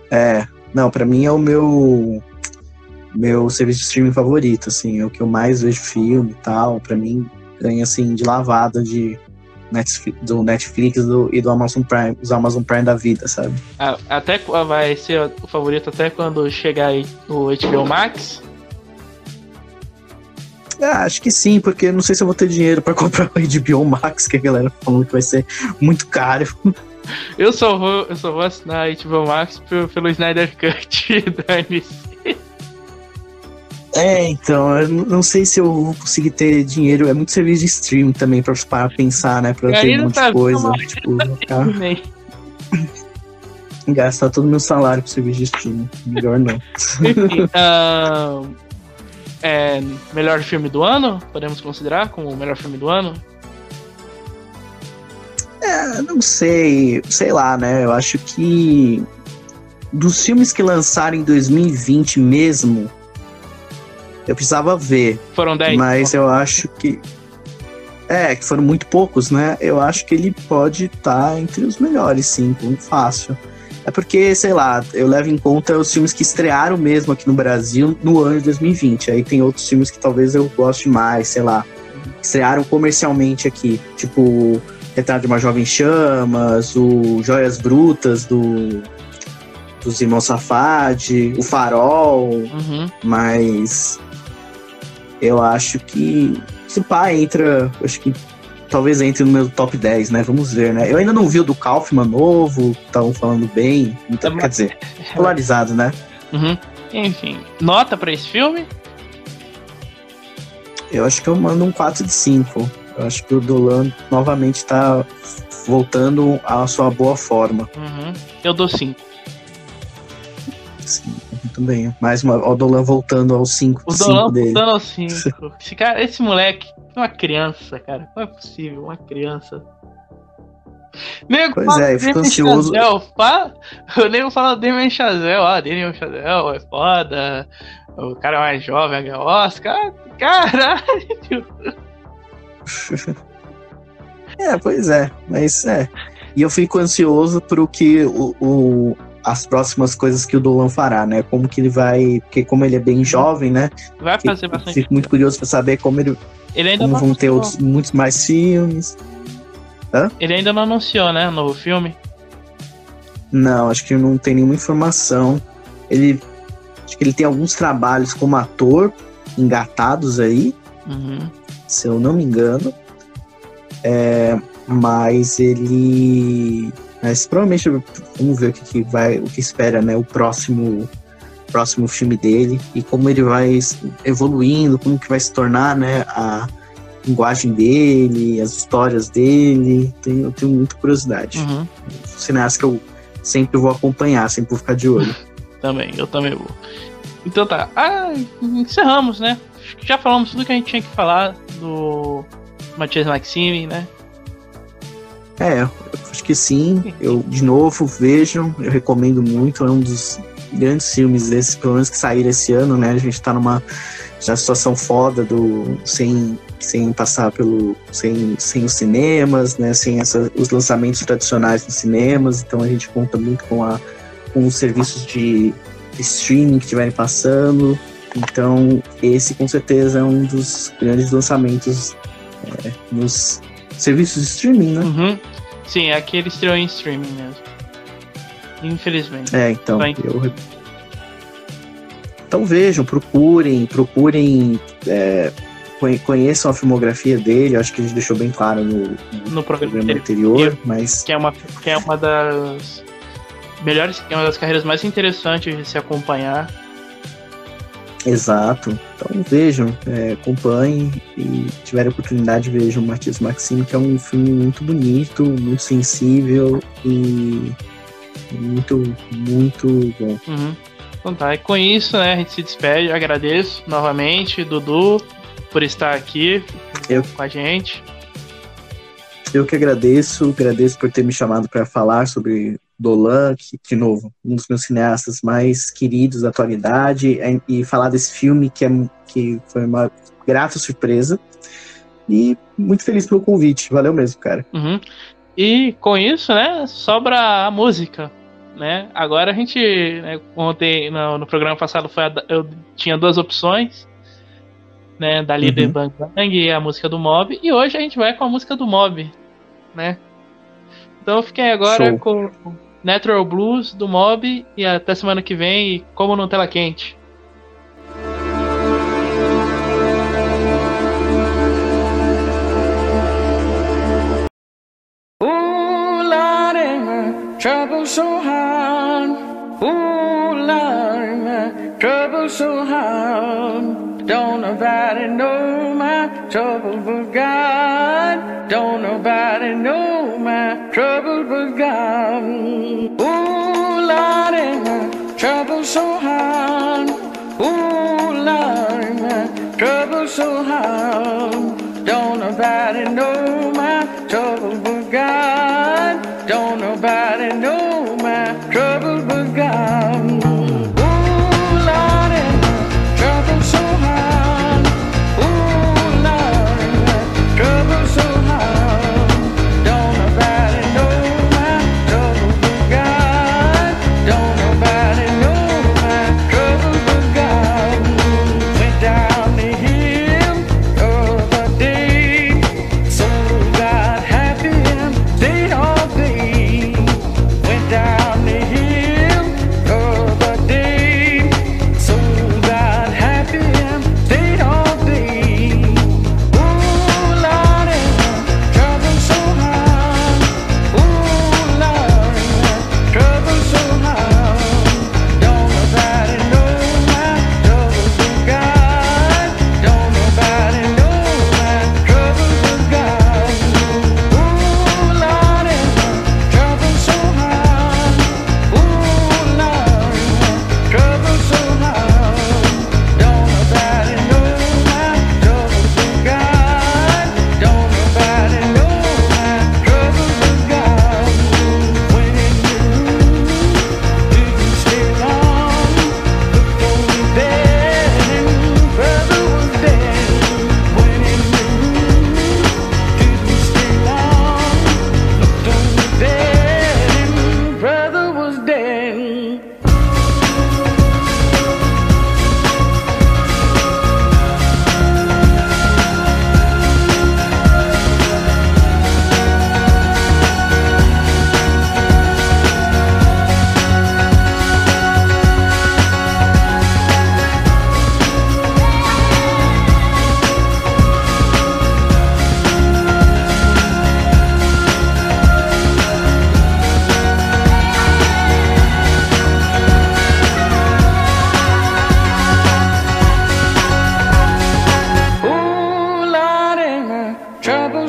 É, 0.09 0.47
não, 0.74 0.89
pra 0.89 1.05
mim 1.05 1.26
é 1.26 1.32
o 1.32 1.38
meu 1.38 2.24
meu 3.13 3.49
serviço 3.49 3.80
de 3.80 3.86
streaming 3.86 4.13
favorito, 4.13 4.70
assim, 4.70 4.99
é 4.99 5.05
o 5.05 5.09
que 5.09 5.22
eu 5.22 5.28
mais 5.28 5.61
vejo 5.61 5.82
filme 5.82 6.32
e 6.32 6.36
tal. 6.36 6.80
Pra 6.80 6.95
mim 6.95 7.28
ganha 7.61 7.83
assim 7.83 8.15
de 8.15 8.23
lavada 8.23 8.81
de 8.83 9.17
Netflix, 9.71 10.17
do 10.21 10.43
Netflix 10.43 11.05
do- 11.05 11.29
e 11.33 11.41
do 11.41 11.49
Amazon 11.49 11.83
Prime, 11.83 12.17
os 12.21 12.31
Amazon 12.31 12.63
Prime 12.63 12.83
da 12.83 12.95
vida, 12.95 13.27
sabe? 13.27 13.53
Ah, 13.77 13.97
Até 14.09 14.37
vai 14.37 14.95
ser 14.95 15.31
o 15.41 15.47
favorito 15.47 15.89
até 15.89 16.09
quando 16.09 16.49
chegar 16.49 16.87
aí 16.87 17.05
o 17.27 17.49
HBO 17.51 17.85
Max. 17.85 18.41
Ah, 20.81 21.03
acho 21.05 21.21
que 21.21 21.31
sim, 21.31 21.59
porque 21.59 21.91
não 21.91 22.01
sei 22.01 22.13
se 22.15 22.21
eu 22.21 22.27
vou 22.27 22.35
ter 22.35 22.47
dinheiro 22.47 22.81
pra 22.81 22.93
comprar 22.95 23.25
o 23.25 23.29
HBO 23.39 23.83
Max, 23.85 24.27
que 24.27 24.37
a 24.37 24.39
galera 24.39 24.71
falando 24.81 25.05
que 25.05 25.11
vai 25.11 25.21
ser 25.21 25.45
muito 25.81 26.07
caro. 26.07 26.47
Eu 27.37 27.51
só 27.53 27.77
vou, 27.77 28.03
eu 28.03 28.15
só 28.15 28.31
vou 28.31 28.41
assinar 28.41 28.87
HBO 28.95 29.25
Max 29.25 29.59
pelo, 29.67 29.87
pelo 29.87 30.09
Snyder 30.09 30.51
Cut 30.57 31.23
da 31.47 31.59
MC. 31.59 32.06
É, 33.97 34.29
então, 34.29 34.77
eu 34.79 34.87
não- 34.87 35.23
sei 35.23 35.45
se 35.45 35.59
eu 35.59 35.71
vou 35.71 35.93
conseguir 35.95 36.31
ter 36.31 36.63
dinheiro. 36.63 37.07
É 37.07 37.13
muito 37.13 37.31
serviço 37.31 37.61
de 37.61 37.65
streaming 37.65 38.11
também 38.13 38.41
pra 38.41 38.53
pra 38.69 38.89
pensar, 38.89 39.41
né? 39.41 39.53
Pra 39.53 39.71
E 39.71 39.81
ter 39.81 39.99
um 39.99 40.03
monte 40.03 40.13
tá 40.15 40.27
de 40.27 40.33
coisa. 40.33 40.71
Tipo, 40.73 41.17
Nem. 41.79 42.03
gastar 43.89 44.29
todo 44.29 44.45
o 44.45 44.47
meu 44.49 44.59
salário 44.59 45.01
pro 45.01 45.11
serviço 45.11 45.37
de 45.39 45.43
streaming. 45.45 45.89
Melhor 46.05 46.39
não. 46.39 46.55
Enfim, 46.55 47.49
ah, 47.53 48.41
é, 49.41 49.81
melhor 50.13 50.41
filme 50.43 50.67
do 50.69 50.83
ano? 50.83 51.19
Podemos 51.31 51.61
considerar 51.61 52.09
como 52.09 52.29
o 52.29 52.35
melhor 52.35 52.57
filme 52.57 52.77
do 52.77 52.89
ano? 52.89 53.13
É, 55.61 56.01
não 56.01 56.21
sei, 56.21 57.01
sei 57.09 57.31
lá, 57.31 57.57
né? 57.57 57.83
Eu 57.83 57.91
acho 57.91 58.17
que 58.19 59.03
dos 59.91 60.23
filmes 60.23 60.51
que 60.53 60.61
lançaram 60.61 61.17
em 61.17 61.23
2020 61.23 62.19
mesmo, 62.19 62.89
eu 64.28 64.36
precisava 64.36 64.75
ver, 64.78 65.19
Foram 65.34 65.55
10. 65.57 65.78
mas 65.78 66.13
eu 66.13 66.28
acho 66.28 66.67
que 66.67 66.99
é, 68.09 68.36
que 68.36 68.45
foram 68.45 68.63
muito 68.63 68.86
poucos, 68.88 69.32
né? 69.32 69.57
Eu 69.59 69.82
acho 69.82 70.05
que 70.05 70.15
ele 70.15 70.34
pode 70.47 70.86
estar 70.86 71.38
entre 71.39 71.65
os 71.65 71.78
melhores, 71.78 72.25
sim, 72.25 72.55
muito 72.61 72.84
fácil. 72.84 73.38
É 73.86 73.91
porque, 73.91 74.34
sei 74.36 74.53
lá, 74.53 74.84
eu 74.93 75.07
levo 75.07 75.30
em 75.30 75.38
conta 75.38 75.78
os 75.78 75.91
filmes 75.93 76.11
que 76.13 76.21
estrearam 76.21 76.78
mesmo 76.78 77.13
aqui 77.13 77.25
no 77.28 77.34
Brasil 77.34 77.97
no 78.03 78.19
ano 78.21 78.38
de 78.39 78.45
2020. 78.45 79.11
Aí 79.11 79.23
tem 79.23 79.41
outros 79.41 79.67
filmes 79.67 79.89
que 79.91 79.99
talvez 79.99 80.36
eu 80.36 80.49
goste 80.55 80.88
mais, 80.89 81.28
sei 81.30 81.41
lá, 81.41 81.65
estrearam 82.21 82.63
comercialmente 82.65 83.47
aqui, 83.47 83.80
tipo 83.97 84.61
Retrato 84.95 85.21
de 85.21 85.28
uma 85.28 85.38
Jovem 85.39 85.65
Chamas, 85.65 86.75
o 86.75 87.21
Joias 87.23 87.57
Brutas 87.59 88.25
do 88.25 88.82
dos 89.84 90.01
Irmãos 90.01 90.25
Safadi, 90.25 91.34
o 91.38 91.43
Farol, 91.43 92.30
Uhum. 92.30 92.88
mas 93.03 93.99
eu 95.22 95.41
acho 95.41 95.80
que 95.80 96.41
se 96.68 96.82
pá 96.82 97.13
entra, 97.13 97.72
acho 97.84 97.99
que 97.99 98.13
talvez 98.70 99.01
entre 99.01 99.24
no 99.24 99.32
meu 99.32 99.49
top 99.49 99.78
10, 99.78 100.11
né? 100.11 100.24
Vamos 100.24 100.53
ver, 100.53 100.74
né? 100.74 100.91
Eu 100.91 100.97
ainda 100.97 101.13
não 101.13 101.28
vi 101.28 101.39
o 101.39 101.43
do 101.43 101.55
Kaufman 101.55 102.05
novo, 102.05 102.76
estavam 102.86 103.13
falando 103.13 103.49
bem, 103.53 103.97
então, 104.09 104.36
quer 104.38 104.49
dizer, 104.49 104.78
polarizado, 105.15 105.74
né? 105.74 105.91
Uhum. 106.32 106.57
Enfim, 106.93 107.39
nota 107.61 107.97
pra 107.97 108.11
esse 108.11 108.28
filme? 108.28 108.65
Eu 110.91 111.05
acho 111.05 111.22
que 111.22 111.28
eu 111.28 111.36
mando 111.36 111.65
um 111.65 111.72
4 111.72 112.05
de 112.05 112.11
5. 112.11 112.70
Eu 112.97 113.05
acho 113.05 113.24
que 113.26 113.36
o 113.36 113.41
Dolan 113.41 113.91
novamente 114.09 114.65
tá 114.65 115.05
voltando 115.65 116.39
à 116.43 116.65
sua 116.65 116.89
boa 116.89 117.15
forma. 117.15 117.70
Uhum. 117.76 118.13
Eu 118.43 118.53
dou 118.53 118.68
5. 118.68 118.99
Sim, 120.88 121.13
também. 121.53 121.95
Mais 122.01 122.23
uma, 122.23 122.38
o 122.38 122.55
Dolan 122.55 122.81
voltando 122.83 123.35
aos 123.35 123.55
5 123.57 123.83
O 123.85 123.93
Dolan 123.93 124.31
dele. 124.31 124.53
dando 124.53 124.71
aos 124.71 124.83
5. 124.83 125.13
Esse, 125.59 125.75
cara, 125.75 126.01
esse 126.01 126.21
moleque 126.21 126.67
é 126.95 126.99
uma 126.99 127.09
criança, 127.09 127.79
cara. 127.79 128.07
Não 128.15 128.23
é 128.23 128.25
possível, 128.27 128.83
uma 128.85 128.95
criança. 128.97 129.61
Nego 131.29 131.53
Pois 131.53 131.65
fala 131.67 131.85
é, 131.85 131.95
eu 131.95 131.99
fico 131.99 132.19
ansioso. 132.19 132.73
Chazelle, 132.73 133.01
fala, 133.15 133.53
o 133.97 134.05
nego 134.09 134.31
fala 134.31 134.55
Damien 134.55 134.89
Chazelle, 134.89 135.41
ó, 135.41 135.55
Damien 135.61 135.93
Chazelle 135.93 136.55
é 136.55 136.59
foda, 136.61 137.47
o 137.97 138.15
cara 138.15 138.39
mais 138.39 138.63
jovem 138.63 139.03
ganha 139.03 139.19
Oscar, 139.19 139.93
caralho. 140.17 141.45
É, 144.39 144.55
pois 144.57 144.88
é, 144.89 145.09
mas 145.27 145.65
é. 145.65 145.89
E 146.35 146.41
eu 146.43 146.49
fico 146.49 146.77
ansioso 146.77 147.41
pro 147.41 147.67
que 147.67 148.05
o, 148.05 148.35
o- 148.39 148.97
as 149.24 149.45
próximas 149.45 149.93
coisas 149.95 150.26
que 150.26 150.38
o 150.38 150.39
Dolan 150.39 150.70
fará, 150.70 151.05
né? 151.05 151.22
Como 151.24 151.47
que 151.47 151.59
ele 151.61 151.70
vai. 151.70 152.20
Porque 152.22 152.43
como 152.45 152.63
ele 152.65 152.76
é 152.76 152.80
bem 152.80 153.03
jovem, 153.03 153.51
né? 153.51 153.70
Vai 153.99 154.20
fazer 154.20 154.47
bastante. 154.47 154.74
Fico 154.74 154.93
muito 154.93 155.09
curioso 155.09 155.38
pra 155.38 155.45
saber 155.45 155.78
como 155.78 155.99
ele. 155.99 156.18
Ele 156.55 156.70
ainda, 156.70 156.84
Como 156.84 156.93
não 156.93 156.99
vão 156.99 157.13
ter 157.15 157.28
anunciou, 157.28 157.36
outros, 157.36 157.57
muitos 157.57 157.91
mais 157.91 158.26
filmes. 158.26 158.97
ele 160.20 160.34
ainda 160.34 160.51
não 160.53 160.63
anunciou, 160.63 161.11
né, 161.13 161.28
o 161.28 161.32
novo 161.32 161.53
filme. 161.53 161.95
Não, 163.32 163.70
acho 163.70 163.86
que 163.86 163.95
não 163.95 164.18
tem 164.18 164.36
nenhuma 164.36 164.55
informação. 164.55 165.41
Ele. 165.89 166.20
Acho 166.86 166.97
que 166.97 167.03
ele 167.03 167.13
tem 167.13 167.26
alguns 167.26 167.53
trabalhos 167.53 168.13
como 168.13 168.36
ator 168.38 168.93
engatados 169.38 170.20
aí, 170.22 170.55
Uhum. 170.88 171.20
se 171.68 171.88
eu 171.88 171.99
não 171.99 172.13
me 172.13 172.24
engano. 172.24 172.74
É, 173.84 174.39
mas 174.68 175.39
ele. 175.39 176.72
Mas 177.01 177.27
provavelmente 177.27 177.69
vamos 178.17 178.39
ver 178.39 178.49
o 178.49 178.53
que, 178.53 178.61
que 178.61 178.81
vai, 178.83 179.19
o 179.19 179.25
que 179.25 179.39
espera, 179.39 179.81
né? 179.81 179.95
O 179.95 180.03
próximo, 180.03 180.89
próximo 181.51 181.87
filme 181.87 182.17
dele 182.17 182.59
e 182.73 182.81
como 182.81 183.09
ele 183.09 183.23
vai 183.23 183.59
evoluindo, 184.03 184.79
como 184.79 184.97
que 184.97 185.07
vai 185.07 185.19
se 185.19 185.31
tornar, 185.31 185.75
né? 185.75 186.05
A 186.09 186.47
linguagem 187.05 187.53
dele, 187.53 188.41
as 188.41 188.57
histórias 188.57 189.09
dele. 189.09 189.93
Tenho, 190.01 190.25
eu 190.25 190.31
tenho 190.31 190.51
muita 190.51 190.75
curiosidade. 190.75 191.39
Uhum. 191.39 191.67
Cineasta 192.05 192.59
que 192.59 192.65
eu 192.65 192.81
sempre 193.23 193.59
vou 193.59 193.71
acompanhar, 193.71 194.29
sempre 194.29 194.51
vou 194.51 194.59
ficar 194.59 194.75
de 194.75 194.89
olho. 194.89 195.15
Também, 195.61 195.91
eu 195.97 196.05
também 196.05 196.35
vou. 196.35 196.47
Então 197.25 197.45
tá. 197.45 197.67
Ah, 197.75 198.13
encerramos, 198.43 199.19
né? 199.19 199.39
Já 199.81 199.97
falamos 199.97 200.31
tudo 200.31 200.45
que 200.45 200.51
a 200.51 200.55
gente 200.55 200.67
tinha 200.67 200.81
que 200.83 200.87
falar 200.89 201.35
do 201.59 202.23
Matias 202.77 203.07
Maxime, 203.07 203.65
né? 203.65 203.87
É, 205.39 205.67
acho 206.09 206.23
que 206.23 206.33
sim. 206.33 206.93
Eu, 206.99 207.23
de 207.27 207.43
novo, 207.43 207.85
vejam, 207.85 208.55
eu 208.59 208.71
recomendo 208.71 209.21
muito. 209.21 209.63
É 209.63 209.69
um 209.69 209.79
dos 209.79 210.19
grandes 210.53 210.93
filmes 210.93 211.29
desses, 211.29 211.55
pelo 211.55 211.73
menos 211.73 211.89
que 211.89 211.97
saíram 211.97 212.29
esse 212.29 212.53
ano, 212.53 212.77
né? 212.77 212.91
A 212.91 212.97
gente 212.97 213.21
tá 213.21 213.33
numa 213.33 213.61
já 214.19 214.35
situação 214.35 214.75
foda 214.75 215.23
do 215.23 215.77
sem, 215.85 216.38
sem 216.59 216.91
passar 216.91 217.31
pelo. 217.31 217.75
sem, 217.91 218.35
sem 218.39 218.65
os 218.65 218.73
cinemas, 218.73 219.57
né? 219.57 219.73
Sem 219.73 219.99
essa, 219.99 220.31
os 220.35 220.49
lançamentos 220.49 221.01
tradicionais 221.01 221.65
nos 221.65 221.75
cinemas. 221.75 222.41
Então 222.41 222.61
a 222.61 222.67
gente 222.67 222.89
conta 222.89 223.17
muito 223.17 223.43
com, 223.45 223.63
a, 223.63 223.79
com 224.33 224.45
os 224.47 224.55
serviços 224.55 225.05
de 225.05 225.53
streaming 225.99 226.57
que 226.57 226.65
estiverem 226.65 226.91
passando. 226.91 227.77
Então, 228.15 228.81
esse 229.03 229.35
com 229.35 229.47
certeza 229.47 229.99
é 229.99 230.03
um 230.03 230.23
dos 230.23 230.73
grandes 230.79 231.11
lançamentos 231.11 231.95
é, 232.65 232.71
nos 232.91 233.41
serviços 233.78 234.23
de 234.23 234.30
streaming, 234.30 234.73
né? 234.73 234.82
Uhum. 234.82 235.19
Sim, 235.65 235.91
aqui 235.91 236.17
ele 236.17 236.28
estreou 236.30 236.55
em 236.55 236.65
streaming 236.65 237.11
mesmo. 237.11 237.36
Infelizmente. 238.63 239.36
É, 239.36 239.51
então, 239.51 239.78
Vai. 239.78 239.95
eu... 240.03 240.32
Então 242.28 242.45
vejam, 242.45 242.84
procurem, 242.84 243.65
procurem, 243.65 244.59
é, 244.86 245.32
conhe- 245.80 245.99
conheçam 245.99 246.51
a 246.51 246.53
filmografia 246.53 247.17
dele, 247.17 247.55
acho 247.55 247.71
que 247.73 247.80
a 247.82 247.84
gente 247.84 247.93
deixou 247.93 248.17
bem 248.17 248.32
claro 248.32 248.63
no, 248.63 248.80
no 248.84 248.95
No 249.32 249.43
programa 249.43 249.75
programa 249.75 249.93
anterior, 249.93 250.57
mas 250.65 251.03
que 251.03 251.11
é 251.13 251.17
uma 251.17 251.32
que 251.32 251.69
é 251.69 251.78
uma 251.78 251.95
das 251.95 252.84
melhores, 253.63 254.03
é 254.09 254.15
uma 254.15 254.25
das 254.25 254.38
carreiras 254.38 254.65
mais 254.65 254.84
interessantes 254.84 255.55
de 255.55 255.63
se 255.63 255.78
acompanhar. 255.78 256.51
Exato. 258.09 258.77
Então 258.95 259.23
vejam, 259.23 259.75
é, 259.85 260.13
acompanhem 260.13 260.91
e 261.17 261.47
tiverem 261.63 261.91
oportunidade, 261.91 262.49
vejam 262.49 262.83
Matias 262.83 263.19
Maxime, 263.19 263.65
que 263.65 263.75
é 263.75 263.77
um 263.77 263.97
filme 263.99 264.29
muito 264.29 264.63
bonito, 264.63 265.23
muito 265.25 265.61
sensível 265.61 266.59
e 266.85 267.51
muito, 268.31 268.95
muito 269.11 269.67
bom. 269.99 270.19
Uhum. 270.27 270.55
Então 270.99 271.13
tá, 271.13 271.33
e 271.35 271.37
com 271.37 271.55
isso, 271.55 271.97
né, 271.97 272.13
a 272.13 272.15
gente 272.17 272.31
se 272.33 272.43
despede. 272.43 272.91
Agradeço 272.91 273.63
novamente, 273.67 274.43
Dudu, 274.43 275.01
por 275.51 275.63
estar 275.63 275.93
aqui 275.93 276.43
Eu- 276.89 277.03
com 277.15 277.21
a 277.21 277.27
gente. 277.27 277.83
Eu 279.33 279.45
que 279.45 279.55
agradeço, 279.55 280.33
agradeço 280.37 280.79
por 280.79 280.91
ter 280.91 281.03
me 281.03 281.11
chamado 281.11 281.49
para 281.49 281.65
falar 281.65 282.07
sobre 282.07 282.57
Dolan, 282.80 283.36
que, 283.36 283.59
de 283.67 283.75
novo, 283.75 284.13
um 284.23 284.36
dos 284.36 284.45
meus 284.47 284.63
cineastas 284.63 285.21
mais 285.23 285.71
queridos 285.71 286.21
da 286.21 286.30
atualidade, 286.30 287.19
é- 287.19 287.41
e 287.47 287.63
falar 287.63 287.89
desse 287.89 288.13
filme 288.13 288.49
que, 288.49 288.65
é, 288.65 288.69
que 289.07 289.41
foi 289.47 289.65
uma 289.65 289.91
grata 290.25 290.59
surpresa. 290.59 291.19
E 292.09 292.38
muito 292.57 292.84
feliz 292.84 293.05
pelo 293.05 293.21
convite, 293.21 293.71
valeu 293.71 293.93
mesmo, 293.93 294.19
cara. 294.19 294.45
Uhum. 294.53 294.80
E 295.36 295.73
com 295.80 295.97
isso, 295.97 296.34
né, 296.34 296.65
sobra 296.67 297.45
a 297.45 297.51
música, 297.51 298.11
né? 298.55 298.89
Agora 298.93 299.32
a 299.32 299.34
gente, 299.34 299.59
né, 299.59 300.19
ontem 300.36 300.89
no, 300.89 301.17
no, 301.17 301.28
programa 301.28 301.55
passado 301.55 301.89
foi 301.89 302.03
a, 302.05 302.13
eu 302.30 302.47
tinha 302.75 302.97
duas 302.97 303.17
opções, 303.17 303.88
né, 304.97 305.21
da 305.23 305.38
líder 305.38 305.65
uhum. 305.67 305.71
Bang 305.71 305.93
Bang 306.15 306.36
e 306.36 306.51
a 306.51 306.59
música 306.59 306.89
do 306.89 306.97
Mob, 306.97 307.38
e 307.41 307.51
hoje 307.51 307.78
a 307.78 307.80
gente 307.80 307.97
vai 307.97 308.15
com 308.15 308.23
a 308.23 308.30
música 308.30 308.55
do 308.55 308.65
Mob, 308.65 309.11
né? 309.75 309.97
Então 311.01 311.17
eu 311.17 311.23
fiquei 311.23 311.51
agora 311.51 311.86
Show. 311.86 311.99
com 311.99 312.32
Natural 312.88 313.25
Blues 313.25 313.73
do 313.73 313.85
Mob 313.85 314.45
e 314.55 314.65
até 314.65 314.95
semana 314.95 315.21
que 315.21 315.35
vem, 315.35 315.83
como 315.93 316.15
no 316.15 316.25
Tela 316.25 316.47
Quente. 316.47 316.95
trouble 327.39 327.85
so 327.85 328.21
hard. 328.21 329.09
Ooh, 329.61 330.33
Lord, 330.49 331.19
my 331.23 331.77
trouble 331.79 332.29
so 332.29 332.65
hard. 332.65 333.96
Don't 334.07 334.39
nobody 334.39 335.05
know 335.05 335.73
my 335.73 336.07
trouble 336.29 336.77
but 336.77 337.11
God. 337.11 338.47
Don't 338.47 338.81
nobody 338.81 339.53
know 339.53 340.17
my 340.17 340.69
trouble 340.71 341.25
but 341.25 341.57
God. 341.57 342.23
Ooh, 343.01 343.87
Lord, 343.91 344.63
my 344.63 345.13
trouble 345.17 345.61
so 345.65 345.99
hard. 345.99 346.89
Ooh, 347.41 348.13
Lord, 348.29 349.01
my 349.01 349.55
trouble 349.57 350.07
so 350.07 350.41
hard. 350.41 351.85
Don't 351.85 352.19
nobody 352.19 352.85
know 352.89 353.51
my 353.51 353.85
trouble 354.07 354.57
but 354.61 354.89
God. 354.89 356.27
Don't 356.29 356.61
nobody 356.61 357.35
know 357.35 357.97
my 357.97 358.23
trouble 358.53 359.01
but 359.05 359.35
God. 359.35 359.86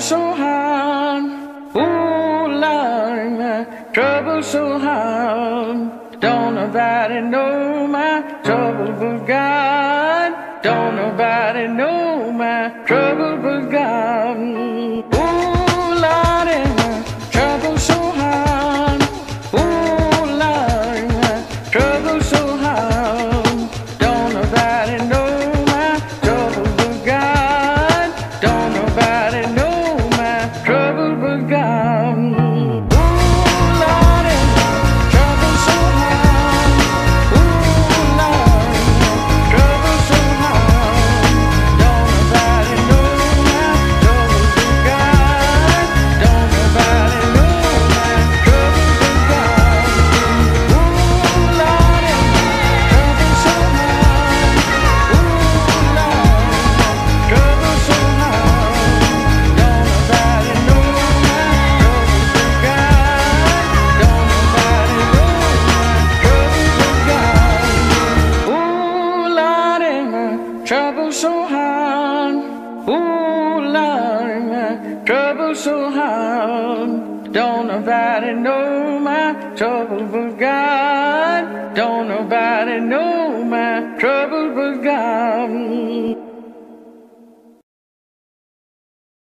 so 0.00 0.32
hard. 0.34 1.24
oh 1.74 2.46
Lord, 2.48 3.32
my 3.38 3.64
trouble 3.92 4.42
so 4.42 4.78
hard. 4.78 6.20
Don't 6.20 6.54
nobody 6.54 7.20
know 7.20 7.86
my 7.86 8.22
trouble 8.44 8.92
but 8.92 9.26
God. 9.26 10.62
Don't 10.62 10.96
nobody 10.96 11.66
know 11.66 12.32
my 12.32 12.70
trouble. 12.86 13.27